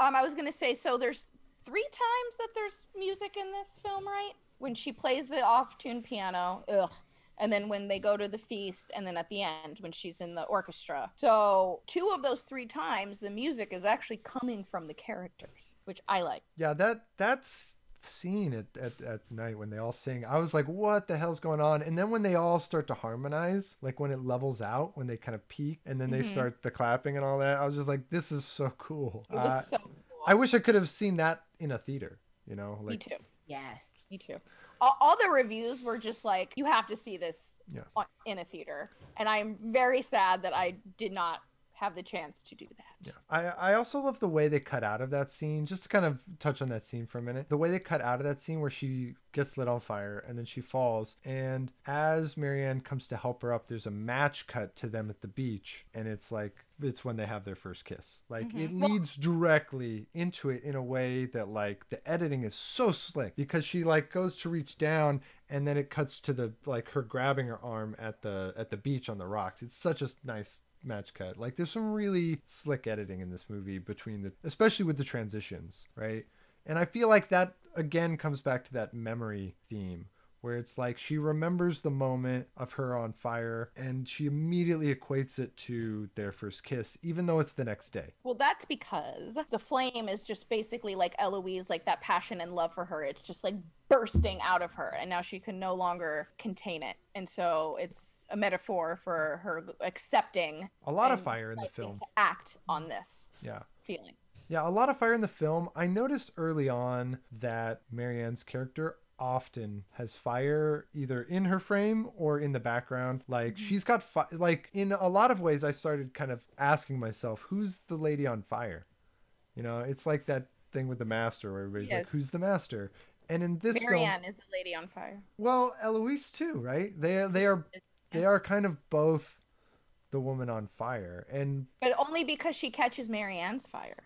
Um, 0.00 0.14
I 0.14 0.22
was 0.22 0.34
gonna 0.34 0.52
say, 0.52 0.74
so 0.74 0.98
there's 0.98 1.30
three 1.64 1.84
times 1.84 2.36
that 2.38 2.48
there's 2.54 2.82
music 2.96 3.36
in 3.36 3.52
this 3.52 3.78
film, 3.82 4.06
right? 4.06 4.32
When 4.58 4.74
she 4.74 4.92
plays 4.92 5.28
the 5.28 5.40
off-tune 5.40 6.02
piano, 6.02 6.64
ugh, 6.68 6.92
and 7.38 7.52
then 7.52 7.68
when 7.68 7.86
they 7.86 8.00
go 8.00 8.16
to 8.16 8.26
the 8.26 8.38
feast, 8.38 8.90
and 8.96 9.06
then 9.06 9.16
at 9.16 9.28
the 9.28 9.42
end 9.42 9.78
when 9.78 9.92
she's 9.92 10.20
in 10.20 10.34
the 10.34 10.42
orchestra. 10.44 11.12
So 11.14 11.80
two 11.86 12.10
of 12.12 12.22
those 12.22 12.42
three 12.42 12.66
times, 12.66 13.20
the 13.20 13.30
music 13.30 13.72
is 13.72 13.84
actually 13.84 14.18
coming 14.18 14.64
from 14.64 14.88
the 14.88 14.94
characters, 14.94 15.74
which 15.84 16.00
I 16.08 16.22
like. 16.22 16.42
Yeah, 16.56 16.74
that 16.74 17.06
that's 17.16 17.76
scene 18.02 18.52
at, 18.54 18.66
at, 18.80 19.00
at 19.00 19.20
night 19.30 19.58
when 19.58 19.70
they 19.70 19.78
all 19.78 19.92
sing 19.92 20.24
i 20.24 20.36
was 20.38 20.54
like 20.54 20.66
what 20.66 21.08
the 21.08 21.16
hell's 21.16 21.40
going 21.40 21.60
on 21.60 21.82
and 21.82 21.96
then 21.98 22.10
when 22.10 22.22
they 22.22 22.34
all 22.34 22.58
start 22.58 22.86
to 22.86 22.94
harmonize 22.94 23.76
like 23.82 23.98
when 24.00 24.10
it 24.10 24.20
levels 24.20 24.62
out 24.62 24.96
when 24.96 25.06
they 25.06 25.16
kind 25.16 25.34
of 25.34 25.46
peak 25.48 25.80
and 25.86 26.00
then 26.00 26.10
they 26.10 26.20
Mhm. 26.20 26.24
start 26.30 26.62
the 26.62 26.70
clapping 26.70 27.16
and 27.16 27.24
all 27.24 27.38
that 27.38 27.58
i 27.58 27.64
was 27.64 27.74
just 27.74 27.88
like 27.88 28.08
this 28.10 28.30
is 28.32 28.44
so 28.44 28.70
cool 28.78 29.26
It 29.30 29.34
was 29.36 29.52
Uh, 29.52 29.62
so 29.62 29.78
cool. 29.78 29.92
I 30.26 30.34
wish 30.34 30.52
I 30.54 30.58
could 30.58 30.74
have 30.74 30.88
seen 30.88 31.16
that 31.16 31.42
in 31.58 31.70
a 31.70 31.78
theater. 31.78 32.18
You 32.46 32.56
know, 32.56 32.78
like 32.82 32.92
Me 32.92 32.96
too. 32.98 33.16
Yes. 33.46 34.02
Me 34.10 34.18
too. 34.18 34.36
All, 34.80 34.96
all 35.00 35.16
the 35.16 35.28
reviews 35.30 35.82
were 35.82 35.96
just 35.98 36.24
like, 36.24 36.52
you 36.56 36.64
have 36.66 36.86
to 36.88 36.96
see 36.96 37.16
this 37.16 37.36
Yeah. 37.72 37.82
on, 37.96 38.04
in 38.26 38.38
a 38.38 38.44
theater. 38.44 38.90
And 39.16 39.28
I'm 39.28 39.56
very 39.62 40.02
sad 40.02 40.42
that 40.42 40.54
I 40.54 40.76
did 40.98 41.12
not 41.12 41.40
have 41.78 41.94
the 41.94 42.02
chance 42.02 42.42
to 42.42 42.56
do 42.56 42.66
that. 42.76 42.84
Yeah. 43.00 43.12
I, 43.30 43.70
I 43.70 43.74
also 43.74 44.00
love 44.00 44.18
the 44.18 44.28
way 44.28 44.48
they 44.48 44.58
cut 44.58 44.82
out 44.82 45.00
of 45.00 45.10
that 45.10 45.30
scene. 45.30 45.64
Just 45.64 45.84
to 45.84 45.88
kind 45.88 46.04
of 46.04 46.20
touch 46.40 46.60
on 46.60 46.68
that 46.68 46.84
scene 46.84 47.06
for 47.06 47.18
a 47.18 47.22
minute. 47.22 47.48
The 47.48 47.56
way 47.56 47.70
they 47.70 47.78
cut 47.78 48.00
out 48.00 48.18
of 48.18 48.26
that 48.26 48.40
scene 48.40 48.60
where 48.60 48.70
she 48.70 49.14
gets 49.32 49.56
lit 49.56 49.68
on 49.68 49.78
fire 49.78 50.24
and 50.26 50.36
then 50.36 50.44
she 50.44 50.60
falls. 50.60 51.16
And 51.24 51.70
as 51.86 52.36
Marianne 52.36 52.80
comes 52.80 53.06
to 53.08 53.16
help 53.16 53.42
her 53.42 53.52
up, 53.52 53.68
there's 53.68 53.86
a 53.86 53.92
match 53.92 54.48
cut 54.48 54.74
to 54.76 54.88
them 54.88 55.08
at 55.08 55.20
the 55.20 55.28
beach. 55.28 55.86
And 55.94 56.08
it's 56.08 56.32
like, 56.32 56.64
it's 56.82 57.04
when 57.04 57.16
they 57.16 57.26
have 57.26 57.44
their 57.44 57.54
first 57.54 57.84
kiss. 57.84 58.22
Like 58.28 58.52
it 58.54 58.70
mm-hmm. 58.70 58.84
leads 58.84 59.16
directly 59.16 60.08
into 60.14 60.50
it 60.50 60.64
in 60.64 60.74
a 60.74 60.82
way 60.82 61.26
that 61.26 61.48
like 61.48 61.88
the 61.90 62.06
editing 62.10 62.42
is 62.42 62.54
so 62.54 62.90
slick 62.90 63.36
because 63.36 63.64
she 63.64 63.84
like 63.84 64.12
goes 64.12 64.36
to 64.42 64.48
reach 64.48 64.78
down 64.78 65.20
and 65.48 65.66
then 65.66 65.76
it 65.76 65.90
cuts 65.90 66.20
to 66.20 66.32
the 66.32 66.52
like 66.66 66.90
her 66.90 67.02
grabbing 67.02 67.46
her 67.46 67.62
arm 67.64 67.96
at 67.98 68.22
the 68.22 68.52
at 68.56 68.70
the 68.70 68.76
beach 68.76 69.08
on 69.08 69.18
the 69.18 69.26
rocks. 69.26 69.62
It's 69.62 69.76
such 69.76 70.02
a 70.02 70.08
nice 70.24 70.60
match 70.82 71.14
cut. 71.14 71.36
Like 71.36 71.56
there's 71.56 71.70
some 71.70 71.92
really 71.92 72.40
slick 72.44 72.86
editing 72.86 73.20
in 73.20 73.30
this 73.30 73.46
movie 73.48 73.78
between 73.78 74.22
the 74.22 74.32
especially 74.44 74.84
with 74.84 74.98
the 74.98 75.04
transitions, 75.04 75.86
right? 75.94 76.26
And 76.66 76.78
I 76.78 76.84
feel 76.84 77.08
like 77.08 77.28
that 77.28 77.54
again 77.74 78.16
comes 78.16 78.40
back 78.40 78.64
to 78.64 78.72
that 78.74 78.94
memory 78.94 79.54
theme 79.68 80.06
where 80.40 80.56
it's 80.56 80.78
like 80.78 80.98
she 80.98 81.18
remembers 81.18 81.80
the 81.80 81.90
moment 81.90 82.46
of 82.56 82.72
her 82.72 82.96
on 82.96 83.12
fire 83.12 83.70
and 83.76 84.08
she 84.08 84.26
immediately 84.26 84.94
equates 84.94 85.38
it 85.38 85.56
to 85.56 86.08
their 86.14 86.32
first 86.32 86.62
kiss 86.62 86.96
even 87.02 87.26
though 87.26 87.40
it's 87.40 87.52
the 87.52 87.64
next 87.64 87.90
day. 87.90 88.12
Well, 88.22 88.34
that's 88.34 88.64
because 88.64 89.36
the 89.50 89.58
flame 89.58 90.08
is 90.08 90.22
just 90.22 90.48
basically 90.48 90.94
like 90.94 91.14
Eloise, 91.18 91.68
like 91.70 91.84
that 91.86 92.00
passion 92.00 92.40
and 92.40 92.52
love 92.52 92.72
for 92.74 92.84
her. 92.84 93.02
It's 93.02 93.20
just 93.22 93.42
like 93.44 93.54
bursting 93.88 94.38
out 94.42 94.60
of 94.60 94.72
her, 94.72 94.94
and 95.00 95.08
now 95.08 95.22
she 95.22 95.38
can 95.40 95.58
no 95.58 95.74
longer 95.74 96.28
contain 96.38 96.82
it. 96.82 96.96
And 97.14 97.26
so 97.28 97.78
it's 97.80 98.20
a 98.30 98.36
metaphor 98.36 98.96
for 99.02 99.40
her 99.42 99.64
accepting 99.80 100.68
A 100.86 100.92
lot 100.92 101.10
of 101.10 101.20
fire 101.20 101.50
in 101.52 101.58
the 101.58 101.68
film. 101.72 101.98
to 101.98 102.04
act 102.16 102.58
on 102.68 102.88
this 102.88 103.30
Yeah. 103.40 103.62
feeling. 103.82 104.14
Yeah, 104.48 104.66
a 104.66 104.70
lot 104.70 104.88
of 104.88 104.98
fire 104.98 105.12
in 105.14 105.20
the 105.20 105.28
film. 105.28 105.68
I 105.76 105.86
noticed 105.86 106.30
early 106.36 106.68
on 106.68 107.18
that 107.32 107.82
Marianne's 107.90 108.42
character 108.42 108.96
often 109.18 109.84
has 109.92 110.14
fire 110.16 110.86
either 110.94 111.22
in 111.22 111.46
her 111.46 111.58
frame 111.58 112.08
or 112.16 112.38
in 112.38 112.52
the 112.52 112.60
background. 112.60 113.22
Like 113.28 113.54
mm-hmm. 113.54 113.64
she's 113.64 113.84
got 113.84 114.02
fi- 114.02 114.26
like 114.32 114.70
in 114.72 114.92
a 114.92 115.08
lot 115.08 115.30
of 115.30 115.40
ways 115.40 115.64
I 115.64 115.70
started 115.70 116.14
kind 116.14 116.30
of 116.30 116.44
asking 116.58 116.98
myself, 116.98 117.46
who's 117.48 117.78
the 117.88 117.96
lady 117.96 118.26
on 118.26 118.42
fire? 118.42 118.86
You 119.54 119.62
know, 119.62 119.80
it's 119.80 120.06
like 120.06 120.26
that 120.26 120.46
thing 120.72 120.88
with 120.88 120.98
the 120.98 121.04
master 121.04 121.52
where 121.52 121.62
everybody's 121.62 121.92
like, 121.92 122.08
who's 122.08 122.30
the 122.30 122.38
master? 122.38 122.92
And 123.28 123.42
in 123.42 123.58
this 123.58 123.76
film, 123.78 123.90
Marianne 123.90 124.24
is 124.24 124.36
the 124.36 124.44
lady 124.52 124.74
on 124.74 124.86
fire. 124.88 125.20
well, 125.36 125.76
Eloise 125.82 126.32
too, 126.32 126.54
right? 126.54 126.98
They 126.98 127.26
they 127.28 127.46
are 127.46 127.66
they 128.12 128.24
are 128.24 128.40
kind 128.40 128.64
of 128.64 128.78
both 128.88 129.38
the 130.10 130.20
woman 130.20 130.48
on 130.48 130.68
fire. 130.76 131.26
And 131.30 131.66
But 131.80 131.92
only 131.98 132.24
because 132.24 132.56
she 132.56 132.70
catches 132.70 133.08
Marianne's 133.08 133.66
fire. 133.66 133.96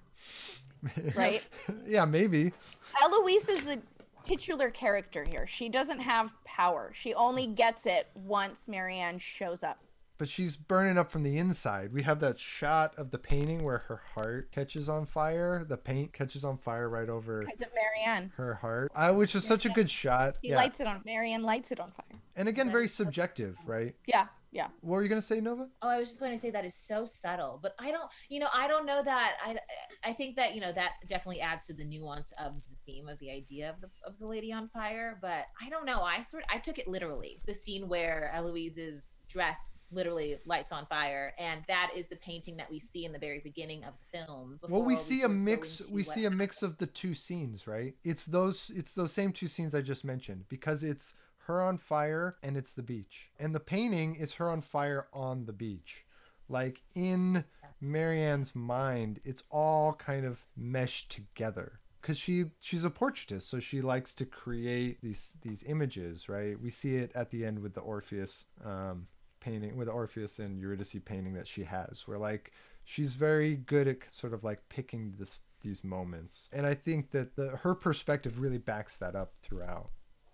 Right? 1.15 1.45
yeah, 1.87 2.05
maybe. 2.05 2.53
Eloise 3.01 3.49
is 3.49 3.61
the 3.61 3.81
titular 4.23 4.71
character 4.71 5.25
here. 5.31 5.47
She 5.47 5.69
doesn't 5.69 6.01
have 6.01 6.33
power. 6.45 6.93
She 6.95 7.15
only 7.15 7.47
gets 7.47 7.87
it 7.87 8.09
once 8.15 8.67
Marianne 8.69 9.19
shows 9.19 9.63
up. 9.63 9.79
but 10.19 10.29
she's 10.29 10.57
burning 10.57 10.97
up 10.99 11.11
from 11.11 11.25
the 11.25 11.37
inside. 11.37 11.93
We 11.93 12.03
have 12.03 12.21
that 12.21 12.39
shot 12.39 12.95
of 12.97 13.11
the 13.11 13.19
painting 13.19 13.65
where 13.65 13.79
her 13.79 14.01
heart 14.15 14.53
catches 14.53 14.89
on 14.89 15.05
fire. 15.07 15.65
The 15.65 15.77
paint 15.77 16.13
catches 16.13 16.45
on 16.45 16.59
fire 16.59 16.89
right 16.89 17.09
over 17.09 17.41
Because 17.41 17.61
of 17.63 17.69
Marianne. 17.75 18.31
her 18.37 18.55
heart, 18.55 18.93
I, 18.95 19.11
which 19.11 19.35
is 19.35 19.45
such 19.45 19.67
a 19.67 19.71
good 19.71 19.91
shot. 19.91 20.37
He 20.41 20.51
Yeah, 20.51 20.57
lights 20.59 20.79
it 20.79 20.87
on 20.87 21.03
Marianne 21.05 21.43
lights 21.43 21.73
it 21.73 21.81
on 21.81 21.91
fire. 21.91 22.21
and 22.37 22.49
again, 22.49 22.71
very 22.71 22.87
subjective, 22.87 23.57
right? 23.67 23.97
Yeah, 24.07 24.29
yeah. 24.53 24.69
What 24.83 24.97
were 24.97 25.03
you 25.03 25.09
gonna 25.09 25.23
say, 25.23 25.41
Nova? 25.41 25.67
Oh, 25.81 25.89
I 25.89 25.99
was 25.99 26.09
just 26.09 26.21
going 26.21 26.33
to 26.33 26.39
say 26.39 26.51
that 26.51 26.65
is 26.65 26.75
so 26.75 27.07
subtle, 27.07 27.59
but 27.63 27.75
I 27.79 27.91
don't, 27.91 28.09
you 28.29 28.39
know, 28.39 28.49
I 28.55 28.69
don't 28.69 28.85
know 28.85 29.03
that. 29.03 29.37
I, 29.43 29.57
I 30.05 30.13
think 30.13 30.37
that 30.37 30.55
you 30.55 30.61
know 30.61 30.73
that 30.73 30.93
definitely 31.09 31.41
adds 31.41 31.67
to 31.67 31.73
the 31.73 31.85
nuance 31.85 32.33
of 32.39 32.53
the 32.55 32.77
theme 32.93 33.09
of 33.09 33.19
the 33.19 33.31
idea 33.31 33.71
of 33.71 33.81
the 33.81 33.89
of 34.07 34.19
the 34.19 34.27
lady 34.27 34.53
on 34.53 34.69
fire. 34.69 35.19
But 35.23 35.47
I 35.61 35.71
don't 35.71 35.87
know. 35.87 36.03
I 36.03 36.21
sort 36.21 36.45
I 36.53 36.59
took 36.59 36.79
it 36.79 36.87
literally. 36.87 37.41
The 37.47 37.55
scene 37.55 37.89
where 37.89 38.31
Eloise's 38.35 39.05
dress 39.27 39.59
literally 39.91 40.37
lights 40.45 40.71
on 40.71 40.85
fire, 40.85 41.33
and 41.39 41.63
that 41.69 41.91
is 41.97 42.09
the 42.09 42.17
painting 42.17 42.59
that 42.59 42.71
we 42.71 42.79
see 42.79 43.07
in 43.07 43.13
the 43.13 43.19
very 43.19 43.41
beginning 43.41 43.85
of 43.85 43.95
the 44.01 44.19
film. 44.19 44.59
Well, 44.69 44.83
we 44.83 44.95
before 44.95 45.05
see 45.05 45.19
a 45.19 45.21
sort 45.21 45.31
of 45.31 45.37
go 45.37 45.43
mix. 45.43 45.83
We 45.89 46.03
what 46.03 46.15
see 46.15 46.25
a 46.27 46.31
mix 46.31 46.63
of 46.63 46.77
the 46.77 46.87
two 46.87 47.15
scenes, 47.15 47.67
right? 47.67 47.95
It's 48.05 48.27
those. 48.27 48.71
It's 48.75 48.93
those 48.93 49.13
same 49.13 49.33
two 49.33 49.49
scenes 49.49 49.75
I 49.75 49.81
just 49.81 50.05
mentioned 50.05 50.45
because 50.51 50.85
it's 50.85 51.15
her 51.47 51.63
on 51.63 51.79
fire 51.79 52.37
and 52.43 52.57
it's 52.57 52.73
the 52.73 52.83
beach, 52.83 53.31
and 53.39 53.55
the 53.55 53.61
painting 53.61 54.15
is 54.15 54.35
her 54.35 54.51
on 54.51 54.63
fire 54.63 55.07
on 55.13 55.47
the 55.47 55.53
beach. 55.53 56.05
Like 56.49 56.83
in 56.95 57.45
Marianne's 57.81 58.55
mind, 58.55 59.21
it's 59.25 59.43
all 59.51 59.95
kind 59.95 60.27
of 60.27 60.47
meshed 60.57 61.11
together 61.11 61.81
because 62.01 62.19
she 62.19 62.47
she's 62.61 62.85
a 62.85 62.91
portraitist, 62.91 63.43
so 63.43 63.61
she 63.61 63.81
likes 63.81 64.13
to 64.15 64.27
create 64.27 65.01
these 65.03 65.35
these 65.43 65.63
images, 65.65 66.29
right? 66.29 66.61
We 66.61 66.71
see 66.71 66.97
it 66.97 67.13
at 67.15 67.31
the 67.31 67.45
end 67.45 67.61
with 67.61 67.75
the 67.75 67.81
Orpheus 67.81 68.47
um, 68.65 69.07
painting, 69.41 69.77
with 69.77 69.89
Orpheus 69.89 70.39
and 70.39 70.59
Eurydice 70.59 70.97
painting 71.05 71.35
that 71.35 71.47
she 71.47 71.65
has, 71.65 72.07
where 72.07 72.19
like 72.19 72.53
she's 72.85 73.15
very 73.15 73.55
good 73.55 73.89
at 73.89 74.11
sort 74.11 74.35
of 74.35 74.45
like 74.45 74.69
picking 74.69 75.15
this 75.19 75.41
these 75.63 75.85
moments, 75.85 76.51
and 76.53 76.67
I 76.67 76.75
think 76.75 77.13
that 77.13 77.37
the 77.37 77.57
her 77.59 77.75
perspective 77.75 78.41
really 78.41 78.59
backs 78.59 78.97
that 78.97 79.15
up 79.15 79.35
throughout, 79.41 79.91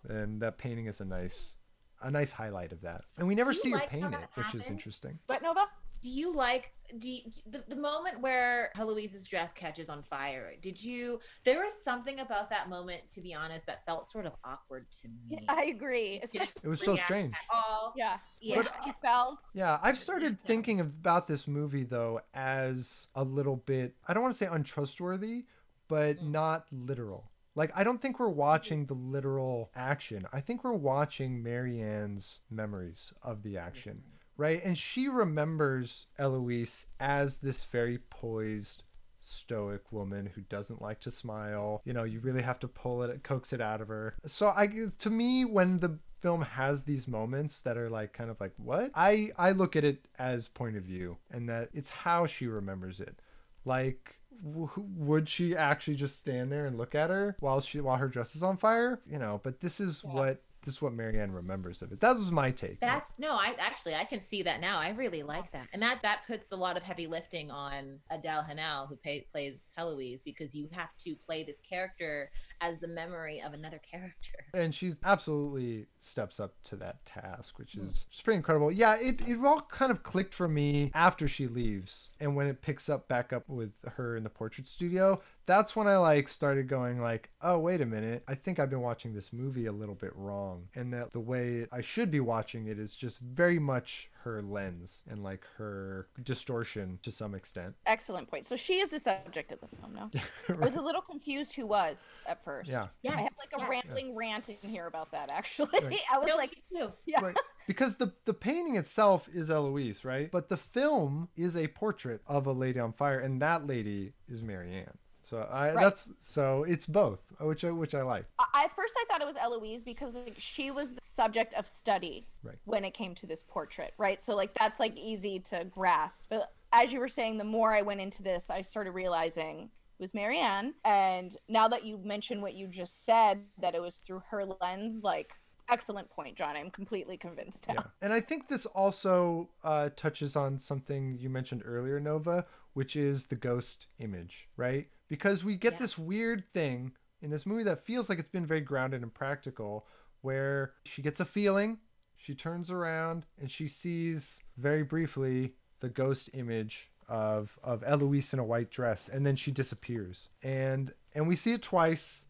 and 0.09 0.41
that 0.41 0.59
painting 0.59 0.87
is 0.87 1.01
a 1.01 1.05
nice 1.05 1.57
a 2.03 2.11
nice 2.11 2.31
highlight 2.31 2.73
of 2.73 2.81
that. 2.83 3.03
And 3.17 3.27
we 3.27 3.35
never 3.35 3.53
see 3.53 3.71
her 3.71 3.77
like 3.77 3.91
how 3.91 4.09
paint 4.09 4.15
it, 4.15 4.29
which 4.35 4.55
is 4.55 4.69
interesting. 4.71 5.19
What 5.27 5.43
Nova? 5.43 5.67
do 6.01 6.11
you 6.11 6.33
like 6.33 6.73
do 6.99 7.11
you, 7.11 7.21
the, 7.51 7.63
the 7.69 7.77
moment 7.77 8.21
where 8.21 8.71
Heloise's 8.75 9.27
dress 9.27 9.53
catches 9.53 9.89
on 9.89 10.03
fire 10.03 10.55
did 10.63 10.83
you 10.83 11.21
there 11.45 11.59
was 11.59 11.73
something 11.85 12.21
about 12.21 12.49
that 12.51 12.69
moment 12.69 13.03
to 13.11 13.21
be 13.21 13.35
honest 13.35 13.67
that 13.67 13.85
felt 13.85 14.09
sort 14.09 14.25
of 14.25 14.33
awkward 14.45 14.87
to 15.03 15.09
me 15.29 15.45
I 15.49 15.65
agree. 15.65 16.21
Especially 16.23 16.63
It 16.65 16.69
was 16.69 16.81
so 16.81 16.95
strange. 16.95 17.35
at 17.35 17.55
all. 17.55 17.93
yeah. 17.97 18.19
yeah 18.41 18.63
She 18.85 18.93
fell. 19.03 19.39
Yeah, 19.55 19.79
I've 19.83 19.99
started 19.99 20.39
thinking 20.47 20.81
about 20.81 21.27
this 21.27 21.47
movie 21.47 21.85
though 21.85 22.21
as 22.33 23.09
a 23.15 23.25
little 23.25 23.57
bit 23.57 23.95
I 24.07 24.15
don't 24.15 24.23
want 24.23 24.35
to 24.35 24.39
say 24.39 24.51
untrustworthy, 24.51 25.45
but 25.89 26.19
mm. 26.19 26.31
not 26.31 26.67
literal. 26.71 27.31
Like 27.59 27.73
I 27.75 27.83
don't 27.83 28.01
think 28.01 28.21
we're 28.21 28.29
watching 28.29 28.87
mm-hmm. 28.87 28.95
the 28.95 29.17
literal 29.17 29.71
action. 29.75 30.27
I 30.33 30.41
think 30.41 30.63
we're 30.63 30.73
watching 30.73 31.43
Marianne's 31.43 32.41
memories 32.49 33.13
of 33.21 33.43
the 33.43 33.59
action. 33.59 33.95
Mm-hmm. 33.95 34.15
Right? 34.43 34.65
And 34.65 34.79
she 34.79 35.09
remembers 35.09 36.07
Eloise 36.17 36.87
as 37.01 37.39
this 37.39 37.65
very 37.65 37.99
poised 37.99 38.85
stoic 39.21 39.91
woman 39.91 40.31
who 40.33 40.43
doesn't 40.43 40.81
like 40.81 41.01
to 41.01 41.11
smile. 41.11 41.83
You 41.85 41.93
know, 41.93 42.05
you 42.05 42.21
really 42.21 42.43
have 42.43 42.61
to 42.61 42.69
pull 42.69 43.03
it, 43.03 43.25
coax 43.25 43.53
it 43.53 43.61
out 43.61 43.81
of 43.81 43.89
her. 43.89 44.15
So 44.25 44.53
I, 44.57 44.69
to 45.01 45.11
me, 45.11 45.45
when 45.45 45.81
the 45.81 45.99
film 46.21 46.43
has 46.43 46.85
these 46.85 47.09
moments 47.09 47.63
that 47.63 47.77
are 47.77 47.91
like 47.91 48.13
kind 48.13 48.31
of 48.31 48.41
like 48.41 48.53
what 48.57 48.91
I 48.95 49.31
I 49.37 49.53
look 49.53 49.77
at 49.77 49.85
it 49.85 50.07
as 50.19 50.49
point 50.49 50.77
of 50.77 50.83
view 50.83 51.17
and 51.31 51.49
that 51.49 51.69
it's 51.73 51.91
how 51.91 52.27
she 52.27 52.47
remembers 52.47 53.01
it. 53.01 53.21
Like 53.65 54.21
would 54.43 55.29
she 55.29 55.57
actually 55.57 55.97
just 55.97 56.17
stand 56.17 56.53
there 56.53 56.67
and 56.67 56.79
look 56.79 56.95
at 56.95 57.11
her 57.11 57.37
while 57.41 57.61
she 57.61 57.81
while 57.81 57.97
her 57.97 58.09
dress 58.09 58.37
is 58.37 58.43
on 58.43 58.57
fire? 58.57 59.01
You 59.07 59.19
know, 59.19 59.41
but 59.43 59.61
this 59.61 59.81
is 59.81 60.05
what 60.05 60.43
this 60.65 60.75
is 60.75 60.83
what 60.83 60.93
Marianne 60.93 61.33
remembers 61.33 61.83
of 61.83 61.93
it. 61.93 62.01
That 62.01 62.17
was 62.17 62.33
my 62.33 62.51
take. 62.51 62.81
That's 62.81 63.19
no, 63.19 63.33
I 63.33 63.55
actually 63.59 63.95
I 63.95 64.05
can 64.05 64.21
see 64.21 64.43
that 64.43 64.61
now. 64.61 64.79
I 64.79 64.91
really 64.91 65.23
like 65.23 65.51
that, 65.53 65.69
and 65.73 65.83
that 65.83 66.03
that 66.03 66.21
puts 66.27 66.53
a 66.53 66.57
lot 66.57 66.77
of 66.77 66.83
heavy 66.83 67.07
lifting 67.07 67.51
on 67.51 67.99
Adèle 68.13 68.47
Haenel, 68.49 68.89
who 68.89 68.97
pay, 68.97 69.27
plays 69.33 69.61
Heloise, 69.77 70.23
because 70.23 70.55
you 70.55 70.69
have 70.73 70.91
to 71.05 71.15
play 71.15 71.43
this 71.45 71.61
character 71.61 72.31
as 72.61 72.79
the 72.79 72.89
memory 72.89 73.43
of 73.43 73.55
another 73.55 73.81
character. 73.91 74.33
and 74.55 74.75
she 74.75 74.93
absolutely 75.05 75.87
steps 76.01 76.41
up 76.41 76.55
to 76.65 76.77
that 76.77 77.05
task, 77.05 77.59
which 77.59 77.73
hmm. 77.75 77.85
is 77.85 78.05
just 78.11 78.25
pretty 78.25 78.37
incredible. 78.37 78.71
Yeah, 78.71 78.97
it, 79.01 79.27
it 79.29 79.39
all 79.45 79.61
kind 79.63 79.91
of 79.91 80.03
clicked 80.03 80.35
for 80.35 80.49
me 80.49 80.91
after 80.95 81.29
she 81.29 81.47
leaves, 81.47 82.11
and 82.21 82.37
when 82.37 82.47
it 82.47 82.63
picks 82.63 82.89
up 82.89 83.09
back 83.09 83.33
up 83.33 83.49
with 83.49 83.73
her 83.97 84.17
in 84.17 84.25
the 84.25 84.31
portrait 84.31 84.67
studio, 84.67 85.21
that's 85.47 85.75
when 85.75 85.87
I 85.87 85.97
like 85.97 86.29
started 86.29 86.69
going 86.69 87.01
like, 87.01 87.31
oh 87.41 87.59
wait 87.59 87.81
a 87.81 87.87
minute, 87.87 88.23
I 88.29 88.35
think 88.35 88.59
I've 88.59 88.71
been 88.71 88.83
watching 88.83 89.15
this 89.15 89.33
movie 89.33 89.67
a 89.67 89.73
little 89.73 89.95
bit 89.95 90.15
wrong, 90.15 90.69
and 90.75 90.93
that 90.93 91.13
the 91.13 91.21
way 91.21 91.67
I 91.73 91.81
should 91.81 92.11
be 92.11 92.21
watching 92.21 92.67
it 92.67 92.79
is 92.79 92.95
just 92.95 93.19
very 93.21 93.59
much 93.59 94.11
her 94.35 94.43
lens 94.43 95.03
and 95.09 95.23
like 95.23 95.45
her 95.57 96.09
distortion 96.23 96.99
to 97.03 97.11
some 97.11 97.35
extent. 97.35 97.75
Excellent 97.87 98.31
point. 98.31 98.47
So 98.47 98.57
she 98.57 98.81
is 98.81 98.91
the 98.91 99.01
subject 99.01 99.53
of 99.53 99.61
the 99.61 99.69
film 99.77 99.95
now. 99.95 100.11
I 100.49 100.65
was 100.65 100.77
a 100.77 100.83
little 100.83 101.03
confused 101.03 101.55
who 101.55 101.67
was 101.67 101.99
at 102.27 102.45
first. 102.45 102.69
Yeah. 102.71 102.89
Yes, 103.03 103.15
I 103.17 103.23
have 103.23 103.35
like 103.39 103.61
a 103.61 103.63
yeah. 103.63 103.69
rambling 103.69 104.17
rant 104.17 104.49
in 104.49 104.71
here 104.71 104.87
about 104.87 105.11
that 105.13 105.31
actually. 105.31 105.79
Right. 105.83 106.01
I 106.13 106.19
was 106.19 106.29
No, 106.29 106.37
like, 106.37 106.51
me 106.51 106.81
too. 106.81 106.93
yeah. 107.07 107.21
right 107.21 107.37
because 107.69 107.97
the 107.99 108.13
the 108.25 108.35
painting 108.35 108.77
itself 108.77 109.29
is 109.33 109.51
Eloise, 109.51 110.05
right? 110.05 110.31
But 110.33 110.49
the 110.49 110.57
film 110.57 111.29
is 111.37 111.57
a 111.57 111.69
portrait 111.69 112.23
of 112.27 112.47
a 112.47 112.53
lady 112.53 112.81
on 112.81 112.93
fire, 112.93 113.21
and 113.21 113.41
that 113.43 113.67
lady 113.67 114.15
is 114.27 114.43
Marianne. 114.43 114.99
So 115.29 115.47
I 115.51 115.75
Right. 115.75 115.83
that's 115.83 116.11
so 116.19 116.65
it's 116.65 116.87
both, 116.87 117.21
which 117.41 117.63
I 117.63 117.71
which 117.71 117.95
I 117.95 118.03
like. 118.03 118.25
I, 118.39 118.65
at 118.65 118.75
first, 118.75 118.95
I 118.97 119.05
thought 119.09 119.21
it 119.21 119.27
was 119.27 119.37
Eloise 119.37 119.85
because 119.85 120.15
like, 120.15 120.37
she 120.39 120.71
was 120.71 120.95
the 120.95 121.03
subject 121.03 121.53
of 121.55 121.67
study 121.67 122.27
Right. 122.43 122.57
when 122.65 122.83
it 122.85 122.93
came 122.95 123.15
to 123.17 123.27
this 123.27 123.45
portrait, 123.47 123.93
right? 123.99 124.21
So 124.23 124.35
like 124.35 124.55
that's 124.55 124.81
like 124.81 124.97
easy 124.97 125.39
to 125.41 125.65
grasp. 125.65 126.29
But 126.31 126.53
as 126.73 126.93
you 126.95 127.01
were 127.01 127.09
saying, 127.09 127.37
the 127.37 127.45
more 127.45 127.75
I 127.75 127.83
went 127.83 128.01
into 128.01 128.23
this, 128.23 128.49
I 128.49 128.63
started 128.63 128.93
realizing 128.93 129.71
it 129.99 130.03
was 130.03 130.15
Marianne. 130.15 130.75
And 130.85 131.37
now 131.49 131.69
that 131.69 131.85
you 131.85 131.99
mentioned 131.99 132.41
what 132.41 132.55
you 132.55 132.67
just 132.67 133.05
said, 133.05 133.43
that 133.61 133.75
it 133.75 133.83
was 133.83 133.99
through 133.99 134.23
her 134.31 134.47
lens, 134.63 135.03
like 135.03 135.35
excellent 135.69 136.09
point, 136.09 136.37
John. 136.37 136.57
I'm 136.57 136.71
completely 136.71 137.19
convinced 137.19 137.69
now. 137.69 137.75
Yeah. 137.75 137.83
And 138.01 138.15
I 138.15 138.21
think 138.21 138.49
this 138.49 138.65
also 138.65 139.51
uh, 139.63 139.91
touches 139.95 140.37
on 140.37 140.59
something 140.59 141.19
you 141.19 141.29
mentioned 141.29 141.63
earlier, 141.67 142.01
Nova, 142.01 142.47
which 142.73 142.97
is 142.97 143.27
the 143.27 143.37
ghost 143.37 143.89
image, 143.99 144.49
right? 144.57 144.89
Because 145.09 145.45
we 145.45 145.57
get 145.57 145.75
Yeah. 145.75 145.79
this 145.81 145.99
weird 145.99 146.45
thing 146.53 146.93
in 147.21 147.31
this 147.31 147.47
movie 147.47 147.65
that 147.65 147.81
feels 147.85 148.09
like 148.09 148.19
it's 148.19 148.29
been 148.29 148.47
very 148.47 148.61
grounded 148.61 149.03
and 149.03 149.13
practical, 149.13 149.87
where 150.21 150.75
she 150.85 151.03
gets 151.03 151.21
a 151.21 151.25
feeling, 151.25 151.79
she 152.17 152.35
turns 152.35 152.71
around, 152.71 153.27
and 153.39 153.51
she 153.51 153.67
sees 153.69 154.41
very 154.57 154.83
briefly 154.83 155.55
the 155.81 155.89
ghost 155.89 156.31
image 156.35 156.91
of 157.09 157.59
of 157.63 157.83
Eloise 157.87 158.33
in 158.35 158.39
a 158.39 158.45
white 158.45 158.71
dress, 158.71 159.09
and 159.09 159.25
then 159.27 159.35
she 159.37 159.51
disappears. 159.51 160.29
And 160.43 160.93
and 161.15 161.27
we 161.27 161.37
see 161.37 161.53
it 161.53 161.63
twice, 161.63 162.27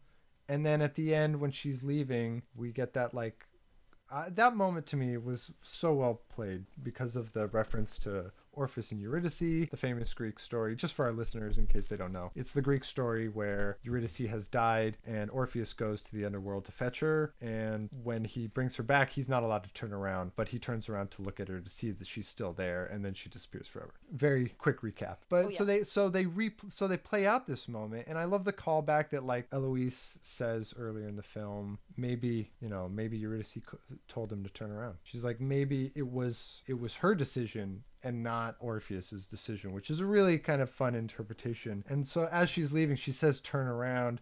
and 0.47 0.65
then 0.65 0.81
at 0.81 0.95
the 0.95 1.13
end 1.13 1.39
when 1.41 1.51
she's 1.51 1.83
leaving, 1.83 2.43
we 2.55 2.71
get 2.71 2.93
that 2.93 3.13
like 3.13 3.45
uh, 4.11 4.29
that 4.31 4.55
moment 4.55 4.87
to 4.87 4.95
me 4.95 5.17
was 5.17 5.51
so 5.61 5.93
well 5.93 6.21
played 6.29 6.65
because 6.81 7.15
of 7.15 7.33
the 7.33 7.47
reference 7.47 7.99
to 7.99 8.31
Orpheus 8.59 8.91
and 8.91 8.99
Eurydice, 8.99 9.39
the 9.39 9.77
famous 9.77 10.13
Greek 10.13 10.37
story. 10.37 10.75
Just 10.75 10.93
for 10.93 11.05
our 11.05 11.13
listeners, 11.13 11.57
in 11.57 11.65
case 11.65 11.87
they 11.87 11.95
don't 11.95 12.11
know, 12.11 12.31
it's 12.35 12.53
the 12.53 12.61
Greek 12.61 12.83
story 12.83 13.29
where 13.29 13.77
Eurydice 13.83 14.17
has 14.29 14.47
died 14.47 14.97
and 15.07 15.31
Orpheus 15.31 15.71
goes 15.73 16.01
to 16.03 16.15
the 16.15 16.25
underworld 16.25 16.65
to 16.65 16.71
fetch 16.71 16.99
her. 16.99 17.33
And 17.41 17.89
when 18.03 18.25
he 18.25 18.47
brings 18.47 18.75
her 18.75 18.83
back, 18.83 19.11
he's 19.11 19.29
not 19.29 19.43
allowed 19.43 19.63
to 19.63 19.73
turn 19.73 19.93
around, 19.93 20.33
but 20.35 20.49
he 20.49 20.59
turns 20.59 20.89
around 20.89 21.11
to 21.11 21.21
look 21.21 21.39
at 21.39 21.47
her 21.47 21.59
to 21.61 21.69
see 21.69 21.91
that 21.91 22.05
she's 22.05 22.27
still 22.27 22.51
there, 22.51 22.85
and 22.85 23.03
then 23.05 23.13
she 23.13 23.29
disappears 23.29 23.67
forever. 23.67 23.93
Very 24.11 24.49
quick 24.57 24.81
recap. 24.81 25.17
But 25.29 25.45
Oh, 25.45 25.49
so 25.51 25.63
they 25.63 25.83
so 25.83 26.09
they 26.09 26.25
re 26.25 26.51
so 26.67 26.87
they 26.87 26.97
play 26.97 27.25
out 27.25 27.47
this 27.47 27.67
moment, 27.69 28.07
and 28.07 28.17
I 28.17 28.25
love 28.25 28.43
the 28.43 28.53
callback 28.53 29.09
that 29.11 29.23
like 29.23 29.47
Eloise 29.53 30.19
says 30.21 30.73
earlier 30.77 31.07
in 31.07 31.15
the 31.15 31.23
film. 31.23 31.79
Maybe 31.99 32.51
you 32.61 32.69
know 32.69 32.89
maybe 32.89 33.17
Eurydice 33.17 33.57
told 34.07 34.31
him 34.31 34.43
to 34.43 34.49
turn 34.49 34.71
around. 34.71 34.95
She's 35.03 35.23
like 35.23 35.39
maybe 35.39 35.91
it 35.95 36.07
was 36.07 36.61
it 36.67 36.79
was 36.79 36.97
her 36.97 37.15
decision 37.15 37.83
and 38.03 38.23
not 38.23 38.55
Orpheus's 38.59 39.27
decision, 39.27 39.73
which 39.73 39.89
is 39.89 39.99
a 39.99 40.05
really 40.05 40.37
kind 40.37 40.61
of 40.61 40.69
fun 40.69 40.95
interpretation. 40.95 41.83
And 41.87 42.07
so 42.07 42.27
as 42.31 42.49
she's 42.49 42.73
leaving, 42.73 42.95
she 42.95 43.11
says 43.11 43.39
turn 43.39 43.67
around. 43.67 44.21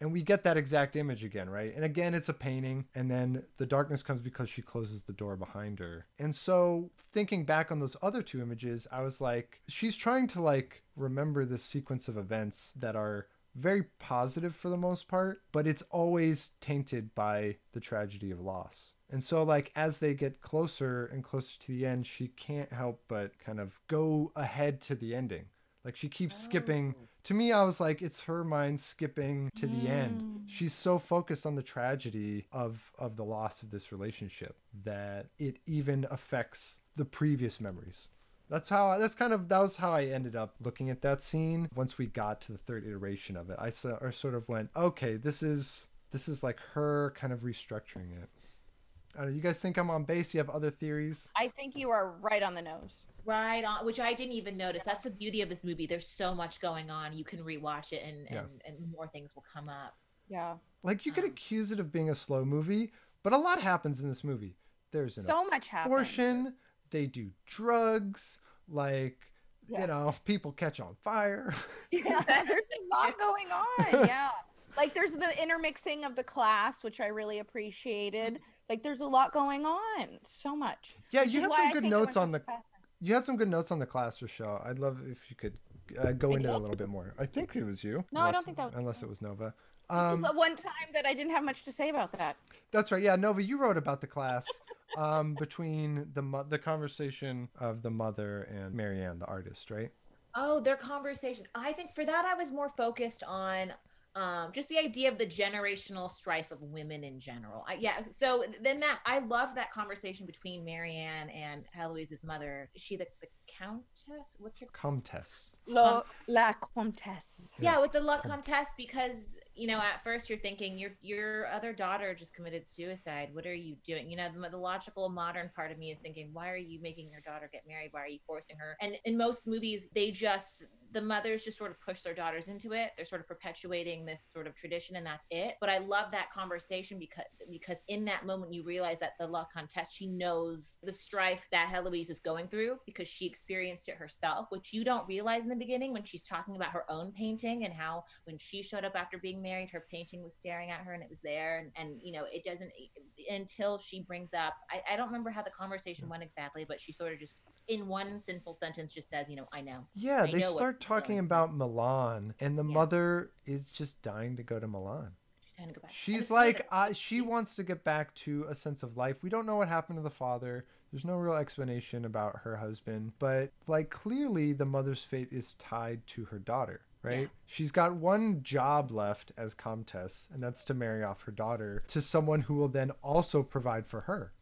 And 0.00 0.12
we 0.12 0.22
get 0.22 0.44
that 0.44 0.56
exact 0.56 0.96
image 0.96 1.24
again, 1.24 1.48
right? 1.48 1.74
And 1.74 1.84
again, 1.84 2.14
it's 2.14 2.28
a 2.28 2.34
painting. 2.34 2.86
And 2.94 3.10
then 3.10 3.44
the 3.56 3.64
darkness 3.64 4.02
comes 4.02 4.20
because 4.20 4.50
she 4.50 4.60
closes 4.60 5.04
the 5.04 5.12
door 5.12 5.36
behind 5.36 5.78
her. 5.78 6.06
And 6.18 6.34
so, 6.34 6.90
thinking 6.98 7.44
back 7.44 7.70
on 7.70 7.78
those 7.78 7.96
other 8.02 8.20
two 8.20 8.42
images, 8.42 8.86
I 8.90 9.02
was 9.02 9.20
like, 9.20 9.62
she's 9.68 9.96
trying 9.96 10.26
to 10.28 10.42
like 10.42 10.82
remember 10.96 11.44
this 11.44 11.62
sequence 11.62 12.08
of 12.08 12.18
events 12.18 12.72
that 12.76 12.96
are 12.96 13.28
very 13.54 13.84
positive 13.98 14.54
for 14.54 14.68
the 14.68 14.76
most 14.76 15.08
part, 15.08 15.42
but 15.52 15.66
it's 15.66 15.82
always 15.90 16.50
tainted 16.60 17.14
by 17.14 17.56
the 17.72 17.80
tragedy 17.80 18.30
of 18.30 18.40
loss. 18.40 18.94
And 19.10 19.22
so, 19.22 19.42
like, 19.42 19.70
as 19.76 19.98
they 19.98 20.14
get 20.14 20.40
closer 20.40 21.06
and 21.06 21.22
closer 21.22 21.60
to 21.60 21.68
the 21.68 21.86
end, 21.86 22.06
she 22.06 22.28
can't 22.28 22.72
help 22.72 23.02
but 23.06 23.38
kind 23.38 23.60
of 23.60 23.78
go 23.86 24.32
ahead 24.34 24.80
to 24.82 24.94
the 24.94 25.14
ending. 25.14 25.46
Like, 25.84 25.96
she 25.96 26.08
keeps 26.08 26.36
skipping. 26.36 26.94
Oh. 26.98 27.08
To 27.24 27.34
me, 27.34 27.52
I 27.52 27.62
was 27.64 27.78
like, 27.78 28.02
it's 28.02 28.22
her 28.22 28.42
mind 28.42 28.80
skipping 28.80 29.50
to 29.56 29.66
the 29.66 29.88
end. 29.88 30.22
Mm. 30.22 30.42
She's 30.46 30.72
so 30.72 30.98
focused 30.98 31.46
on 31.46 31.54
the 31.54 31.62
tragedy 31.62 32.46
of, 32.52 32.90
of 32.98 33.16
the 33.16 33.24
loss 33.24 33.62
of 33.62 33.70
this 33.70 33.92
relationship 33.92 34.56
that 34.84 35.26
it 35.38 35.58
even 35.66 36.06
affects 36.10 36.80
the 36.96 37.04
previous 37.04 37.60
memories. 37.60 38.08
That's 38.54 38.68
how. 38.68 38.96
That's 38.98 39.16
kind 39.16 39.32
of. 39.32 39.48
That 39.48 39.58
was 39.58 39.76
how 39.76 39.90
I 39.90 40.04
ended 40.04 40.36
up 40.36 40.54
looking 40.62 40.88
at 40.88 41.02
that 41.02 41.20
scene. 41.20 41.68
Once 41.74 41.98
we 41.98 42.06
got 42.06 42.40
to 42.42 42.52
the 42.52 42.58
third 42.58 42.86
iteration 42.86 43.36
of 43.36 43.50
it, 43.50 43.56
I 43.58 43.70
so, 43.70 43.98
or 44.00 44.12
sort 44.12 44.36
of 44.36 44.48
went, 44.48 44.70
okay, 44.76 45.16
this 45.16 45.42
is 45.42 45.88
this 46.12 46.28
is 46.28 46.44
like 46.44 46.60
her 46.74 47.12
kind 47.16 47.32
of 47.32 47.40
restructuring 47.40 48.12
it. 48.22 48.28
I 49.16 49.22
don't 49.22 49.30
know. 49.30 49.34
You 49.34 49.42
guys 49.42 49.58
think 49.58 49.76
I'm 49.76 49.90
on 49.90 50.04
base? 50.04 50.32
You 50.32 50.38
have 50.38 50.50
other 50.50 50.70
theories? 50.70 51.32
I 51.36 51.48
think 51.48 51.74
you 51.74 51.90
are 51.90 52.12
right 52.20 52.44
on 52.44 52.54
the 52.54 52.62
nose. 52.62 53.02
Right 53.24 53.64
on, 53.64 53.84
which 53.84 53.98
I 53.98 54.14
didn't 54.14 54.34
even 54.34 54.56
notice. 54.56 54.84
That's 54.84 55.02
the 55.02 55.10
beauty 55.10 55.40
of 55.42 55.48
this 55.48 55.64
movie. 55.64 55.88
There's 55.88 56.06
so 56.06 56.32
much 56.32 56.60
going 56.60 56.90
on. 56.92 57.12
You 57.12 57.24
can 57.24 57.40
rewatch 57.40 57.92
it, 57.92 58.04
and 58.06 58.28
Yeah. 58.30 58.38
and, 58.38 58.62
and 58.66 58.92
more 58.92 59.08
things 59.08 59.34
will 59.34 59.44
come 59.52 59.68
up. 59.68 59.96
Yeah. 60.28 60.54
Like 60.84 61.04
you 61.04 61.10
could 61.10 61.24
um, 61.24 61.30
accuse 61.30 61.72
it 61.72 61.80
of 61.80 61.90
being 61.90 62.08
a 62.08 62.14
slow 62.14 62.44
movie, 62.44 62.92
but 63.24 63.32
a 63.32 63.36
lot 63.36 63.60
happens 63.60 64.00
in 64.00 64.08
this 64.08 64.22
movie. 64.22 64.54
There's 64.92 65.18
an 65.18 65.24
So 65.24 65.44
much 65.44 65.66
happens. 65.66 65.90
Abortion. 66.94 67.02
They 67.02 67.06
do 67.06 67.30
drugs. 67.46 68.38
Like 68.68 69.18
Yeah. 69.66 69.82
you 69.82 69.86
know, 69.88 70.14
people 70.24 70.52
catch 70.52 70.80
on 70.80 70.94
fire. 71.02 71.54
Yeah, 71.90 72.22
there's 72.26 72.48
a 72.50 72.88
lot 72.94 73.18
going 73.18 73.46
on. 73.50 74.06
Yeah. 74.06 74.30
Like 74.76 74.94
there's 74.94 75.12
the 75.12 75.40
intermixing 75.40 76.04
of 76.04 76.16
the 76.16 76.24
class, 76.24 76.82
which 76.82 77.00
I 77.00 77.06
really 77.06 77.38
appreciated. 77.38 78.40
Like 78.68 78.82
there's 78.82 79.00
a 79.02 79.06
lot 79.06 79.32
going 79.32 79.64
on. 79.66 80.18
So 80.24 80.56
much. 80.56 80.96
yeah, 81.10 81.22
you 81.22 81.40
is 81.40 81.54
had 81.54 81.72
some 81.72 81.82
good 81.82 81.90
notes 81.90 82.16
on 82.16 82.32
the. 82.32 82.42
so. 82.46 82.52
You 83.00 83.14
had 83.14 83.24
some 83.24 83.36
good 83.36 83.48
notes 83.50 83.70
on 83.70 83.78
the 83.78 83.86
class, 83.86 84.20
Rochelle. 84.22 84.62
I'd 84.64 84.78
love 84.78 85.00
if 85.06 85.28
you 85.30 85.36
could 85.36 85.58
uh, 85.98 86.12
go 86.12 86.32
I 86.32 86.36
into 86.36 86.48
it 86.48 86.54
a 86.54 86.58
little 86.58 86.76
bit 86.76 86.88
more. 86.88 87.14
I 87.18 87.26
think 87.26 87.54
it 87.54 87.62
was 87.64 87.84
you. 87.84 88.02
No, 88.10 88.20
I 88.20 88.32
don't 88.32 88.44
think 88.44 88.56
that 88.56 88.66
was- 88.66 88.74
Unless 88.74 89.02
it 89.02 89.08
was 89.08 89.20
Nova. 89.20 89.54
This 89.94 90.02
Um, 90.02 90.24
is 90.24 90.30
the 90.30 90.36
one 90.36 90.56
time 90.56 90.88
that 90.92 91.06
I 91.06 91.14
didn't 91.14 91.32
have 91.32 91.44
much 91.44 91.62
to 91.64 91.72
say 91.72 91.88
about 91.88 92.10
that. 92.18 92.36
That's 92.72 92.90
right. 92.90 93.02
Yeah, 93.02 93.14
Nova, 93.16 93.42
you 93.42 93.58
wrote 93.60 93.76
about 93.76 94.00
the 94.00 94.06
class 94.08 94.44
um, 94.96 95.34
between 95.34 96.08
the 96.14 96.22
mo- 96.22 96.42
the 96.48 96.58
conversation 96.58 97.48
of 97.60 97.82
the 97.82 97.90
mother 97.90 98.42
and 98.42 98.74
Marianne, 98.74 99.18
the 99.20 99.26
artist, 99.26 99.70
right? 99.70 99.90
Oh, 100.34 100.58
their 100.60 100.76
conversation. 100.76 101.46
I 101.54 101.72
think 101.72 101.94
for 101.94 102.04
that, 102.04 102.24
I 102.24 102.34
was 102.34 102.50
more 102.50 102.70
focused 102.76 103.22
on 103.22 103.72
um, 104.16 104.50
just 104.52 104.68
the 104.68 104.78
idea 104.78 105.10
of 105.10 105.18
the 105.18 105.26
generational 105.26 106.10
strife 106.10 106.50
of 106.50 106.60
women 106.62 107.04
in 107.04 107.20
general. 107.20 107.64
I, 107.68 107.74
yeah. 107.74 108.00
So 108.16 108.44
then 108.60 108.80
that 108.80 108.98
I 109.06 109.20
love 109.20 109.54
that 109.54 109.70
conversation 109.70 110.26
between 110.26 110.64
Marianne 110.64 111.30
and 111.30 111.64
Heloise's 111.72 112.24
mother. 112.24 112.68
Is 112.74 112.82
she 112.82 112.96
the, 112.96 113.06
the 113.20 113.28
countess? 113.46 114.34
What's 114.38 114.58
her? 114.60 114.66
Comtesse. 114.72 115.56
Lo, 115.66 116.02
la 116.28 116.52
Comtesse. 116.52 117.54
Yeah, 117.60 117.80
with 117.80 117.92
the 117.92 118.00
La 118.00 118.18
Comtesse 118.18 118.74
because 118.76 119.38
you 119.54 119.66
know 119.66 119.78
at 119.78 120.02
first 120.02 120.28
you're 120.28 120.38
thinking 120.38 120.78
your 120.78 120.90
your 121.02 121.46
other 121.48 121.72
daughter 121.72 122.14
just 122.14 122.34
committed 122.34 122.66
suicide. 122.66 123.30
What 123.32 123.46
are 123.46 123.54
you 123.54 123.76
doing? 123.84 124.10
You 124.10 124.16
know 124.16 124.28
the, 124.32 124.50
the 124.50 124.56
logical 124.56 125.08
modern 125.08 125.50
part 125.54 125.70
of 125.70 125.78
me 125.78 125.90
is 125.90 125.98
thinking 125.98 126.30
why 126.32 126.50
are 126.50 126.56
you 126.56 126.80
making 126.80 127.10
your 127.10 127.20
daughter 127.20 127.48
get 127.52 127.62
married? 127.66 127.90
Why 127.92 128.02
are 128.02 128.08
you 128.08 128.18
forcing 128.26 128.56
her? 128.58 128.76
And 128.80 128.96
in 129.04 129.16
most 129.16 129.46
movies 129.46 129.88
they 129.94 130.10
just 130.10 130.64
the 130.94 131.02
mothers 131.02 131.42
just 131.42 131.58
sort 131.58 131.72
of 131.72 131.80
push 131.80 132.02
their 132.02 132.14
daughters 132.14 132.48
into 132.48 132.72
it. 132.72 132.92
They're 132.96 133.04
sort 133.04 133.20
of 133.20 133.26
perpetuating 133.26 134.06
this 134.06 134.24
sort 134.24 134.46
of 134.46 134.54
tradition 134.54 134.96
and 134.96 135.04
that's 135.04 135.26
it. 135.30 135.56
But 135.60 135.68
I 135.68 135.78
love 135.78 136.12
that 136.12 136.32
conversation 136.32 136.98
because 136.98 137.24
because 137.50 137.78
in 137.88 138.04
that 138.06 138.24
moment 138.24 138.54
you 138.54 138.62
realize 138.62 139.00
that 139.00 139.14
the 139.18 139.26
La 139.26 139.44
Comtesse 139.52 139.92
she 139.92 140.06
knows 140.06 140.78
the 140.82 140.92
strife 140.92 141.46
that 141.50 141.68
Heloise 141.68 142.10
is 142.10 142.20
going 142.20 142.46
through 142.46 142.78
because 142.86 143.08
she 143.08 143.26
experienced 143.26 143.88
it 143.88 143.96
herself, 143.96 144.46
which 144.50 144.72
you 144.72 144.84
don't 144.84 145.06
realize 145.08 145.42
in 145.42 145.48
the 145.48 145.56
beginning 145.56 145.92
when 145.92 146.04
she's 146.04 146.22
talking 146.22 146.54
about 146.54 146.70
her 146.70 146.84
own 146.88 147.12
painting 147.12 147.64
and 147.64 147.74
how 147.74 148.04
when 148.24 148.38
she 148.38 148.62
showed 148.62 148.84
up 148.84 148.94
after 148.94 149.18
being 149.18 149.42
married, 149.42 149.70
her 149.70 149.84
painting 149.90 150.22
was 150.22 150.34
staring 150.34 150.70
at 150.70 150.80
her 150.80 150.92
and 150.92 151.02
it 151.02 151.10
was 151.10 151.20
there. 151.20 151.58
And, 151.58 151.72
and 151.76 152.00
you 152.02 152.12
know, 152.12 152.24
it 152.32 152.44
doesn't 152.44 152.70
until 153.28 153.78
she 153.78 154.02
brings 154.02 154.32
up, 154.32 154.54
I, 154.70 154.94
I 154.94 154.96
don't 154.96 155.06
remember 155.06 155.30
how 155.30 155.42
the 155.42 155.50
conversation 155.50 156.08
went 156.08 156.22
exactly, 156.22 156.64
but 156.64 156.80
she 156.80 156.92
sort 156.92 157.12
of 157.12 157.18
just 157.18 157.42
in 157.68 157.88
one 157.88 158.18
simple 158.18 158.54
sentence 158.54 158.94
just 158.94 159.10
says, 159.10 159.28
you 159.28 159.36
know, 159.36 159.48
I 159.52 159.60
know. 159.60 159.86
Yeah, 159.94 160.24
I 160.24 160.30
they 160.30 160.40
know 160.40 160.52
start 160.52 160.80
talking 160.84 161.18
about 161.18 161.54
Milan, 161.54 162.34
and 162.40 162.58
the 162.58 162.64
Yeah. 162.64 162.74
mother 162.74 163.30
is 163.46 163.72
just 163.72 164.00
dying 164.02 164.36
to 164.36 164.42
go 164.42 164.60
to 164.60 164.66
Milan. 164.68 165.16
Go 165.58 165.80
back. 165.80 165.90
She's 165.90 166.30
like, 166.30 166.66
uh, 166.70 166.92
she 166.92 167.20
wants 167.20 167.56
to 167.56 167.62
get 167.62 167.84
back 167.84 168.12
to 168.16 168.44
a 168.48 168.54
sense 168.54 168.82
of 168.82 168.96
life. 168.96 169.22
We 169.22 169.30
don't 169.30 169.46
know 169.46 169.56
what 169.56 169.68
happened 169.68 169.98
to 169.98 170.02
the 170.02 170.10
father. 170.10 170.66
There's 170.92 171.04
no 171.04 171.16
real 171.16 171.36
explanation 171.36 172.04
about 172.04 172.40
her 172.40 172.56
husband, 172.56 173.12
but 173.18 173.50
like 173.66 173.88
clearly 173.88 174.52
the 174.52 174.66
mother's 174.66 175.04
fate 175.04 175.28
is 175.32 175.52
tied 175.54 176.06
to 176.08 176.26
her 176.26 176.38
daughter, 176.38 176.82
right? 177.02 177.20
Yeah. 177.22 177.26
She's 177.46 177.70
got 177.72 177.94
one 177.94 178.42
job 178.42 178.90
left 178.90 179.32
as 179.36 179.54
comtesse, 179.54 180.28
and 180.32 180.42
that's 180.42 180.64
to 180.64 180.74
marry 180.74 181.02
off 181.02 181.22
her 181.22 181.32
daughter 181.32 181.82
to 181.88 182.00
someone 182.00 182.42
who 182.42 182.56
will 182.56 182.68
then 182.68 182.90
also 183.02 183.42
provide 183.42 183.86
for 183.86 184.02
her, 184.02 184.32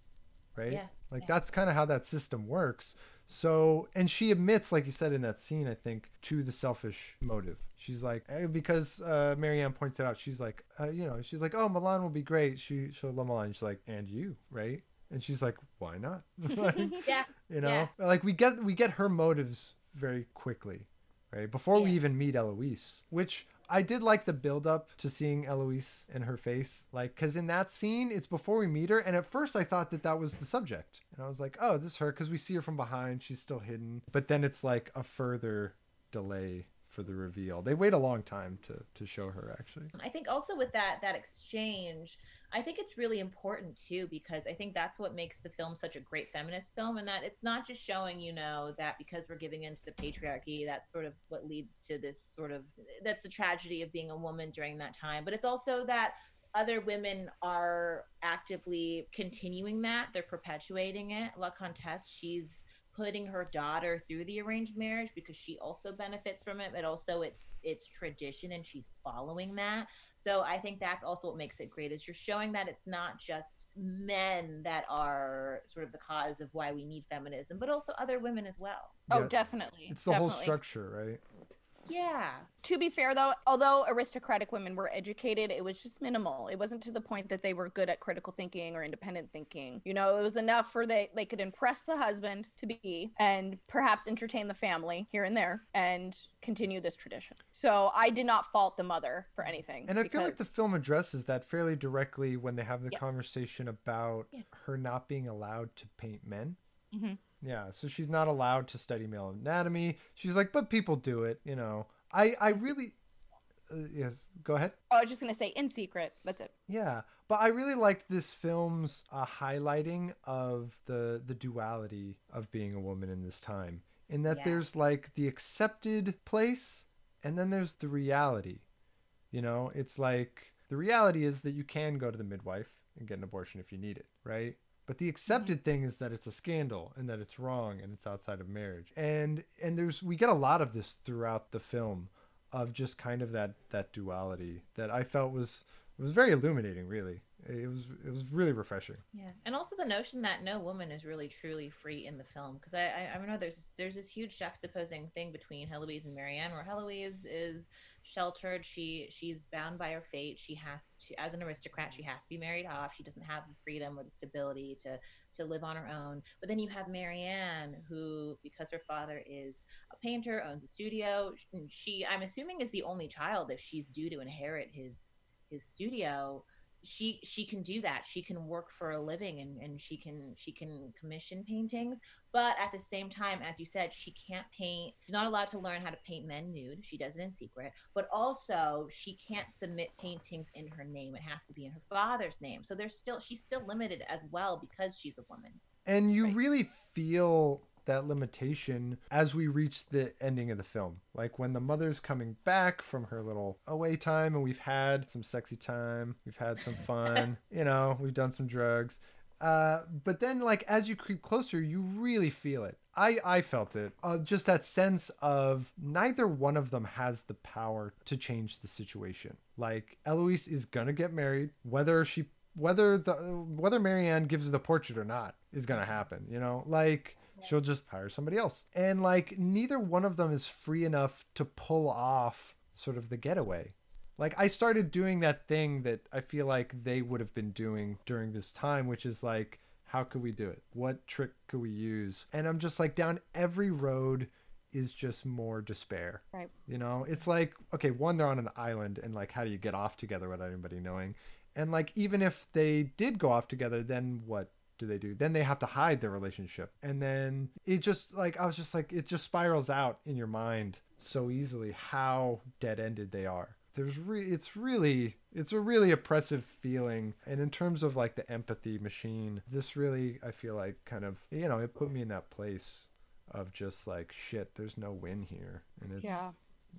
right? 0.56 0.72
Yeah, 0.72 0.86
Like 1.10 1.22
yeah. 1.22 1.26
that's 1.28 1.50
kind 1.50 1.68
of 1.70 1.76
how 1.76 1.84
that 1.84 2.04
system 2.06 2.48
works. 2.48 2.94
So, 3.26 3.88
and 3.94 4.10
she 4.10 4.30
admits, 4.30 4.72
like 4.72 4.84
you 4.86 4.92
said 4.92 5.12
in 5.12 5.22
that 5.22 5.40
scene, 5.40 5.66
I 5.66 5.74
think, 5.74 6.10
to 6.22 6.42
the 6.42 6.52
selfish 6.52 7.16
motive. 7.20 7.56
She's 7.76 8.02
like, 8.02 8.24
eh, 8.28 8.46
because 8.46 9.00
uh, 9.00 9.34
Marianne 9.38 9.72
points 9.72 9.98
it 10.00 10.04
out, 10.06 10.18
she's 10.18 10.38
like, 10.40 10.62
uh, 10.78 10.90
you 10.90 11.04
know, 11.06 11.20
she's 11.22 11.40
like, 11.40 11.54
oh, 11.54 11.68
Milan 11.68 12.02
will 12.02 12.10
be 12.10 12.22
great. 12.22 12.60
She, 12.60 12.90
she'll 12.92 13.10
love 13.12 13.26
Milan. 13.26 13.52
She's 13.52 13.62
like, 13.62 13.80
and 13.86 14.08
you, 14.08 14.36
right? 14.50 14.82
And 15.10 15.22
she's 15.22 15.42
like, 15.42 15.56
why 15.78 15.98
not? 15.98 16.22
like, 16.56 16.76
yeah. 17.08 17.24
you 17.48 17.60
know, 17.60 17.68
Yeah. 17.68 17.86
like 17.98 18.22
we 18.24 18.32
get 18.32 18.62
we 18.62 18.74
get 18.74 18.92
her 18.92 19.08
motives 19.08 19.74
very 19.94 20.26
quickly, 20.34 20.86
right? 21.32 21.50
Before 21.50 21.80
we 21.80 21.90
even 21.92 22.16
meet 22.16 22.34
Eloise, 22.36 23.04
which 23.10 23.46
I 23.72 23.80
did 23.80 24.02
like 24.02 24.26
the 24.26 24.34
build 24.34 24.66
up 24.66 24.90
to 24.98 25.08
seeing 25.08 25.46
Eloise 25.46 26.04
and 26.12 26.24
her 26.24 26.36
face, 26.36 26.84
like 26.92 27.14
because 27.14 27.36
in 27.36 27.46
that 27.46 27.70
scene 27.70 28.10
it's 28.12 28.26
before 28.26 28.58
we 28.58 28.66
meet 28.66 28.90
her, 28.90 28.98
and 28.98 29.16
at 29.16 29.24
first 29.24 29.56
I 29.56 29.64
thought 29.64 29.90
that 29.92 30.02
that 30.02 30.20
was 30.20 30.36
the 30.36 30.44
subject, 30.44 31.00
and 31.14 31.24
I 31.24 31.28
was 31.28 31.40
like, 31.40 31.56
oh, 31.58 31.78
this 31.78 31.92
is 31.92 31.96
her 31.96 32.12
because 32.12 32.30
we 32.30 32.36
see 32.36 32.54
her 32.54 32.62
from 32.62 32.76
behind, 32.76 33.22
she's 33.22 33.40
still 33.40 33.60
hidden, 33.60 34.02
but 34.12 34.28
then 34.28 34.44
it's 34.44 34.62
like 34.62 34.92
a 34.94 35.02
further 35.02 35.74
delay 36.10 36.66
for 36.90 37.02
the 37.02 37.14
reveal. 37.14 37.62
They 37.62 37.72
wait 37.72 37.94
a 37.94 37.98
long 37.98 38.22
time 38.22 38.58
to 38.64 38.84
to 38.94 39.06
show 39.06 39.30
her 39.30 39.56
actually. 39.58 39.86
I 40.04 40.10
think 40.10 40.28
also 40.28 40.54
with 40.54 40.72
that 40.72 40.98
that 41.00 41.16
exchange, 41.16 42.18
I 42.54 42.60
think 42.60 42.78
it's 42.78 42.98
really 42.98 43.18
important 43.18 43.76
too 43.76 44.06
because 44.10 44.46
I 44.46 44.52
think 44.52 44.74
that's 44.74 44.98
what 44.98 45.14
makes 45.14 45.38
the 45.38 45.48
film 45.48 45.74
such 45.76 45.96
a 45.96 46.00
great 46.00 46.30
feminist 46.32 46.74
film 46.74 46.98
and 46.98 47.08
that 47.08 47.24
it's 47.24 47.42
not 47.42 47.66
just 47.66 47.82
showing, 47.82 48.20
you 48.20 48.32
know, 48.32 48.74
that 48.78 48.98
because 48.98 49.24
we're 49.28 49.36
giving 49.36 49.62
into 49.62 49.82
the 49.84 49.92
patriarchy, 49.92 50.66
that's 50.66 50.92
sort 50.92 51.04
of 51.04 51.14
what 51.28 51.46
leads 51.46 51.78
to 51.88 51.98
this 51.98 52.20
sort 52.22 52.52
of 52.52 52.64
that's 53.04 53.22
the 53.22 53.28
tragedy 53.28 53.82
of 53.82 53.92
being 53.92 54.10
a 54.10 54.16
woman 54.16 54.50
during 54.50 54.78
that 54.78 54.96
time, 54.96 55.24
but 55.24 55.32
it's 55.34 55.44
also 55.44 55.84
that 55.86 56.14
other 56.54 56.80
women 56.82 57.30
are 57.40 58.04
actively 58.22 59.08
continuing 59.12 59.80
that. 59.82 60.08
They're 60.12 60.22
perpetuating 60.22 61.12
it. 61.12 61.30
La 61.38 61.50
Comtesse, 61.50 62.10
she's 62.10 62.66
putting 62.94 63.26
her 63.26 63.48
daughter 63.52 63.98
through 64.06 64.24
the 64.24 64.40
arranged 64.40 64.76
marriage 64.76 65.10
because 65.14 65.36
she 65.36 65.58
also 65.58 65.92
benefits 65.92 66.42
from 66.42 66.60
it 66.60 66.70
but 66.74 66.84
also 66.84 67.22
it's 67.22 67.58
it's 67.62 67.88
tradition 67.88 68.52
and 68.52 68.66
she's 68.66 68.90
following 69.02 69.54
that 69.54 69.86
so 70.14 70.42
i 70.42 70.58
think 70.58 70.78
that's 70.78 71.02
also 71.02 71.28
what 71.28 71.36
makes 71.36 71.58
it 71.60 71.70
great 71.70 71.90
is 71.92 72.06
you're 72.06 72.14
showing 72.14 72.52
that 72.52 72.68
it's 72.68 72.86
not 72.86 73.18
just 73.18 73.68
men 73.76 74.62
that 74.62 74.84
are 74.88 75.62
sort 75.66 75.86
of 75.86 75.92
the 75.92 75.98
cause 75.98 76.40
of 76.40 76.48
why 76.52 76.70
we 76.72 76.84
need 76.84 77.04
feminism 77.08 77.58
but 77.58 77.68
also 77.68 77.92
other 77.98 78.18
women 78.18 78.46
as 78.46 78.58
well 78.58 78.92
Oh, 79.10 79.26
definitely. 79.26 79.88
It's 79.90 80.04
the 80.04 80.14
whole 80.14 80.30
structure, 80.30 80.90
right? 80.90 81.20
Yeah 81.88 82.32
To 82.62 82.78
be 82.78 82.90
fair, 82.90 83.12
though, 83.14 83.32
although 83.46 83.84
aristocratic 83.88 84.52
women 84.52 84.76
were 84.76 84.88
educated, 84.94 85.50
it 85.50 85.64
was 85.64 85.82
just 85.82 86.00
minimal. 86.00 86.46
It 86.46 86.56
wasn't 86.56 86.82
to 86.84 86.92
the 86.92 87.00
point 87.00 87.28
that 87.28 87.42
they 87.42 87.54
were 87.54 87.70
good 87.70 87.88
at 87.90 87.98
critical 87.98 88.32
thinking 88.32 88.76
or 88.76 88.84
independent 88.84 89.30
thinking. 89.32 89.82
You 89.84 89.94
know, 89.94 90.16
it 90.16 90.22
was 90.22 90.36
enough 90.36 90.70
for 90.70 90.86
they 90.86 91.10
they 91.16 91.24
could 91.24 91.40
impress 91.40 91.80
the 91.80 91.96
husband 91.96 92.48
to 92.58 92.66
be 92.66 93.12
and 93.18 93.58
perhaps 93.66 94.06
entertain 94.06 94.46
the 94.46 94.54
family 94.54 95.08
here 95.10 95.24
and 95.24 95.36
there 95.36 95.62
and 95.74 96.16
continue 96.40 96.80
this 96.80 96.94
tradition. 96.94 97.36
So 97.52 97.90
I 97.94 98.10
did 98.10 98.26
not 98.26 98.52
fault 98.52 98.76
the 98.76 98.84
mother 98.84 99.26
for 99.34 99.44
anything. 99.44 99.86
And 99.88 99.98
I 99.98 100.04
feel 100.06 100.22
like 100.22 100.36
the 100.36 100.44
film 100.44 100.74
addresses 100.74 101.24
that 101.24 101.44
fairly 101.44 101.74
directly 101.74 102.36
when 102.36 102.54
they 102.54 102.64
have 102.64 102.82
the 102.82 102.90
Yes. 102.92 103.00
conversation 103.00 103.66
about 103.68 104.28
Yeah. 104.30 104.42
her 104.66 104.76
not 104.78 105.08
being 105.08 105.26
allowed 105.26 105.74
to 105.76 105.88
paint 105.96 106.24
men. 106.26 106.56
Mhm. 106.94 107.18
Yeah, 107.42 107.70
so 107.72 107.88
she's 107.88 108.08
not 108.08 108.28
allowed 108.28 108.68
to 108.68 108.78
study 108.78 109.06
male 109.06 109.30
anatomy. 109.30 109.98
She's 110.14 110.36
like, 110.36 110.52
but 110.52 110.70
people 110.70 110.96
do 110.96 111.24
it, 111.24 111.40
you 111.44 111.56
know. 111.56 111.86
I 112.12 112.34
I 112.40 112.50
really, 112.50 112.92
uh, 113.70 113.88
yes, 113.92 114.28
go 114.44 114.54
ahead. 114.54 114.72
Oh, 114.90 114.98
I 114.98 115.00
was 115.00 115.10
just 115.10 115.20
gonna 115.20 115.34
say 115.34 115.48
in 115.48 115.70
secret. 115.70 116.12
That's 116.24 116.40
it. 116.40 116.52
Yeah, 116.68 117.02
but 117.28 117.40
I 117.40 117.48
really 117.48 117.74
liked 117.74 118.04
this 118.08 118.32
film's 118.32 119.04
uh, 119.10 119.26
highlighting 119.26 120.14
of 120.24 120.76
the 120.86 121.20
the 121.26 121.34
duality 121.34 122.16
of 122.32 122.50
being 122.52 122.74
a 122.74 122.80
woman 122.80 123.08
in 123.08 123.22
this 123.22 123.40
time. 123.40 123.82
In 124.08 124.22
that 124.22 124.38
Yeah. 124.38 124.44
there's 124.44 124.76
like 124.76 125.14
the 125.14 125.26
accepted 125.26 126.24
place, 126.24 126.84
and 127.24 127.36
then 127.38 127.50
there's 127.50 127.72
the 127.74 127.88
reality. 127.88 128.60
You 129.30 129.40
know, 129.42 129.72
it's 129.74 129.98
like 129.98 130.52
the 130.68 130.76
reality 130.76 131.24
is 131.24 131.40
that 131.40 131.52
you 131.52 131.64
can 131.64 131.98
go 131.98 132.10
to 132.10 132.18
the 132.18 132.24
midwife 132.24 132.70
and 132.98 133.08
get 133.08 133.18
an 133.18 133.24
abortion 133.24 133.58
if 133.60 133.72
you 133.72 133.78
need 133.78 133.96
it, 133.96 134.06
right? 134.24 134.56
But 134.86 134.98
the 134.98 135.06
mm-hmm. 135.06 135.10
accepted 135.10 135.64
thing 135.64 135.82
is 135.82 135.98
that 135.98 136.12
it's 136.12 136.26
a 136.26 136.32
scandal 136.32 136.92
and 136.96 137.08
that 137.08 137.20
it's 137.20 137.38
wrong 137.38 137.80
and 137.82 137.92
it's 137.92 138.06
outside 138.06 138.40
of 138.40 138.48
marriage. 138.48 138.92
And 138.96 139.44
and 139.62 139.78
there's 139.78 140.02
we 140.02 140.16
get 140.16 140.28
a 140.28 140.34
lot 140.34 140.60
of 140.60 140.72
this 140.72 140.92
throughout 141.04 141.52
the 141.52 141.60
film 141.60 142.08
of 142.52 142.72
just 142.72 142.98
kind 142.98 143.22
of 143.22 143.32
that 143.32 143.54
that 143.70 143.92
duality 143.92 144.62
that 144.74 144.90
I 144.90 145.04
felt 145.04 145.32
was 145.32 145.64
was 146.02 146.12
very 146.12 146.32
illuminating 146.32 146.86
really. 146.86 147.20
It 147.48 147.68
was 147.68 147.88
it 148.04 148.10
was 148.10 148.24
really 148.30 148.52
refreshing. 148.52 148.98
Yeah, 149.12 149.32
and 149.44 149.54
also 149.54 149.74
the 149.76 149.84
notion 149.84 150.22
that 150.22 150.44
no 150.44 150.60
woman 150.60 150.92
is 150.92 151.04
really 151.04 151.26
truly 151.26 151.70
free 151.70 152.06
in 152.06 152.16
the 152.16 152.24
film 152.24 152.54
because 152.54 152.72
I, 152.72 152.84
I 152.84 153.18
I 153.18 153.26
know 153.26 153.36
there's 153.36 153.66
there's 153.76 153.96
this 153.96 154.10
huge 154.10 154.38
juxtaposing 154.38 155.12
thing 155.12 155.32
between 155.32 155.68
Heloise 155.68 156.04
and 156.04 156.14
Marianne 156.14 156.52
where 156.52 156.62
Heloise 156.62 157.26
is 157.28 157.70
sheltered. 158.02 158.64
She 158.64 159.08
she's 159.10 159.40
bound 159.52 159.76
by 159.76 159.90
her 159.90 160.02
fate. 160.02 160.38
She 160.38 160.54
has 160.54 160.94
to 161.00 161.20
as 161.20 161.34
an 161.34 161.42
aristocrat 161.42 161.92
she 161.92 162.02
has 162.02 162.22
to 162.22 162.28
be 162.28 162.38
married 162.38 162.66
off. 162.66 162.94
She 162.94 163.02
doesn't 163.02 163.22
have 163.22 163.42
the 163.48 163.56
freedom 163.64 163.98
or 163.98 164.04
the 164.04 164.10
stability 164.10 164.76
to 164.82 165.00
to 165.36 165.44
live 165.44 165.64
on 165.64 165.76
her 165.76 165.88
own. 165.88 166.22
But 166.40 166.48
then 166.48 166.60
you 166.60 166.68
have 166.68 166.88
Marianne 166.88 167.76
who 167.88 168.36
because 168.42 168.70
her 168.70 168.82
father 168.86 169.20
is 169.26 169.64
a 169.92 169.96
painter 169.96 170.44
owns 170.48 170.62
a 170.62 170.68
studio 170.68 171.32
she 171.68 172.06
I'm 172.08 172.22
assuming 172.22 172.60
is 172.60 172.70
the 172.70 172.84
only 172.84 173.08
child 173.08 173.50
if 173.50 173.58
she's 173.58 173.88
due 173.88 174.10
to 174.10 174.20
inherit 174.20 174.68
his 174.72 175.11
his 175.52 175.64
studio 175.64 176.42
she 176.84 177.20
she 177.22 177.46
can 177.46 177.62
do 177.62 177.80
that. 177.82 178.04
She 178.04 178.22
can 178.22 178.46
work 178.46 178.70
for 178.70 178.90
a 178.90 179.00
living 179.00 179.40
and, 179.40 179.56
and 179.58 179.80
she 179.80 179.96
can 179.96 180.32
she 180.36 180.52
can 180.52 180.92
commission 180.98 181.44
paintings. 181.48 181.98
But 182.32 182.56
at 182.58 182.72
the 182.72 182.80
same 182.80 183.08
time 183.08 183.40
as 183.42 183.60
you 183.60 183.66
said 183.66 183.92
she 183.92 184.12
can't 184.12 184.46
paint 184.56 184.94
she's 185.00 185.12
not 185.12 185.26
allowed 185.26 185.48
to 185.48 185.58
learn 185.58 185.82
how 185.82 185.90
to 185.90 185.96
paint 186.06 186.26
men 186.26 186.52
nude. 186.52 186.84
She 186.84 186.98
does 186.98 187.16
it 187.16 187.22
in 187.22 187.32
secret. 187.32 187.72
But 187.94 188.08
also 188.12 188.88
she 188.90 189.16
can't 189.16 189.52
submit 189.52 189.90
paintings 190.00 190.50
in 190.54 190.66
her 190.68 190.84
name. 190.84 191.14
It 191.14 191.22
has 191.22 191.44
to 191.44 191.52
be 191.52 191.66
in 191.66 191.72
her 191.72 191.82
father's 191.88 192.40
name. 192.40 192.64
So 192.64 192.74
there's 192.74 192.96
still 192.96 193.20
she's 193.20 193.40
still 193.40 193.64
limited 193.66 194.02
as 194.08 194.24
well 194.30 194.58
because 194.60 194.98
she's 194.98 195.18
a 195.18 195.24
woman. 195.28 195.52
And 195.86 196.12
you 196.12 196.26
Right. 196.26 196.36
really 196.36 196.68
feel 196.94 197.62
that 197.86 198.06
limitation 198.06 198.98
as 199.10 199.34
we 199.34 199.46
reach 199.46 199.86
the 199.88 200.12
ending 200.20 200.50
of 200.50 200.58
the 200.58 200.64
film. 200.64 201.00
Like 201.14 201.38
when 201.38 201.52
the 201.52 201.60
mother's 201.60 202.00
coming 202.00 202.36
back 202.44 202.82
from 202.82 203.04
her 203.04 203.22
little 203.22 203.58
away 203.66 203.96
time 203.96 204.34
and 204.34 204.42
we've 204.42 204.58
had 204.58 205.08
some 205.10 205.22
sexy 205.22 205.56
time, 205.56 206.16
we've 206.24 206.36
had 206.36 206.60
some 206.60 206.74
fun, 206.86 207.36
you 207.50 207.64
know, 207.64 207.96
we've 208.00 208.14
done 208.14 208.32
some 208.32 208.46
drugs. 208.46 208.98
Uh, 209.40 209.82
but 210.04 210.20
then 210.20 210.40
like 210.40 210.64
as 210.68 210.88
you 210.88 210.94
creep 210.94 211.20
closer, 211.20 211.60
you 211.60 211.80
really 211.80 212.30
feel 212.30 212.64
it. 212.64 212.78
I, 212.94 213.16
I 213.24 213.40
felt 213.40 213.74
it. 213.74 213.92
Uh, 214.02 214.18
just 214.18 214.46
that 214.46 214.64
sense 214.64 215.10
of 215.20 215.72
neither 215.82 216.28
one 216.28 216.56
of 216.56 216.70
them 216.70 216.84
has 216.84 217.22
the 217.22 217.34
power 217.34 217.92
to 218.04 218.16
change 218.16 218.60
the 218.60 218.68
situation. 218.68 219.36
Like 219.56 219.98
Eloise 220.06 220.46
is 220.46 220.64
gonna 220.64 220.92
get 220.92 221.12
married, 221.12 221.50
whether 221.62 222.04
she 222.04 222.26
whether 222.54 222.98
the 222.98 223.14
whether 223.14 223.80
Marianne 223.80 224.24
gives 224.24 224.50
the 224.50 224.58
portrait 224.58 224.98
or 224.98 225.04
not 225.04 225.34
is 225.52 225.66
gonna 225.66 225.84
happen. 225.84 226.26
You 226.30 226.38
know, 226.38 226.62
like 226.66 227.16
she'll 227.44 227.60
just 227.60 227.82
hire 227.88 228.08
somebody 228.08 228.36
else, 228.36 228.66
and 228.74 229.02
like 229.02 229.38
neither 229.38 229.78
one 229.78 230.04
of 230.04 230.16
them 230.16 230.32
is 230.32 230.46
free 230.46 230.84
enough 230.84 231.24
to 231.34 231.44
pull 231.44 231.88
off 231.88 232.54
sort 232.72 232.96
of 232.96 233.08
the 233.08 233.16
getaway. 233.16 233.74
Like 234.18 234.34
I 234.38 234.48
started 234.48 234.90
doing 234.90 235.20
that 235.20 235.48
thing 235.48 235.82
that 235.82 236.00
I 236.12 236.20
feel 236.20 236.46
like 236.46 236.84
they 236.84 237.02
would 237.02 237.20
have 237.20 237.34
been 237.34 237.50
doing 237.50 237.98
during 238.06 238.32
this 238.32 238.52
time, 238.52 238.86
which 238.86 239.04
is 239.06 239.22
like, 239.22 239.58
how 239.84 240.04
could 240.04 240.22
we 240.22 240.32
do 240.32 240.48
it? 240.48 240.62
What 240.72 241.06
trick 241.06 241.32
could 241.48 241.60
we 241.60 241.70
use? 241.70 242.26
And 242.32 242.46
I'm 242.46 242.58
just 242.58 242.78
like 242.78 242.94
down 242.94 243.20
every 243.34 243.70
road 243.70 244.28
is 244.72 244.94
just 244.94 245.26
more 245.26 245.60
despair. 245.60 246.22
Right. 246.32 246.48
You 246.66 246.78
know, 246.78 247.04
it's 247.08 247.26
like, 247.26 247.54
okay, 247.74 247.90
one, 247.90 248.16
they're 248.16 248.26
on 248.26 248.38
an 248.38 248.48
island, 248.56 248.98
and 249.02 249.14
like, 249.14 249.32
how 249.32 249.44
do 249.44 249.50
you 249.50 249.58
get 249.58 249.74
off 249.74 249.96
together 249.96 250.28
without 250.28 250.48
anybody 250.48 250.80
knowing? 250.80 251.14
And 251.54 251.70
like, 251.70 251.92
even 251.94 252.22
if 252.22 252.46
they 252.52 252.84
did 252.96 253.18
go 253.18 253.30
off 253.30 253.48
together, 253.48 253.82
then 253.82 254.22
what 254.24 254.50
do 254.82 254.88
they 254.88 254.98
do? 254.98 255.14
Then 255.14 255.32
they 255.32 255.42
have 255.44 255.58
to 255.60 255.66
hide 255.66 256.00
their 256.00 256.10
relationship. 256.10 256.72
And 256.82 257.00
then 257.00 257.48
it 257.64 257.78
just 257.78 258.14
like, 258.14 258.38
I 258.38 258.44
was 258.46 258.56
just 258.56 258.74
like, 258.74 258.92
it 258.92 259.06
just 259.06 259.24
spirals 259.24 259.70
out 259.70 260.00
in 260.04 260.16
your 260.16 260.26
mind 260.26 260.80
so 260.98 261.30
easily 261.30 261.72
how 261.72 262.40
dead 262.60 262.78
ended 262.80 263.12
they 263.12 263.26
are. 263.26 263.56
There's 263.74 263.98
re- 263.98 264.24
it's 264.26 264.54
really 264.56 265.16
it's 265.34 265.52
a 265.52 265.60
really 265.60 265.90
oppressive 265.90 266.44
feeling 266.44 267.14
and 267.24 267.40
in 267.40 267.48
terms 267.48 267.82
of 267.82 267.96
like 267.96 268.16
the 268.16 268.30
empathy 268.30 268.76
machine 268.76 269.40
this 269.50 269.76
really 269.76 270.18
i 270.22 270.30
feel 270.30 270.54
like 270.54 270.76
kind 270.84 271.06
of 271.06 271.16
you 271.30 271.48
know 271.48 271.56
it 271.56 271.72
put 271.74 271.90
me 271.90 272.02
in 272.02 272.08
that 272.08 272.28
place 272.28 272.88
of 273.30 273.50
just 273.50 273.86
like 273.86 274.12
shit 274.12 274.56
there's 274.56 274.76
no 274.76 274.92
win 274.92 275.22
here 275.22 275.62
and 275.80 275.90
it's 275.90 276.04
Yeah. 276.04 276.32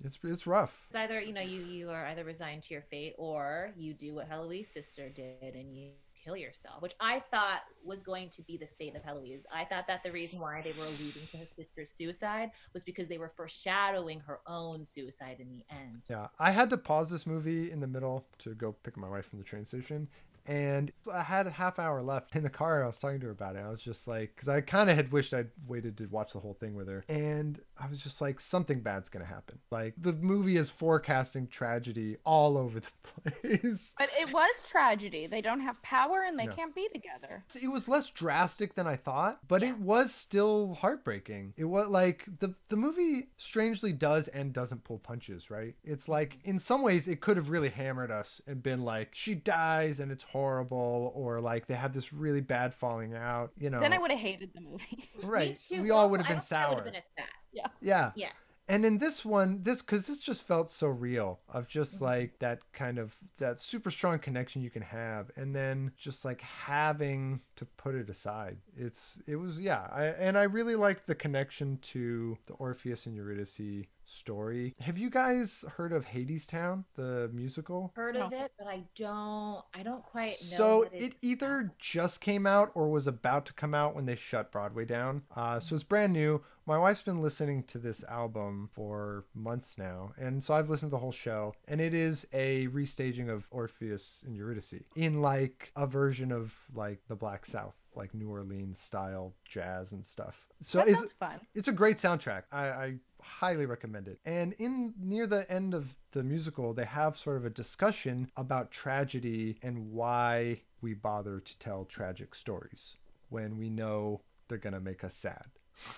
it's 0.04 0.20
it's 0.22 0.46
rough 0.46 0.84
it's 0.86 0.94
either 0.94 1.20
you 1.20 1.32
know 1.32 1.40
you 1.40 1.62
you 1.64 1.90
are 1.90 2.06
either 2.06 2.22
resigned 2.22 2.62
to 2.62 2.74
your 2.74 2.82
fate 2.82 3.14
or 3.18 3.72
you 3.76 3.92
do 3.92 4.14
what 4.14 4.28
Heloise's 4.30 4.68
sister 4.68 5.08
did 5.08 5.56
and 5.56 5.74
you 5.76 5.90
kill 6.24 6.36
yourself 6.36 6.80
which 6.80 6.94
i 7.00 7.20
thought 7.30 7.60
was 7.84 8.02
going 8.02 8.30
to 8.30 8.42
be 8.42 8.56
the 8.56 8.68
fate 8.78 8.96
of 8.96 9.02
Heloise 9.02 9.42
i 9.52 9.64
thought 9.64 9.86
that 9.86 10.02
the 10.02 10.10
reason 10.10 10.38
why 10.40 10.62
they 10.62 10.72
were 10.72 10.86
alluding 10.86 11.26
to 11.30 11.36
her 11.38 11.46
sister's 11.56 11.90
suicide 11.90 12.50
was 12.72 12.82
because 12.82 13.08
they 13.08 13.18
were 13.18 13.32
foreshadowing 13.36 14.20
her 14.20 14.40
own 14.46 14.84
suicide 14.84 15.36
in 15.40 15.48
the 15.50 15.64
end 15.70 16.02
Yeah, 16.08 16.28
I 16.38 16.50
had 16.50 16.70
to 16.70 16.76
pause 16.78 17.10
this 17.10 17.26
movie 17.26 17.70
in 17.70 17.80
the 17.80 17.86
middle 17.86 18.24
to 18.38 18.54
go 18.54 18.72
pick 18.72 18.96
my 18.96 19.08
wife 19.08 19.26
from 19.28 19.38
the 19.38 19.44
train 19.44 19.64
station. 19.64 20.08
And 20.46 20.92
I 21.12 21.22
had 21.22 21.46
a 21.46 21.50
half 21.50 21.78
hour 21.78 22.02
left 22.02 22.34
in 22.36 22.42
the 22.42 22.50
car. 22.50 22.82
I 22.82 22.86
was 22.86 22.98
talking 22.98 23.20
to 23.20 23.26
her 23.26 23.32
about 23.32 23.56
it. 23.56 23.62
I 23.64 23.70
was 23.70 23.80
just 23.80 24.06
like, 24.06 24.34
because 24.34 24.48
I 24.48 24.60
kind 24.60 24.90
of 24.90 24.96
had 24.96 25.10
wished 25.12 25.32
I'd 25.32 25.50
waited 25.66 25.96
to 25.98 26.06
watch 26.06 26.32
the 26.32 26.40
whole 26.40 26.54
thing 26.54 26.74
with 26.74 26.88
her. 26.88 27.04
And 27.08 27.60
I 27.80 27.86
was 27.88 27.98
just 28.00 28.20
like, 28.20 28.40
something 28.40 28.80
bad's 28.80 29.08
going 29.08 29.24
to 29.24 29.30
happen. 29.32 29.58
Like, 29.70 29.94
the 29.98 30.12
movie 30.12 30.56
is 30.56 30.70
forecasting 30.70 31.48
tragedy 31.48 32.16
all 32.24 32.56
over 32.58 32.80
the 32.80 32.90
place. 33.30 33.94
But 33.98 34.10
it 34.18 34.32
was 34.32 34.62
tragedy. 34.66 35.26
They 35.26 35.40
don't 35.40 35.60
have 35.60 35.82
power 35.82 36.22
and 36.26 36.38
they 36.38 36.44
Yeah. 36.44 36.52
can't 36.52 36.74
be 36.74 36.88
together. 36.92 37.44
it 37.60 37.68
was 37.68 37.88
less 37.88 38.10
drastic 38.10 38.74
than 38.74 38.86
I 38.86 38.96
thought, 38.96 39.40
but 39.48 39.62
it 39.62 39.78
was 39.78 40.12
still 40.14 40.74
heartbreaking. 40.74 41.54
It 41.56 41.64
was 41.64 41.88
like 41.88 42.26
the 42.40 42.54
the 42.68 42.76
movie 42.76 43.28
strangely 43.36 43.92
does 43.92 44.28
and 44.28 44.52
doesn't 44.52 44.84
pull 44.84 44.98
punches, 44.98 45.50
right? 45.50 45.74
It's 45.84 46.08
like 46.08 46.38
in 46.44 46.58
some 46.58 46.82
ways 46.82 47.08
it 47.08 47.20
could 47.20 47.36
have 47.36 47.50
really 47.50 47.68
hammered 47.70 48.10
us 48.10 48.40
and 48.46 48.62
been 48.62 48.82
like 48.82 49.10
she 49.14 49.34
dies 49.34 50.00
and 50.00 50.10
it's 50.12 50.24
horrible 50.34 51.12
or 51.14 51.40
like 51.40 51.66
they 51.66 51.74
have 51.74 51.92
this 51.94 52.12
really 52.12 52.40
bad 52.40 52.74
falling 52.74 53.14
out, 53.14 53.52
you 53.56 53.70
know. 53.70 53.80
Then 53.80 53.92
I 53.92 53.98
would 53.98 54.10
have 54.10 54.20
hated 54.20 54.50
the 54.54 54.60
movie. 54.60 55.08
right. 55.22 55.50
Me 55.50 55.76
too. 55.76 55.82
We 55.82 55.90
all 55.90 56.10
would 56.10 56.20
have 56.20 56.26
been 56.28 56.38
don't 56.38 56.44
think 56.44 56.60
I 56.60 56.64
sour. 56.64 56.70
would've 56.74 56.84
been 56.84 56.96
as 56.96 57.02
sad. 57.16 57.70
Yeah. 57.80 58.10
Yeah. 58.16 58.30
And 58.66 58.84
in 58.86 58.96
this 58.98 59.24
one, 59.26 59.62
this 59.62 59.82
because 59.82 60.06
this 60.06 60.20
just 60.20 60.42
felt 60.42 60.70
so 60.70 60.88
real 60.88 61.38
of 61.50 61.68
just 61.68 61.96
Mm-hmm. 61.96 62.04
like 62.04 62.38
that 62.40 62.60
kind 62.72 62.98
of 62.98 63.14
that 63.38 63.60
super 63.60 63.90
strong 63.90 64.18
connection 64.18 64.62
you 64.62 64.70
can 64.70 64.82
have, 64.82 65.30
and 65.36 65.54
then 65.54 65.92
just 65.98 66.24
like 66.24 66.40
having 66.40 67.40
to 67.56 67.64
put 67.64 67.94
it 67.94 68.08
aside. 68.08 68.58
It's 68.76 69.20
it 69.26 69.36
was 69.36 69.60
yeah, 69.60 69.86
I, 69.92 70.04
and 70.04 70.36
I 70.36 70.44
really 70.44 70.76
liked 70.76 71.06
the 71.06 71.14
connection 71.14 71.78
to 71.82 72.38
the 72.46 72.54
Orpheus 72.54 73.06
and 73.06 73.14
Eurydice 73.14 73.86
story. 74.04 74.74
Have 74.80 74.98
you 74.98 75.10
guys 75.10 75.64
heard 75.76 75.92
of 75.92 76.06
Hadestown, 76.06 76.84
the 76.94 77.30
musical? 77.32 77.92
Heard 77.96 78.16
of 78.16 78.32
it, 78.32 78.52
but 78.58 78.66
I 78.66 78.84
don't. 78.94 79.62
I 79.74 79.82
don't 79.82 80.02
quite 80.02 80.36
know. 80.50 80.56
So 80.56 80.78
what 80.78 80.90
it 80.92 81.14
either 81.22 81.72
just 81.78 82.20
came 82.20 82.46
out 82.46 82.70
or 82.74 82.88
was 82.88 83.06
about 83.06 83.46
to 83.46 83.52
come 83.52 83.74
out 83.74 83.94
when 83.94 84.06
they 84.06 84.16
shut 84.16 84.52
Broadway 84.52 84.84
down. 84.84 85.22
Uh, 85.34 85.60
so 85.60 85.74
it's 85.74 85.84
brand 85.84 86.12
new. 86.12 86.42
My 86.66 86.78
wife's 86.78 87.02
been 87.02 87.20
listening 87.20 87.64
to 87.64 87.78
this 87.78 88.02
album 88.04 88.70
for 88.72 89.26
months 89.34 89.76
now, 89.76 90.12
and 90.16 90.42
so 90.42 90.54
I've 90.54 90.70
listened 90.70 90.90
to 90.90 90.94
the 90.94 91.00
whole 91.00 91.12
show. 91.12 91.54
And 91.68 91.78
it 91.78 91.92
is 91.92 92.26
a 92.32 92.68
restaging 92.68 93.28
of 93.28 93.46
Orpheus 93.50 94.24
and 94.26 94.34
Eurydice 94.34 94.82
in 94.96 95.20
like 95.20 95.72
a 95.76 95.86
version 95.86 96.32
of 96.32 96.56
like 96.74 97.00
the 97.08 97.16
Black 97.16 97.43
South, 97.46 97.76
like 97.94 98.14
New 98.14 98.30
Orleans 98.30 98.78
style 98.78 99.34
jazz 99.44 99.92
and 99.92 100.04
stuff. 100.04 100.46
So 100.60 100.78
that 100.78 100.88
it's 100.88 101.12
fun. 101.14 101.40
it's 101.54 101.68
a 101.68 101.72
great 101.72 101.96
soundtrack. 101.96 102.44
I, 102.52 102.66
I 102.66 102.94
highly 103.22 103.66
recommend 103.66 104.08
it. 104.08 104.20
And 104.24 104.52
in 104.54 104.94
near 105.00 105.26
the 105.26 105.50
end 105.50 105.74
of 105.74 105.96
the 106.12 106.22
musical, 106.22 106.74
they 106.74 106.84
have 106.84 107.16
sort 107.16 107.36
of 107.36 107.44
a 107.44 107.50
discussion 107.50 108.30
about 108.36 108.70
tragedy 108.70 109.58
and 109.62 109.90
why 109.92 110.62
we 110.80 110.94
bother 110.94 111.40
to 111.40 111.58
tell 111.58 111.84
tragic 111.84 112.34
stories 112.34 112.96
when 113.30 113.56
we 113.56 113.70
know 113.70 114.20
they're 114.48 114.58
going 114.58 114.74
to 114.74 114.80
make 114.80 115.02
us 115.02 115.14
sad. 115.14 115.46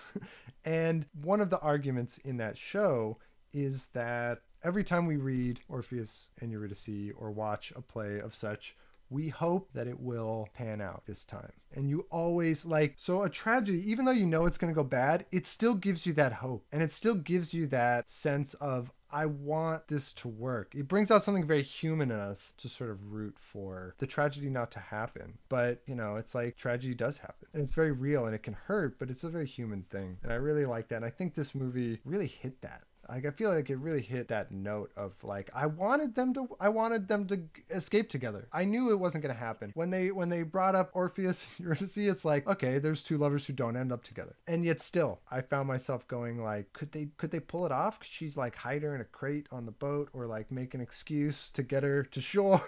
and 0.65 1.05
one 1.21 1.41
of 1.41 1.49
the 1.49 1.59
arguments 1.59 2.17
in 2.19 2.37
that 2.37 2.57
show 2.57 3.17
is 3.53 3.87
that 3.87 4.41
every 4.63 4.83
time 4.83 5.05
we 5.05 5.17
read 5.17 5.59
Orpheus 5.67 6.29
and 6.41 6.51
Eurydice 6.51 7.11
or 7.17 7.31
watch 7.31 7.71
a 7.75 7.81
play 7.81 8.19
of 8.19 8.33
such, 8.33 8.75
we 9.09 9.29
hope 9.29 9.69
that 9.73 9.87
it 9.87 9.99
will 9.99 10.49
pan 10.53 10.81
out 10.81 11.05
this 11.05 11.23
time. 11.23 11.53
And 11.73 11.89
you 11.89 12.07
always 12.09 12.65
like, 12.65 12.95
so 12.97 13.23
a 13.23 13.29
tragedy, 13.29 13.89
even 13.89 14.05
though 14.05 14.11
you 14.11 14.25
know 14.25 14.45
it's 14.45 14.57
going 14.57 14.73
to 14.73 14.75
go 14.75 14.83
bad, 14.83 15.25
it 15.31 15.45
still 15.45 15.73
gives 15.73 16.05
you 16.05 16.13
that 16.13 16.33
hope. 16.33 16.65
And 16.71 16.81
it 16.81 16.91
still 16.91 17.15
gives 17.15 17.53
you 17.53 17.67
that 17.67 18.09
sense 18.09 18.53
of, 18.55 18.91
I 19.09 19.25
want 19.25 19.87
this 19.87 20.11
to 20.13 20.27
work. 20.27 20.75
It 20.75 20.87
brings 20.87 21.11
out 21.11 21.23
something 21.23 21.47
very 21.47 21.61
human 21.61 22.11
in 22.11 22.19
us 22.19 22.53
to 22.57 22.67
sort 22.67 22.89
of 22.89 23.13
root 23.13 23.35
for 23.37 23.95
the 23.99 24.07
tragedy 24.07 24.49
not 24.49 24.71
to 24.71 24.79
happen. 24.79 25.37
But, 25.47 25.81
you 25.85 25.95
know, 25.95 26.17
it's 26.17 26.35
like 26.35 26.55
tragedy 26.55 26.93
does 26.93 27.19
happen. 27.19 27.47
And 27.53 27.63
it's 27.63 27.73
very 27.73 27.91
real 27.91 28.25
and 28.25 28.35
it 28.35 28.43
can 28.43 28.53
hurt, 28.53 28.99
but 28.99 29.09
it's 29.09 29.23
a 29.23 29.29
very 29.29 29.47
human 29.47 29.83
thing. 29.83 30.17
And 30.23 30.31
I 30.31 30.35
really 30.35 30.65
like 30.65 30.89
that. 30.89 30.97
And 30.97 31.05
I 31.05 31.09
think 31.09 31.35
this 31.35 31.55
movie 31.55 31.99
really 32.03 32.27
hit 32.27 32.61
that. 32.61 32.83
Like 33.09 33.25
I 33.25 33.31
feel 33.31 33.53
like 33.53 33.69
it 33.69 33.77
really 33.77 34.01
hit 34.01 34.27
that 34.29 34.51
note 34.51 34.91
of 34.95 35.13
like 35.23 35.49
I 35.55 35.65
wanted 35.67 36.15
them 36.15 36.33
to 36.33 36.47
I 36.59 36.69
wanted 36.69 37.07
them 37.07 37.25
to 37.27 37.43
escape 37.69 38.09
together. 38.09 38.47
I 38.51 38.65
knew 38.65 38.91
it 38.91 38.99
wasn't 38.99 39.23
going 39.23 39.33
to 39.33 39.39
happen. 39.39 39.71
When 39.75 39.89
they 39.89 40.11
when 40.11 40.29
they 40.29 40.43
brought 40.43 40.75
up 40.75 40.91
Orpheus 40.93 41.47
and 41.57 41.65
Eurydice, 41.65 41.97
it's 41.97 42.25
like 42.25 42.47
okay, 42.47 42.79
there's 42.79 43.03
two 43.03 43.17
lovers 43.17 43.47
who 43.47 43.53
don't 43.53 43.77
end 43.77 43.91
up 43.91 44.03
together. 44.03 44.35
And 44.47 44.63
yet 44.63 44.81
still, 44.81 45.19
I 45.31 45.41
found 45.41 45.67
myself 45.67 46.07
going 46.07 46.43
like 46.43 46.73
could 46.73 46.91
they 46.91 47.09
could 47.17 47.31
they 47.31 47.39
pull 47.39 47.65
it 47.65 47.71
off? 47.71 47.99
Could 47.99 48.09
she 48.09 48.31
like 48.35 48.55
hide 48.55 48.83
her 48.83 48.95
in 48.95 49.01
a 49.01 49.05
crate 49.05 49.47
on 49.51 49.65
the 49.65 49.71
boat 49.71 50.09
or 50.13 50.25
like 50.25 50.51
make 50.51 50.73
an 50.73 50.81
excuse 50.81 51.51
to 51.51 51.63
get 51.63 51.83
her 51.83 52.03
to 52.03 52.21
shore? 52.21 52.61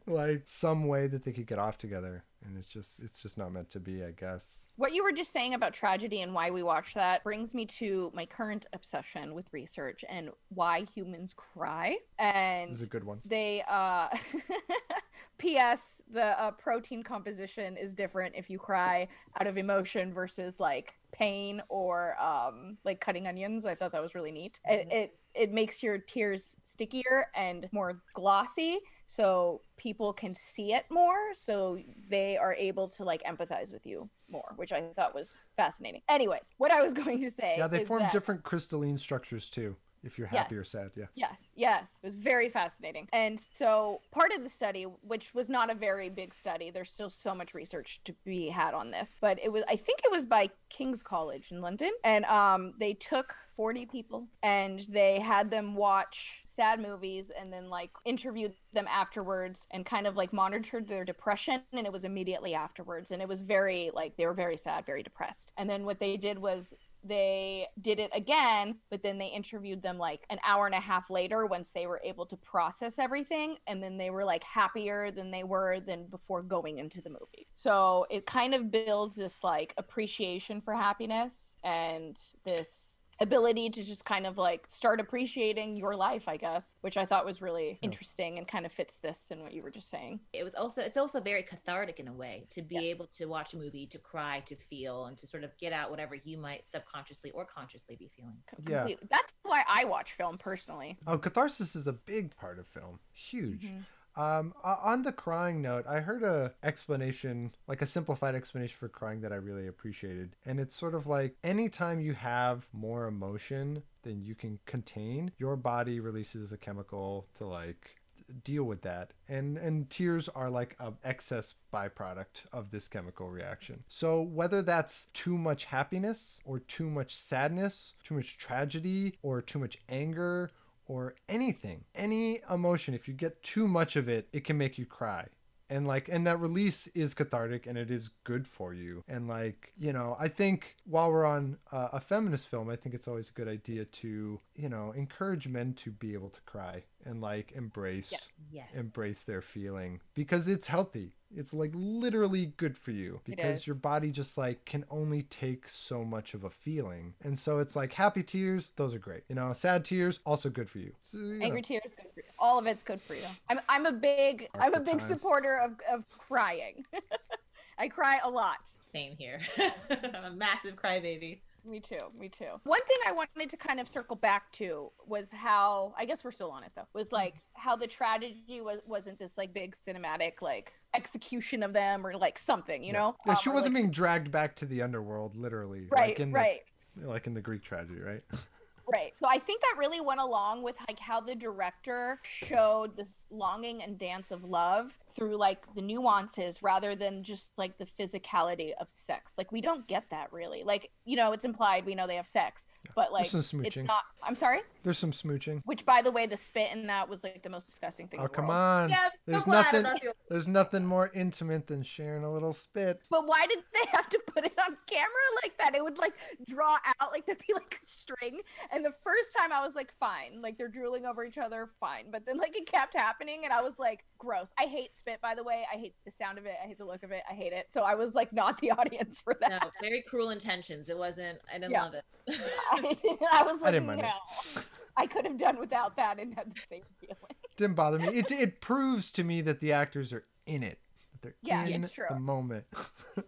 like 0.06 0.42
some 0.44 0.86
way 0.86 1.06
that 1.06 1.24
they 1.24 1.32
could 1.32 1.46
get 1.46 1.58
off 1.58 1.78
together. 1.78 2.24
And 2.46 2.56
it's 2.56 2.68
just 2.68 3.00
it's 3.00 3.20
just 3.20 3.36
not 3.36 3.52
meant 3.52 3.70
to 3.70 3.80
be, 3.80 4.04
I 4.04 4.12
guess. 4.12 4.66
What 4.76 4.92
you 4.92 5.02
were 5.02 5.10
just 5.12 5.32
saying 5.32 5.54
about 5.54 5.74
tragedy 5.74 6.20
and 6.22 6.32
why 6.32 6.50
we 6.50 6.62
watch 6.62 6.94
that 6.94 7.24
brings 7.24 7.54
me 7.54 7.66
to 7.66 8.12
my 8.14 8.24
current 8.24 8.66
obsession 8.72 9.34
with 9.34 9.52
research 9.52 10.04
and 10.08 10.30
why 10.50 10.82
humans 10.82 11.34
cry. 11.34 11.96
And 12.20 12.70
This 12.70 12.78
is 12.82 12.86
a 12.86 12.90
good 12.90 13.02
one. 13.04 13.20
they 13.24 13.64
uh 13.68 14.08
ps 15.38 16.00
the 16.10 16.22
uh, 16.40 16.50
protein 16.52 17.02
composition 17.02 17.76
is 17.76 17.94
different 17.94 18.34
if 18.34 18.48
you 18.48 18.58
cry 18.58 19.06
out 19.38 19.46
of 19.46 19.58
emotion 19.58 20.12
versus 20.14 20.58
like 20.58 20.94
pain 21.12 21.62
or 21.68 22.16
um 22.18 22.78
like 22.84 23.00
cutting 23.00 23.26
onions 23.26 23.66
i 23.66 23.74
thought 23.74 23.92
that 23.92 24.00
was 24.00 24.14
really 24.14 24.32
neat 24.32 24.60
it, 24.64 24.88
it 24.90 25.18
it 25.34 25.52
makes 25.52 25.82
your 25.82 25.98
tears 25.98 26.56
stickier 26.64 27.26
and 27.34 27.68
more 27.70 28.00
glossy 28.14 28.78
so 29.06 29.60
people 29.76 30.12
can 30.12 30.34
see 30.34 30.72
it 30.72 30.84
more 30.90 31.32
so 31.34 31.78
they 32.10 32.36
are 32.36 32.54
able 32.54 32.88
to 32.88 33.04
like 33.04 33.22
empathize 33.24 33.72
with 33.72 33.86
you 33.86 34.08
more 34.30 34.52
which 34.56 34.72
i 34.72 34.82
thought 34.96 35.14
was 35.14 35.32
fascinating 35.56 36.02
anyways 36.08 36.50
what 36.58 36.72
i 36.72 36.82
was 36.82 36.92
going 37.02 37.20
to 37.20 37.30
say 37.30 37.54
Yeah, 37.58 37.68
they 37.68 37.84
form 37.84 38.02
that- 38.02 38.12
different 38.12 38.42
crystalline 38.42 38.98
structures 38.98 39.48
too. 39.48 39.76
If 40.02 40.18
you're 40.18 40.28
happy 40.28 40.54
Yes. 40.54 40.60
or 40.60 40.64
sad, 40.64 40.90
yeah. 40.94 41.06
Yes, 41.16 41.34
yes. 41.56 41.88
It 42.00 42.06
was 42.06 42.14
very 42.14 42.48
fascinating. 42.48 43.08
And 43.12 43.44
so 43.50 44.02
part 44.12 44.30
of 44.30 44.44
the 44.44 44.48
study, 44.48 44.84
which 44.84 45.34
was 45.34 45.48
not 45.48 45.68
a 45.68 45.74
very 45.74 46.10
big 46.10 46.32
study, 46.32 46.70
there's 46.70 46.92
still 46.92 47.10
so 47.10 47.34
much 47.34 47.54
research 47.54 48.00
to 48.04 48.14
be 48.24 48.48
had 48.50 48.72
on 48.72 48.92
this, 48.92 49.16
but 49.20 49.40
it 49.42 49.50
was 49.50 49.64
I 49.68 49.74
think 49.74 50.00
it 50.04 50.12
was 50.12 50.24
by 50.24 50.50
King's 50.68 51.02
College 51.02 51.50
in 51.50 51.60
London. 51.60 51.90
And 52.04 52.24
um 52.26 52.74
they 52.78 52.94
took 52.94 53.34
40 53.56 53.86
people 53.86 54.28
and 54.44 54.78
they 54.90 55.18
had 55.18 55.50
them 55.50 55.74
watch 55.74 56.42
sad 56.56 56.80
movies 56.80 57.30
and 57.38 57.52
then 57.52 57.68
like 57.68 57.90
interviewed 58.04 58.54
them 58.72 58.86
afterwards 58.88 59.66
and 59.70 59.84
kind 59.86 60.06
of 60.06 60.16
like 60.16 60.32
monitored 60.32 60.88
their 60.88 61.04
depression 61.04 61.62
and 61.72 61.86
it 61.86 61.92
was 61.92 62.04
immediately 62.04 62.54
afterwards 62.54 63.10
and 63.10 63.22
it 63.22 63.28
was 63.28 63.42
very 63.42 63.90
like 63.94 64.16
they 64.16 64.26
were 64.26 64.34
very 64.34 64.56
sad, 64.56 64.84
very 64.86 65.02
depressed. 65.02 65.52
And 65.56 65.68
then 65.68 65.84
what 65.84 66.00
they 66.00 66.16
did 66.16 66.38
was 66.38 66.72
they 67.04 67.68
did 67.80 67.98
it 67.98 68.10
again, 68.14 68.76
but 68.90 69.02
then 69.02 69.18
they 69.18 69.26
interviewed 69.26 69.82
them 69.82 69.98
like 69.98 70.26
an 70.30 70.38
hour 70.44 70.66
and 70.66 70.74
a 70.74 70.80
half 70.80 71.10
later 71.10 71.46
once 71.46 71.70
they 71.70 71.86
were 71.86 72.00
able 72.02 72.26
to 72.26 72.36
process 72.36 72.98
everything. 72.98 73.58
And 73.66 73.82
then 73.82 73.96
they 73.96 74.10
were 74.10 74.24
like 74.24 74.42
happier 74.42 75.10
than 75.10 75.30
they 75.30 75.44
were 75.44 75.80
than 75.80 76.06
before 76.06 76.42
going 76.42 76.78
into 76.78 77.00
the 77.00 77.10
movie. 77.10 77.46
So 77.54 78.06
it 78.10 78.26
kind 78.26 78.54
of 78.54 78.70
builds 78.70 79.14
this 79.14 79.44
like 79.44 79.74
appreciation 79.76 80.60
for 80.60 80.74
happiness 80.74 81.54
and 81.62 82.18
this 82.44 82.95
ability 83.20 83.70
to 83.70 83.82
just 83.82 84.04
kind 84.04 84.26
of 84.26 84.36
like 84.36 84.64
start 84.68 85.00
appreciating 85.00 85.76
your 85.76 85.96
life, 85.96 86.28
I 86.28 86.36
guess, 86.36 86.76
which 86.82 86.96
I 86.96 87.06
thought 87.06 87.24
was 87.24 87.40
really 87.40 87.78
interesting 87.82 88.36
and 88.38 88.46
kind 88.46 88.66
of 88.66 88.72
fits 88.72 88.98
this 88.98 89.28
and 89.30 89.42
what 89.42 89.52
you 89.52 89.62
were 89.62 89.70
just 89.70 89.88
saying. 89.88 90.20
it 90.32 90.44
was 90.44 90.54
also 90.54 90.82
it's 90.82 90.96
also 90.98 91.20
very 91.20 91.42
cathartic 91.42 91.98
in 91.98 92.08
a 92.08 92.12
way 92.12 92.46
to 92.50 92.62
be 92.62 92.74
Yes. 92.76 92.84
able 92.84 93.06
to 93.06 93.26
watch 93.26 93.54
a 93.54 93.56
movie 93.56 93.86
to 93.86 93.98
cry 93.98 94.40
to 94.46 94.54
feel 94.56 95.06
and 95.06 95.16
to 95.18 95.26
sort 95.26 95.44
of 95.44 95.56
get 95.58 95.72
out 95.72 95.90
whatever 95.90 96.14
you 96.14 96.36
might 96.36 96.64
subconsciously 96.64 97.30
or 97.30 97.44
consciously 97.46 97.96
be 97.96 98.10
feeling 98.16 98.36
Yeah. 98.68 98.80
Completely. 98.82 99.08
That's 99.10 99.32
why 99.42 99.62
I 99.68 99.84
watch 99.86 100.12
film 100.12 100.36
personally. 100.38 100.98
Oh, 101.06 101.16
catharsis 101.18 101.74
is 101.74 101.86
a 101.86 101.92
big 101.92 102.36
part 102.36 102.58
of 102.58 102.66
film. 102.66 102.98
Huge. 103.12 103.64
Mm-hmm. 103.66 103.78
Um, 104.16 104.54
on 104.64 105.02
the 105.02 105.12
crying 105.12 105.60
note, 105.60 105.86
I 105.86 106.00
heard 106.00 106.22
a 106.22 106.54
explanation, 106.62 107.54
like 107.68 107.82
a 107.82 107.86
simplified 107.86 108.34
explanation 108.34 108.76
for 108.78 108.88
crying 108.88 109.20
that 109.20 109.32
I 109.32 109.36
really 109.36 109.66
appreciated. 109.66 110.36
And 110.46 110.58
it's 110.58 110.74
sort 110.74 110.94
of 110.94 111.06
like 111.06 111.36
anytime 111.44 112.00
you 112.00 112.14
have 112.14 112.66
more 112.72 113.06
emotion 113.06 113.82
than 114.02 114.22
you 114.22 114.34
can 114.34 114.58
contain, 114.64 115.32
your 115.38 115.56
body 115.56 116.00
releases 116.00 116.52
a 116.52 116.56
chemical 116.56 117.26
to 117.34 117.46
like 117.46 117.96
deal 118.42 118.64
with 118.64 118.82
that 118.82 119.12
and 119.28 119.56
and 119.56 119.88
tears 119.88 120.28
are 120.28 120.50
like 120.50 120.76
a 120.80 120.92
excess 121.04 121.54
byproduct 121.72 122.44
of 122.52 122.70
this 122.70 122.88
chemical 122.88 123.30
reaction 123.30 123.84
so 123.86 124.20
whether 124.20 124.62
that's 124.62 125.06
too 125.12 125.38
much 125.38 125.66
happiness 125.66 126.40
or 126.44 126.58
too 126.58 126.90
much 126.90 127.14
sadness 127.14 127.94
too 128.02 128.14
much 128.14 128.36
tragedy 128.36 129.14
or 129.22 129.40
too 129.40 129.58
much 129.58 129.78
anger 129.88 130.50
or 130.86 131.14
anything 131.28 131.84
any 131.94 132.40
emotion 132.50 132.94
if 132.94 133.06
you 133.08 133.14
get 133.14 133.42
too 133.42 133.66
much 133.68 133.96
of 133.96 134.08
it 134.08 134.28
it 134.32 134.44
can 134.44 134.56
make 134.58 134.78
you 134.78 134.86
cry. 134.86 135.26
And 135.68 135.84
like 135.88 136.08
and 136.08 136.24
that 136.28 136.38
release 136.38 136.86
is 136.88 137.12
cathartic 137.12 137.66
and 137.66 137.76
it 137.76 137.90
is 137.90 138.10
good 138.22 138.46
for 138.46 138.72
you. 138.72 139.02
And 139.08 139.26
like 139.26 139.72
you 139.76 139.92
know 139.92 140.16
i 140.20 140.28
think 140.28 140.76
while 140.84 141.10
we're 141.10 141.26
on 141.26 141.58
uh, 141.72 141.88
a 141.92 142.00
feminist 142.00 142.46
film 142.48 142.70
i 142.70 142.76
think 142.76 142.94
it's 142.94 143.08
always 143.08 143.30
a 143.30 143.32
good 143.32 143.48
idea 143.48 143.84
to 143.84 144.40
you 144.54 144.68
know 144.68 144.92
encourage 144.92 145.48
men 145.48 145.72
to 145.74 145.90
be 145.90 146.12
able 146.14 146.30
to 146.30 146.40
cry 146.42 146.84
and 147.04 147.20
like 147.20 147.50
embrace 147.56 148.12
Yes. 148.12 148.30
yes. 148.52 148.68
embrace 148.74 149.24
their 149.24 149.42
feeling 149.42 150.00
because 150.14 150.46
it's 150.46 150.68
healthy 150.68 151.16
It's 151.36 151.52
like 151.54 151.70
literally 151.74 152.52
good 152.56 152.76
for 152.76 152.90
you 152.90 153.20
because 153.24 153.66
your 153.66 153.76
body 153.76 154.10
just 154.10 154.36
like 154.38 154.64
can 154.64 154.84
only 154.90 155.22
take 155.22 155.68
so 155.68 156.04
much 156.04 156.34
of 156.34 156.44
a 156.44 156.50
feeling. 156.50 157.14
And 157.22 157.38
so 157.38 157.58
it's 157.58 157.76
like 157.76 157.92
happy 157.92 158.22
tears, 158.22 158.72
those 158.76 158.94
are 158.94 158.98
great. 158.98 159.22
You 159.28 159.34
know, 159.34 159.52
sad 159.52 159.84
tears, 159.84 160.20
also 160.24 160.48
good 160.48 160.68
for 160.68 160.78
you. 160.78 160.92
So, 161.04 161.18
you 161.18 161.40
Angry 161.42 161.60
know, 161.60 161.66
tears, 161.66 161.94
good 161.96 162.10
for 162.14 162.20
you. 162.20 162.26
All 162.38 162.58
of 162.58 162.66
it's 162.66 162.82
good 162.82 163.00
for 163.00 163.14
you. 163.14 163.26
I'm 163.48 163.60
I'm 163.68 163.86
a 163.86 163.92
big 163.92 164.48
Half 164.54 164.62
I'm 164.62 164.74
a 164.74 164.80
big 164.80 164.98
time. 164.98 165.08
supporter 165.08 165.58
of 165.58 165.72
of 165.92 166.04
crying. 166.08 166.84
I 167.78 167.88
cry 167.88 168.18
a 168.24 168.30
lot. 168.30 168.56
Same 168.92 169.16
here. 169.18 169.40
I'm 169.90 170.24
a 170.24 170.30
massive 170.34 170.76
crybaby. 170.76 171.40
Me 171.66 171.80
too. 171.80 171.98
Me 172.18 172.28
too. 172.28 172.60
One 172.64 172.80
thing 172.86 172.96
I 173.06 173.12
wanted 173.12 173.50
to 173.50 173.56
kind 173.56 173.80
of 173.80 173.88
circle 173.88 174.16
back 174.16 174.52
to 174.52 174.92
was 175.06 175.30
how 175.32 175.94
I 175.98 176.04
guess 176.04 176.22
we're 176.22 176.30
still 176.30 176.50
on 176.50 176.62
it 176.62 176.72
though. 176.76 176.86
Was 176.94 177.10
like 177.12 177.34
how 177.54 177.74
the 177.76 177.86
tragedy 177.86 178.60
was 178.60 178.78
wasn't 178.86 179.18
this 179.18 179.36
like 179.36 179.52
big 179.52 179.74
cinematic 179.76 180.42
like 180.42 180.72
execution 180.94 181.62
of 181.62 181.72
them 181.72 182.06
or 182.06 182.16
like 182.16 182.38
something, 182.38 182.82
you 182.82 182.92
know? 182.92 183.16
Yeah, 183.26 183.32
Um, 183.32 183.38
she 183.42 183.48
wasn't 183.48 183.74
like, 183.74 183.82
being 183.82 183.90
dragged 183.90 184.30
back 184.30 184.54
to 184.56 184.66
the 184.66 184.82
underworld, 184.82 185.36
literally. 185.36 185.86
right, 185.90 186.08
like 186.10 186.20
in 186.20 186.32
right. 186.32 186.60
The, 186.96 187.08
like 187.08 187.26
in 187.26 187.34
the 187.34 187.42
Greek 187.42 187.62
tragedy, 187.62 188.00
right? 188.00 188.22
Right. 188.92 189.18
So 189.18 189.26
I 189.28 189.38
think 189.38 189.62
that 189.62 189.74
really 189.78 190.00
went 190.00 190.20
along 190.20 190.62
with 190.62 190.76
like 190.88 191.00
how 191.00 191.20
the 191.20 191.34
director 191.34 192.20
showed 192.22 192.96
this 192.96 193.26
longing 193.30 193.82
and 193.82 193.98
dance 193.98 194.30
of 194.30 194.44
love 194.44 194.96
through 195.14 195.36
like 195.36 195.66
the 195.74 195.82
nuances 195.82 196.62
rather 196.62 196.94
than 196.94 197.24
just 197.24 197.58
like 197.58 197.78
the 197.78 197.86
physicality 197.86 198.72
of 198.80 198.90
sex. 198.90 199.34
Like 199.36 199.50
we 199.50 199.60
don't 199.60 199.88
get 199.88 200.10
that 200.10 200.32
really. 200.32 200.62
Like, 200.62 200.90
you 201.04 201.16
know, 201.16 201.32
it's 201.32 201.44
implied 201.44 201.84
we 201.84 201.96
know 201.96 202.06
they 202.06 202.14
have 202.14 202.28
sex, 202.28 202.66
but 202.94 203.12
like 203.12 203.26
some 203.26 203.40
it's 203.40 203.52
smooching. 203.52 203.86
not 203.86 204.02
I'm 204.22 204.34
sorry? 204.34 204.60
There's 204.82 204.98
some 204.98 205.12
smooching. 205.12 205.62
Which 205.64 205.84
by 205.86 206.02
the 206.02 206.10
way, 206.10 206.26
the 206.26 206.36
spit 206.36 206.70
in 206.72 206.86
that 206.88 207.08
was 207.08 207.22
like 207.24 207.42
the 207.42 207.50
most 207.50 207.66
disgusting 207.66 208.08
thing. 208.08 208.20
Oh 208.20 208.24
in 208.24 208.28
the 208.30 208.34
come 208.34 208.46
world. 208.48 208.58
on! 208.60 208.90
Yeah, 208.90 208.96
I'm 209.04 209.10
so 209.10 209.16
there's 209.26 209.46
nothing. 209.46 209.82
not 209.82 210.00
the 210.00 210.06
only- 210.08 210.14
There's 210.28 210.48
nothing 210.48 210.84
more 210.86 211.10
intimate 211.14 211.66
than 211.66 211.82
sharing 211.82 212.24
a 212.24 212.32
little 212.32 212.52
spit. 212.52 213.00
But 213.10 213.26
why 213.26 213.46
did 213.46 213.58
they 213.72 213.90
have 213.92 214.08
to 214.08 214.20
put 214.26 214.44
it 214.44 214.52
on 214.58 214.76
camera 214.88 215.08
like 215.42 215.56
that? 215.58 215.74
It 215.74 215.82
would 215.82 215.98
like 215.98 216.14
draw 216.48 216.76
out, 217.00 217.12
like 217.12 217.26
there'd 217.26 217.38
be 217.46 217.54
like 217.54 217.80
a 217.82 217.86
string. 217.88 218.40
And 218.72 218.84
the 218.84 218.92
first 219.04 219.28
time 219.38 219.52
I 219.52 219.64
was 219.64 219.74
like, 219.74 219.92
fine, 219.98 220.40
like 220.42 220.58
they're 220.58 220.68
drooling 220.68 221.06
over 221.06 221.24
each 221.24 221.38
other, 221.38 221.70
fine. 221.80 222.06
But 222.10 222.26
then 222.26 222.38
like 222.38 222.56
it 222.56 222.66
kept 222.70 222.94
happening, 222.96 223.42
and 223.44 223.52
I 223.52 223.62
was 223.62 223.78
like, 223.78 224.04
gross. 224.18 224.52
I 224.58 224.64
hate 224.64 224.96
spit, 224.96 225.20
by 225.20 225.34
the 225.34 225.44
way. 225.44 225.64
I 225.72 225.76
hate 225.76 225.94
the 226.04 226.10
sound 226.10 226.38
of 226.38 226.46
it. 226.46 226.54
I 226.62 226.66
hate 226.66 226.78
the 226.78 226.84
look 226.84 227.02
of 227.04 227.12
it. 227.12 227.22
I 227.30 227.34
hate 227.34 227.52
it. 227.52 227.66
So 227.70 227.82
I 227.82 227.94
was 227.94 228.14
like, 228.14 228.32
not 228.32 228.60
the 228.60 228.70
audience 228.78 229.20
for 229.20 229.36
that. 229.40 229.50
No, 229.50 229.70
very 229.80 230.02
cruel 230.02 230.30
intentions. 230.30 230.88
It 230.88 230.98
wasn't. 230.98 231.38
I 231.52 231.58
didn't 231.58 231.70
Yeah. 231.72 231.82
love 231.84 231.94
it. 231.94 232.04
I, 232.84 233.16
I 233.32 233.42
was 233.42 233.60
like, 233.60 233.72
didn't 233.72 233.86
mind 233.86 234.00
it. 234.00 234.04
no. 234.04 234.62
I 234.96 235.06
could 235.06 235.26
have 235.26 235.36
done 235.36 235.58
without 235.58 235.96
that 235.96 236.18
and 236.18 236.34
had 236.34 236.50
the 236.54 236.60
same 236.68 236.82
feeling. 237.00 237.16
Didn't 237.56 237.74
bother 237.76 237.98
me. 237.98 238.08
It 238.08 238.30
it 238.30 238.60
proves 238.60 239.10
to 239.12 239.24
me 239.24 239.40
that 239.42 239.60
the 239.60 239.72
actors 239.72 240.12
are 240.12 240.24
in 240.46 240.62
it. 240.62 240.78
That 241.12 241.22
they're 241.22 241.34
Yeah, 241.42 241.66
in 241.66 241.84
it's 241.84 241.92
true. 241.92 242.04
the 242.10 242.18
moment. 242.18 242.64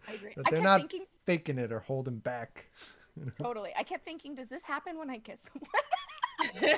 I 0.08 0.12
agree. 0.14 0.32
that 0.36 0.44
they're 0.44 0.52
kept 0.52 0.62
not 0.62 0.80
thinking, 0.80 1.06
faking 1.26 1.58
it 1.58 1.72
or 1.72 1.80
holding 1.80 2.18
back. 2.18 2.70
totally. 3.42 3.70
I 3.78 3.82
kept 3.82 4.04
thinking, 4.04 4.34
does 4.34 4.48
this 4.48 4.62
happen 4.62 4.98
when 4.98 5.10
I 5.10 5.18
kiss 5.18 5.48
someone? 6.52 6.74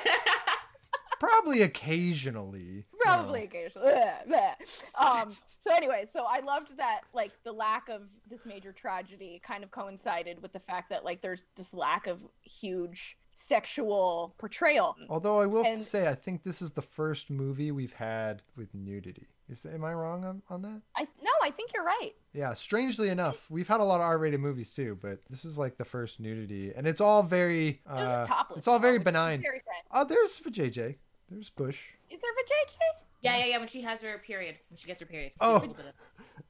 Probably 1.21 1.62
occasionally. 1.62 2.61
you 2.61 2.85
know. 2.93 2.99
probably 3.05 3.45
occasionally. 3.45 3.89
Bleh, 3.93 4.27
bleh. 4.29 4.55
Um. 5.01 5.37
So 5.66 5.75
anyway, 5.75 6.07
so 6.11 6.25
I 6.29 6.41
loved 6.41 6.79
that 6.79 7.03
like 7.12 7.33
the 7.45 7.53
lack 7.53 7.89
of 7.91 8.09
this 8.29 8.45
major 8.47 8.73
tragedy 8.73 9.41
kind 9.45 9.62
of 9.62 9.71
coincided 9.71 10.41
with 10.43 10.53
the 10.55 10.59
fact 10.59 10.89
that 10.91 11.05
like 11.05 11.21
there's 11.21 11.45
this 11.57 11.75
lack 11.75 12.07
of 12.07 12.25
huge 12.41 13.18
sexual 13.35 14.35
portrayal. 14.39 14.97
Although 15.09 15.41
I 15.41 15.47
will 15.47 15.64
And- 15.64 15.83
say, 15.83 16.09
I 16.09 16.14
think 16.14 16.43
this 16.45 16.62
is 16.62 16.73
the 16.73 16.83
first 16.83 17.31
movie 17.31 17.71
we've 17.71 17.93
had 17.93 18.43
with 18.57 18.75
nudity. 18.75 19.29
Is 19.51 19.66
am 19.66 19.85
I 19.85 19.93
wrong 19.93 20.25
on, 20.25 20.43
on 20.49 20.62
that? 20.62 20.81
I 20.97 21.03
no, 21.23 21.31
I 21.43 21.51
think 21.51 21.73
you're 21.75 21.85
right. 21.85 22.12
Yeah, 22.33 22.55
strangely 22.55 23.09
enough, 23.09 23.51
we've 23.51 23.66
had 23.68 23.81
a 23.81 23.85
lot 23.85 23.97
of 23.97 24.03
R-rated 24.03 24.39
movies 24.41 24.73
too, 24.75 24.97
but 25.03 25.18
this 25.29 25.45
is 25.45 25.59
like 25.59 25.77
the 25.77 25.85
first 25.85 26.21
nudity, 26.21 26.73
and 26.75 26.87
it's 26.87 27.01
all 27.01 27.25
very, 27.25 27.81
uh, 27.91 28.21
a 28.23 28.25
topless. 28.29 28.59
it's 28.59 28.68
all 28.68 28.79
very 28.79 28.99
film, 28.99 29.01
which 29.01 29.09
is 29.09 29.12
benign. 29.12 29.43
Very 29.43 29.61
friend. 29.61 29.83
Oh, 29.93 30.05
there's 30.05 30.39
for 30.39 30.51
JJ. 30.51 30.97
There's 31.31 31.51
Bush. 31.51 31.93
Is 32.11 32.20
there 32.20 32.31
vajayjay? 32.33 33.01
yeah, 33.22 33.37
yeah, 33.37 33.45
yeah. 33.47 33.59
When 33.59 33.68
she 33.68 33.83
has 33.83 34.03
her 34.03 34.18
period, 34.18 34.57
when 34.68 34.76
she 34.76 34.87
gets 34.87 35.01
her 35.01 35.07
period. 35.07 35.33
Oh. 35.41 35.53
A 35.53 35.61
little 35.61 35.74
bit 35.74 35.87
of- 35.87 35.95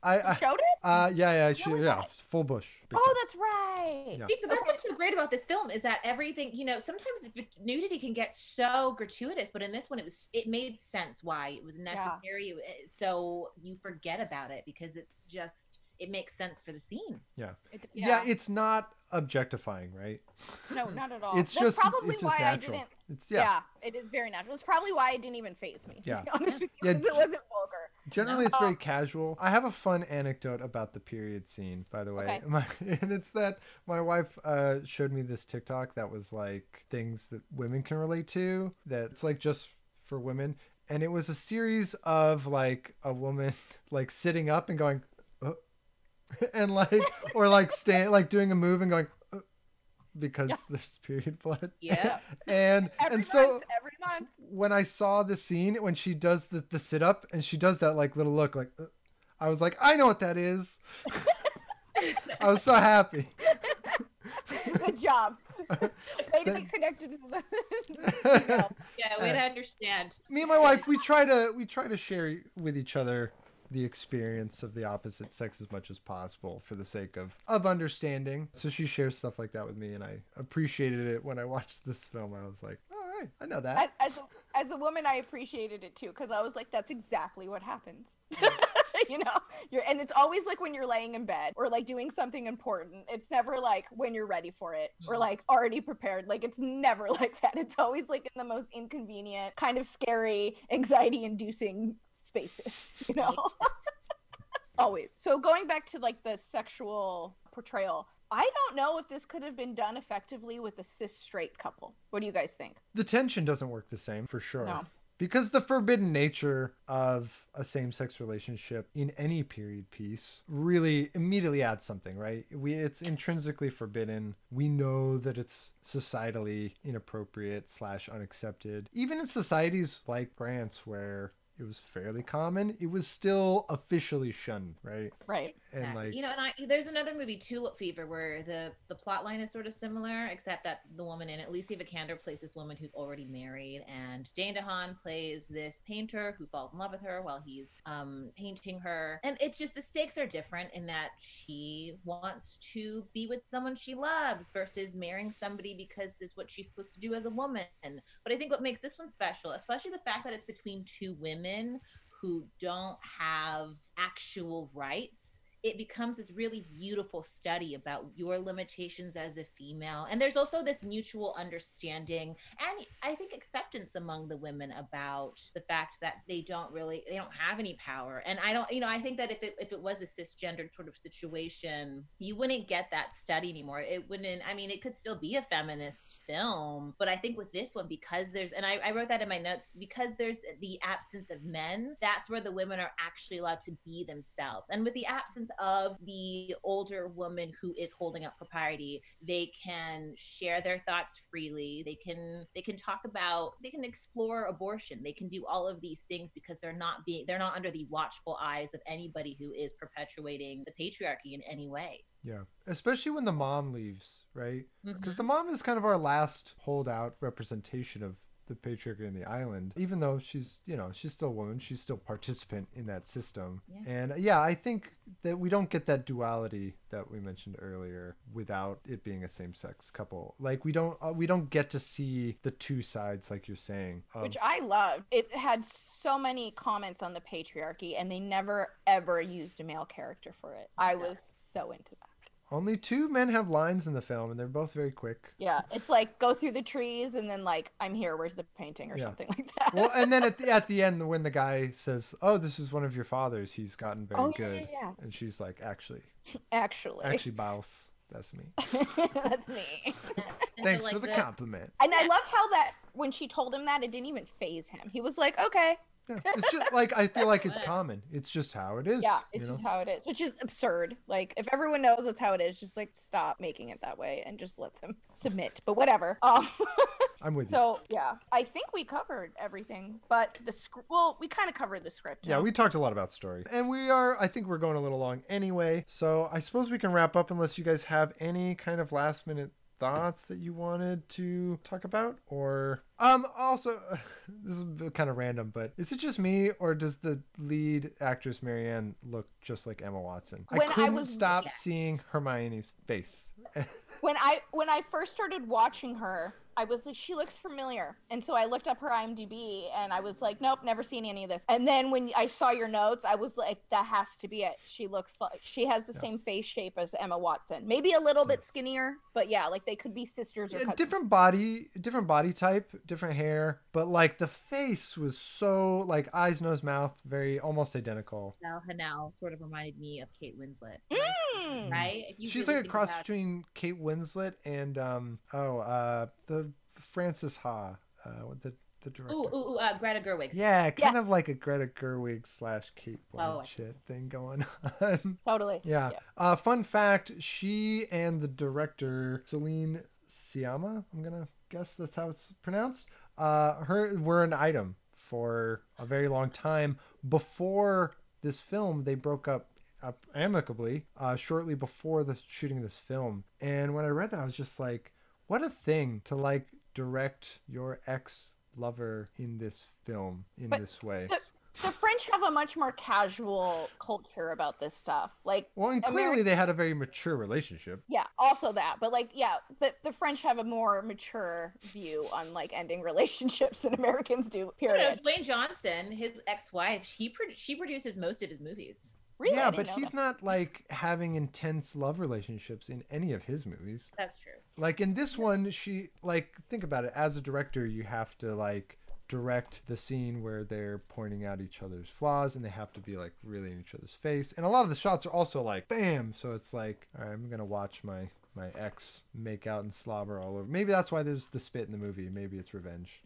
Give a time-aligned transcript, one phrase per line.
[0.03, 0.78] I, I Showed it?
[0.83, 2.68] uh, yeah, yeah, she, we yeah, full Bush.
[2.95, 3.14] Oh, time.
[3.20, 4.16] that's right.
[4.18, 4.26] Yeah.
[4.28, 7.28] See, but that's what's so great about this film is that everything, you know, sometimes
[7.62, 11.49] nudity can get so gratuitous, but in this one, it was it made sense why
[11.51, 12.49] it was necessary.
[12.51, 17.21] It- So you forget about it because it's just it makes sense for the scene.
[17.37, 18.23] It- yeah.
[18.27, 20.21] it's not objectifying, right?
[20.75, 21.39] no, not at all.
[21.39, 22.77] It's That's just, probably it's just why natural.
[22.77, 22.91] I didn't.
[23.11, 23.39] It's Yeah.
[23.83, 23.89] yeah.
[23.89, 24.55] it is very natural.
[24.55, 26.01] It's probably why it didn't even faze me.
[26.05, 26.19] Yeah.
[26.19, 27.91] To be honest with you, Yeah, it wasn't vulgar.
[28.09, 29.37] Generally, it's very casual.
[29.41, 32.25] I have a fun anecdote about the period scene, by the way.
[32.25, 32.41] Okay.
[32.47, 37.29] My, and it's that my wife uh, showed me this TikTok that was like things
[37.29, 38.75] that women can relate to.
[38.87, 39.69] That's like just
[40.03, 40.57] for women,
[40.89, 43.53] and it was a series of like a woman
[43.91, 45.03] like sitting up and going,
[46.55, 47.03] and like
[47.35, 49.07] or like stand like doing a move and going.
[49.33, 49.39] Uh,
[50.18, 51.70] because there's period blood.
[51.81, 52.18] Yeah.
[52.47, 54.28] and Every and so month, every month.
[54.39, 57.78] when I saw the scene when she does the, the sit up and she does
[57.81, 58.85] that like little look like uh,
[59.41, 60.81] I was like I know what that is.
[62.41, 63.26] I was so happy.
[64.78, 65.37] Good job.
[65.70, 67.43] Way to be connected to the.
[68.99, 70.16] Yeah, way to understand.
[70.31, 73.33] Me and my wife we try to we try to share with each other
[73.71, 77.66] the experience of the opposite sex as much as possible for the sake of of
[77.66, 78.49] understanding.
[78.53, 81.85] So she shares stuff like that with me and I appreciated it when I watched
[81.87, 82.35] this film.
[82.35, 85.16] I was like, "All right, I know that." as, as, a, as a woman, I
[85.16, 88.09] appreciated it too because I was like, that's exactly what happens.
[89.09, 89.33] you know,
[89.71, 93.05] you're, and it's always like when you're laying in bed or like doing something important.
[93.09, 96.27] It's never like when you're ready for it or like already prepared.
[96.27, 97.57] Like it's never like that.
[97.57, 103.35] It's always like in the most inconvenient, kind of scary, anxiety inducing spaces, you know?
[104.79, 105.12] always.
[105.18, 109.57] So going back to like the sexual portrayal, I don't know if this could have
[109.57, 111.95] been done effectively with a cis straight couple.
[112.11, 112.77] What do you guys think?
[112.95, 114.66] the tension doesn't work the same for sure.
[114.66, 114.87] No.
[115.18, 121.62] Because the forbidden nature of a same sex relationship in any period piece really immediately
[121.62, 122.47] adds something, right?
[122.51, 124.35] We it's intrinsically forbidden.
[124.51, 128.89] We know that it's societally inappropriate slash unaccepted.
[128.95, 134.77] Even in societies like France where it was fairly common, it was still officially shunned,
[134.83, 135.13] right?
[135.27, 135.55] Right.
[135.73, 136.05] And Exactly.
[136.07, 139.41] like you know, and I there's another movie, Tulip Fever, where the the plot line
[139.41, 142.77] is sort of similar, except that the woman in it, Alicia Vikander, plays this woman
[142.77, 147.23] who's already married, and Dane DeHaan plays this painter who falls in love with her
[147.23, 151.95] while he's um, painting her, and it's just the stakes are different in that she
[152.05, 156.93] wants to be with someone she loves versus marrying somebody because it's what she's supposed
[156.95, 157.65] to do as a woman.
[157.83, 161.15] But I think what makes this one special, especially the fact that it's between two
[161.21, 161.50] women
[162.21, 165.30] who don't have actual rights
[165.63, 170.07] it becomes this really beautiful study about your limitations as a female.
[170.11, 175.61] And there's also this mutual understanding and i think acceptance among the women about the
[175.61, 178.23] fact that they don't really they don't have any power.
[178.27, 180.75] And i don't you know i think that if it if it was a cisgendered
[180.75, 183.81] sort of situation you wouldn't get that study anymore.
[183.81, 187.53] It wouldn't i mean it could still be a feminist film but i think with
[187.53, 190.79] this one because there's and I, I wrote that in my notes because there's the
[190.83, 194.69] absence of men that's where the women are actually allowed to be themselves.
[194.71, 200.13] And with the absence of the older woman who is holding up propriety they can
[200.17, 205.13] share their thoughts freely they can they can talk about they can explore abortion they
[205.13, 208.39] can do all of these things because they're not being they're not under the watchful
[208.41, 213.33] eyes of anybody who is perpetuating the patriarchy in any way Yeah, especially when the
[213.33, 214.67] mom leaves, right?
[214.87, 214.93] Mm-hmm.
[214.93, 218.17] Because the mom is kind of our last holdout representation of
[218.51, 219.73] the patriarchy in the island.
[219.77, 223.63] Even though she's, you know, she's still a woman, she's still participant in that system.
[223.69, 223.93] Yeah.
[223.93, 224.93] And yeah, I think
[225.23, 229.91] that we don't get that duality that we mentioned earlier without it being a same-sex
[229.91, 230.35] couple.
[230.39, 234.03] Like we don't uh, we don't get to see the two sides, like you're saying.
[234.14, 235.05] Of, which I loved.
[235.11, 239.85] It had so many comments on the patriarchy, and they never ever used a male
[239.87, 240.71] character for it.
[240.77, 241.16] I was
[241.53, 242.10] so into that.
[242.53, 245.35] Only two men have lines in the film, and they're both very quick.
[245.39, 248.17] Yeah, it's like go through the trees and then like I'm here.
[248.17, 249.05] Where's the painting or Yeah.
[249.05, 249.73] something like that.
[249.73, 252.73] well, and then at the, at the end, when the guy says, "Oh, this is
[252.73, 254.93] one of your fathers," he's gotten very Oh, yeah, good, yeah, yeah.
[255.01, 256.03] and she's like, "Actually,
[256.53, 258.45] actually, actually, Baus, that's me.
[259.15, 259.95] that's me.
[260.63, 263.85] Thanks like, for the compliment." And I love how that when she told him that,
[263.85, 264.91] it didn't even faze him.
[264.93, 265.77] He was like, okay,
[266.11, 268.03] Yeah, it's just like I feel like it's common.
[268.13, 269.03] It's just how it is.
[269.03, 269.55] yeah, it's you know?
[269.55, 270.97] just how it is, which is absurd.
[271.07, 274.23] Like if everyone knows that's how it is, just like stop making it that way
[274.27, 275.61] and just let them submit.
[275.65, 276.19] But whatever.
[276.31, 276.47] Um,
[277.23, 277.57] I'm with you.
[277.57, 280.89] so yeah, I think we covered everything, but the script.
[280.89, 282.27] Well, we kind of covered the script.
[282.27, 283.45] Yeah, we talked a lot about story.
[283.53, 285.85] And we are, I think we're going a little long anyway.
[285.87, 289.27] So I suppose we can wrap up unless you guys have any kind of last
[289.27, 289.51] minute
[289.81, 292.18] thoughts that you wanted to talk about?
[292.28, 293.76] Or um also
[294.45, 294.64] this is
[294.95, 299.26] kind of random but is it just me or does the lead actress marianne look
[299.41, 300.45] just like emma watson?
[300.51, 301.51] When i I couldn't was- stop yeah.
[301.53, 303.31] seeing hermione's face.
[304.01, 308.23] When I when I first started watching her, I was like, she looks familiar, and
[308.23, 311.31] so I looked up her IMDb, and I was like, nope, never seen any of
[311.31, 311.43] this.
[311.49, 314.55] And then when I saw your notes, I was like, that has to be it.
[314.67, 318.25] She looks like she has the same face shape as Emma Watson, maybe a little
[318.27, 322.33] bit skinnier, but yeah, like they could be sisters or Yeah, different body different body
[322.33, 327.75] type different hair but like the face was so like eyes nose mouth very almost
[327.77, 330.79] identical Adèle Haenel sort of reminded me of Kate Winslet,
[331.51, 331.71] Mm.
[331.71, 332.05] right?
[332.21, 336.50] She's really like a cross between Kate Winslet and um oh uh the
[336.91, 338.11] Frances Ha uh
[338.43, 339.14] the the director.
[339.14, 340.30] Ooh, ooh, ooh, uh, Greta Gerwig.
[340.32, 343.43] Yeah, kind of like a Greta Gerwig slash Kate Oh,
[343.86, 344.47] thing going
[344.80, 345.18] on.
[345.26, 345.61] Totally.
[345.64, 345.91] yeah.
[346.16, 352.32] Uh, fun fact: she and the director Celine Sciamma, I'm gonna guess that's how it's
[352.41, 352.88] pronounced.
[353.18, 358.84] Uh, her were an item for a very long time before this film.
[358.84, 359.49] They broke up
[359.82, 363.24] up amicably uh, shortly before the shooting of this film.
[363.41, 364.93] And when I read that, I was just like,
[365.26, 370.83] what a thing to like direct your ex lover in this film in But this
[370.83, 371.07] way.
[371.09, 371.18] The,
[371.62, 375.11] the French have a much more casual culture about this stuff.
[375.25, 377.83] Like, Well, and clearly Ameri- they had a very mature relationship.
[377.89, 378.77] yeah, also that.
[378.81, 383.62] But like, yeah, the, the French have a more mature view on like ending relationships
[383.62, 384.39] than Americans do.
[384.61, 385.01] You know, Period.
[385.05, 388.95] Dwayne Johnson, his ex-wife, he pro- she produces most of his movies.
[389.21, 389.37] Really?
[389.37, 389.95] Yeah, but he's that.
[389.95, 393.93] not like having intense love relationships in any of his movies.
[393.99, 394.33] That's true.
[394.57, 396.93] Like in this one, she like think about it.
[396.95, 401.62] As a director, you have to like direct the scene where they're pointing out each
[401.62, 404.33] other's flaws and they have to be like really in each other's face.
[404.33, 407.12] And a lot of the shots are also like bam, so it's like, all right,
[407.12, 410.45] I'm going to watch my my ex make out and slobber all over.
[410.45, 412.09] Maybe that's why there's the spit in the movie.
[412.09, 413.03] Maybe it's revenge.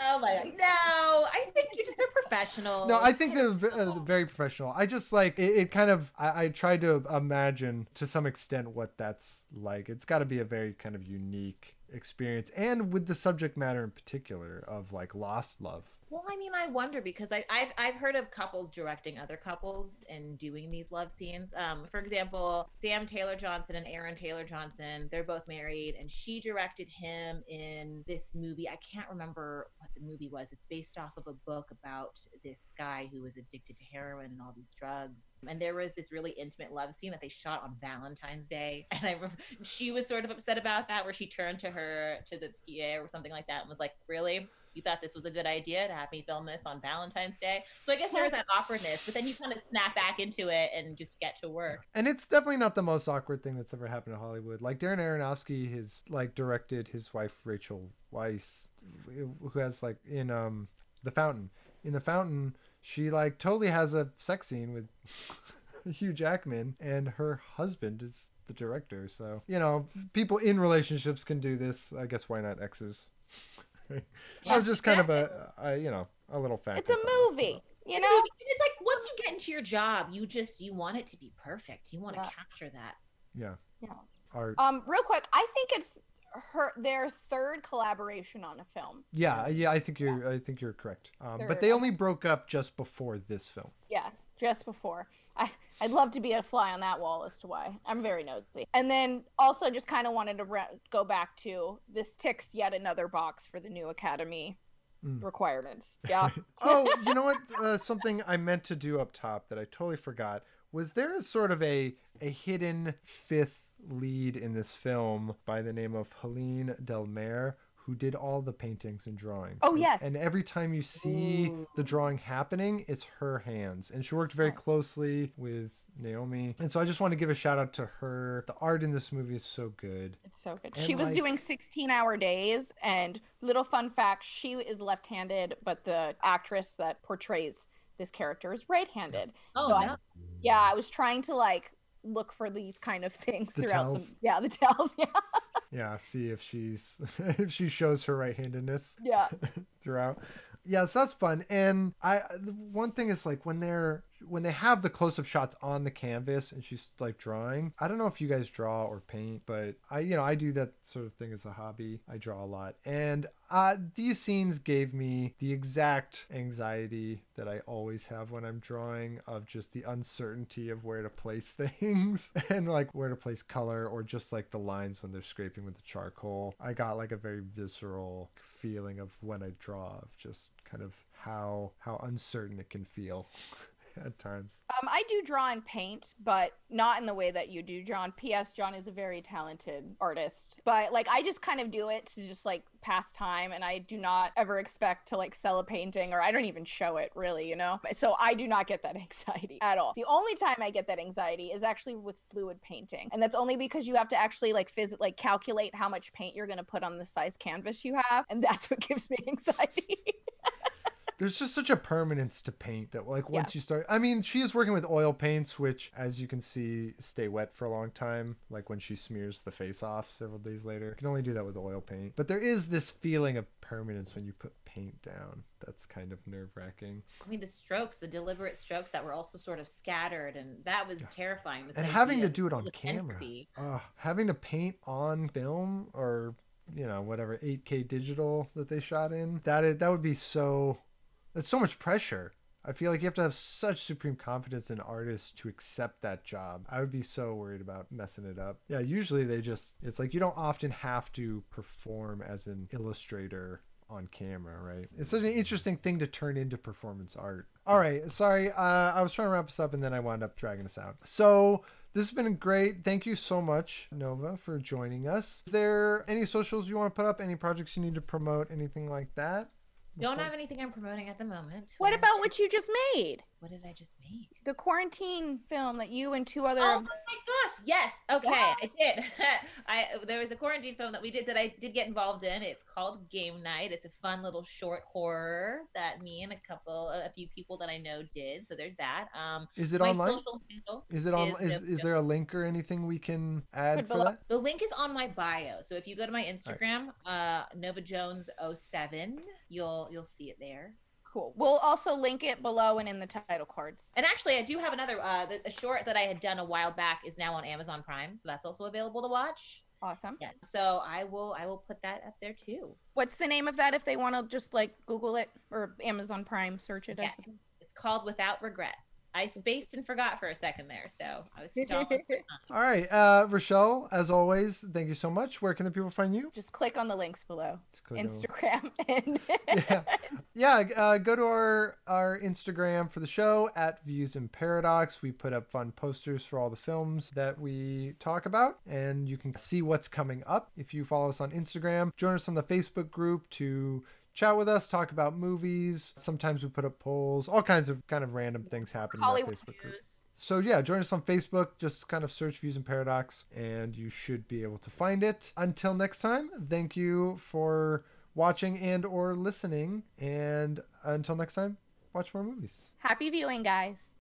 [0.00, 0.52] Oh my god.
[0.58, 2.86] No, I think you're just they're professional.
[2.86, 4.72] No, I think they're v- uh, very professional.
[4.76, 8.70] I just like it, it kind of, I, I tried to imagine to some extent
[8.70, 9.88] what that's like.
[9.88, 13.82] It's got to be a very kind of unique experience and with the subject matter
[13.82, 15.84] in particular of like lost love.
[16.10, 20.04] Well, I mean, I wonder because I, I've I've heard of couples directing other couples
[20.08, 21.52] and doing these love scenes.
[21.54, 26.40] Um, for example, Sam Taylor Johnson and Aaron Taylor Johnson, they're both married, and she
[26.40, 28.66] directed him in this movie.
[28.68, 30.50] I can't remember what the movie was.
[30.50, 34.40] It's based off of a book about this guy who was addicted to heroin and
[34.40, 35.28] all these drugs.
[35.46, 39.04] And there was this really intimate love scene that they shot on Valentine's Day, and
[39.04, 42.38] I remember she was sort of upset about that, where she turned to her to
[42.38, 44.48] the PA or something like that and was like, "Really."
[44.78, 47.64] You thought this was a good idea to have me film this on Valentine's Day.
[47.82, 50.48] So I guess there is that awkwardness, but then you kind of snap back into
[50.48, 51.84] it and just get to work.
[51.96, 54.62] And it's definitely not the most awkward thing that's ever happened in Hollywood.
[54.62, 58.68] Like Darren Aronofsky has like directed his wife Rachel Weisz,
[59.12, 60.68] who has like in um
[61.02, 61.50] The Fountain.
[61.82, 64.88] In The Fountain, she like totally has a sex scene with
[65.92, 69.08] Hugh Jackman, and her husband is the director.
[69.08, 71.92] So you know, people in relationships can do this.
[71.98, 73.08] I guess why not exes?
[74.48, 76.78] I was just kind of a, a you know a little fact.
[76.80, 78.16] It's a movie, you It's, know.
[78.16, 78.28] movie.
[78.40, 81.32] it's like once you get into your job, you just you want it to be
[81.36, 81.92] perfect.
[81.92, 82.94] You want to capture that.
[83.34, 83.54] Yeah.
[83.80, 83.90] Yeah.
[84.34, 84.56] Art.
[84.58, 85.98] Um, real quick, I think it's
[86.52, 89.04] her their third collaboration on a film.
[89.12, 89.70] yeah, yeah.
[89.70, 90.28] I think you're.
[90.28, 91.10] I think you're correct.
[91.20, 93.70] Um, They're- but they only broke up just before this film.
[93.90, 94.08] Yeah,
[94.38, 95.06] just before.
[95.36, 97.78] I I'd love to be a fly on that wall as to why.
[97.86, 98.66] I'm very nosy.
[98.74, 102.74] And then also just kind of wanted to re- go back to this ticks yet
[102.74, 104.58] another box for the new Academy
[105.04, 105.22] Mm.
[105.22, 106.00] requirements.
[106.08, 106.30] Yeah.
[106.60, 107.36] oh, you know what?
[107.62, 110.42] Uh, something I meant to do up top that I totally forgot
[110.72, 115.72] was there is sort of a a hidden fifth lead in this film by the
[115.72, 117.54] name of Helene Delmaire
[117.88, 119.58] who did all the paintings and drawings.
[119.62, 120.02] Oh, yes.
[120.02, 123.90] And every time you see the drawing happening, it's her hands.
[123.90, 126.54] And she worked very closely with Naomi.
[126.58, 128.44] And so I just want to give a shout out to her.
[128.46, 130.18] The art in this movie is so good.
[130.26, 130.76] It's so good.
[130.76, 132.74] And, she was like- doing 16 hour days.
[132.82, 138.52] And little fun fact she is left handed, but the actress that portrays this character
[138.52, 139.32] is right handed.
[139.56, 139.96] Oh, so I,
[140.42, 141.72] yeah, I was trying to like
[142.04, 144.10] look for these kind of things The throughout tells.
[144.14, 145.06] the yeah the tells yeah
[145.70, 148.96] Yeah, see if she's if she shows her right-handedness.
[149.02, 149.28] yeah
[149.82, 150.18] throughout.
[150.64, 151.44] Yeah, so that's fun.
[151.50, 155.54] And I the one thing is like when they're when they have the close-up shots
[155.62, 157.72] on the canvas and she's like drawing.
[157.78, 160.52] I don't know if you guys draw or paint, but I you know, I do
[160.52, 162.00] that sort of thing as a hobby.
[162.10, 162.76] I draw a lot.
[162.84, 168.58] And uh these scenes gave me the exact anxiety that I always have when I'm
[168.58, 173.42] drawing of just the uncertainty of where to place things and like where to place
[173.42, 176.54] color or just like the lines when they're scraping with the charcoal.
[176.60, 180.94] I got like a very visceral feeling of when I draw of just kind of
[181.12, 183.28] how how uncertain it can feel
[184.04, 184.62] at times.
[184.80, 188.12] um i do draw and paint but not in the way that you do john.
[188.12, 192.06] Ps john is a very talented artist but like i just kind of do it
[192.06, 195.64] to just like pass time and i do not ever expect to like sell a
[195.64, 197.80] painting or i don't even show it really you know?
[197.92, 199.92] So i do not get that anxiety at all.
[199.96, 203.56] The only time i get that anxiety is actually with fluid painting and that's only
[203.56, 206.64] because you have to actually like phys- like calculate how much paint you're going to
[206.64, 209.98] put on the size canvas you have and that's what gives me anxiety
[211.18, 213.54] There's just such a permanence to paint that like once Yes.
[213.56, 216.94] you start I mean, she is working with oil paints which as you can see
[216.98, 220.64] stay wet for a long time, like when she smears the face off several days
[220.64, 220.90] later.
[220.90, 222.12] You can only do that with oil paint.
[222.16, 225.42] But there is this feeling of permanence when you put paint down.
[225.66, 227.02] That's kind of nerve-wracking.
[227.24, 230.86] I mean, the strokes, the deliberate strokes that were also sort of scattered, and that
[230.86, 231.64] was terrifying.
[231.76, 233.18] and having to do it on camera.
[233.56, 236.34] Ugh, having to paint on film or
[236.74, 240.78] you know whatever 8k digital that they shot in that is, that would be so
[241.38, 242.32] that's so much pressure
[242.64, 246.24] i feel like you have to have such supreme confidence in artists to accept that
[246.24, 250.00] job i would be so worried about messing it up yeah usually they just it's
[250.00, 254.86] like you don't often have to perform as an illustrator on camera, right?
[254.98, 257.48] It's an interesting thing to turn into performance art.
[257.66, 260.22] All right, sorry, uh, I was trying to wrap us up and then I wound
[260.22, 260.96] up dragging us out.
[261.04, 262.84] So this has been great.
[262.84, 265.42] Thank you so much, Nova, for joining us.
[265.46, 267.20] Is there any socials you want to put up?
[267.20, 268.50] Any projects you need to promote?
[268.50, 269.50] Anything like that?
[269.98, 271.74] Don't have anything I'm promoting at the moment.
[271.78, 274.28] what about what you just made What did I just make?
[274.44, 277.54] the quarantine film that you and two other Oh of my gosh!
[277.64, 277.92] Yes.
[278.10, 278.54] Okay, Yeah.
[278.62, 279.04] I did.
[279.66, 282.42] I there was a quarantine film that we did that I did get involved in.
[282.42, 283.70] It's called Game Night.
[283.72, 287.68] It's a fun little short horror that me and a couple, a few people that
[287.68, 288.46] I know did.
[288.46, 289.08] So there's that.
[289.14, 290.18] Um, Is it my online?
[290.90, 291.28] Is it on?
[291.28, 294.04] is Is, Nova is there a link or anything we can add for below.
[294.04, 294.20] that?
[294.28, 295.60] The link is on my bio.
[295.62, 300.38] So if you go to my Instagram, uh, Nova Jones 07, you'll you'll see it
[300.40, 300.72] there.
[301.12, 304.58] Cool we'll also link it below and in the title cards And actually, I do
[304.58, 307.34] have another uh, the, a short that I had done a while back is now
[307.34, 309.64] on Amazon Prime, so that's also available to watch.
[309.82, 310.30] awesome Yeah.
[310.42, 312.74] So I will I will put that up there too.
[312.94, 316.24] what's the name of that if they want to just like google it or amazon
[316.24, 317.14] prime search it Yes.
[317.60, 318.76] It's called Without Regret.
[319.18, 322.02] I spaced and forgot for a second there, so I was stalling.
[322.50, 325.42] All right, uh, Rochelle, as always, thank you so much.
[325.42, 326.30] Where can the people find you?
[326.34, 329.20] just click on the links below Just click on- instagram and
[329.64, 329.82] yeah,
[330.34, 330.62] yeah.
[330.76, 335.02] Uh, go to our our Instagram for the show at Views in Paradox.
[335.02, 339.16] We put up fun posters for all the films that we talk about, and you
[339.16, 341.90] can see what's coming up if you follow us on Instagram.
[341.96, 343.82] Join us on the Facebook group to
[344.18, 345.92] chat with us, talk about movies.
[345.96, 349.10] Sometimes we put up polls, all kinds of kind of random things happen in our
[349.10, 349.64] Hollywood Facebook group.
[349.66, 349.96] news.
[350.12, 351.50] So yeah, join us on Facebook.
[351.58, 355.32] Just kind of search Views and Paradox, and you should be able to find it.
[355.36, 357.84] Until next time, thank you for
[358.16, 359.84] watching and or listening.
[359.96, 361.56] And until next time,
[361.92, 362.62] watch more movies.
[362.78, 363.76] Happy viewing, guys.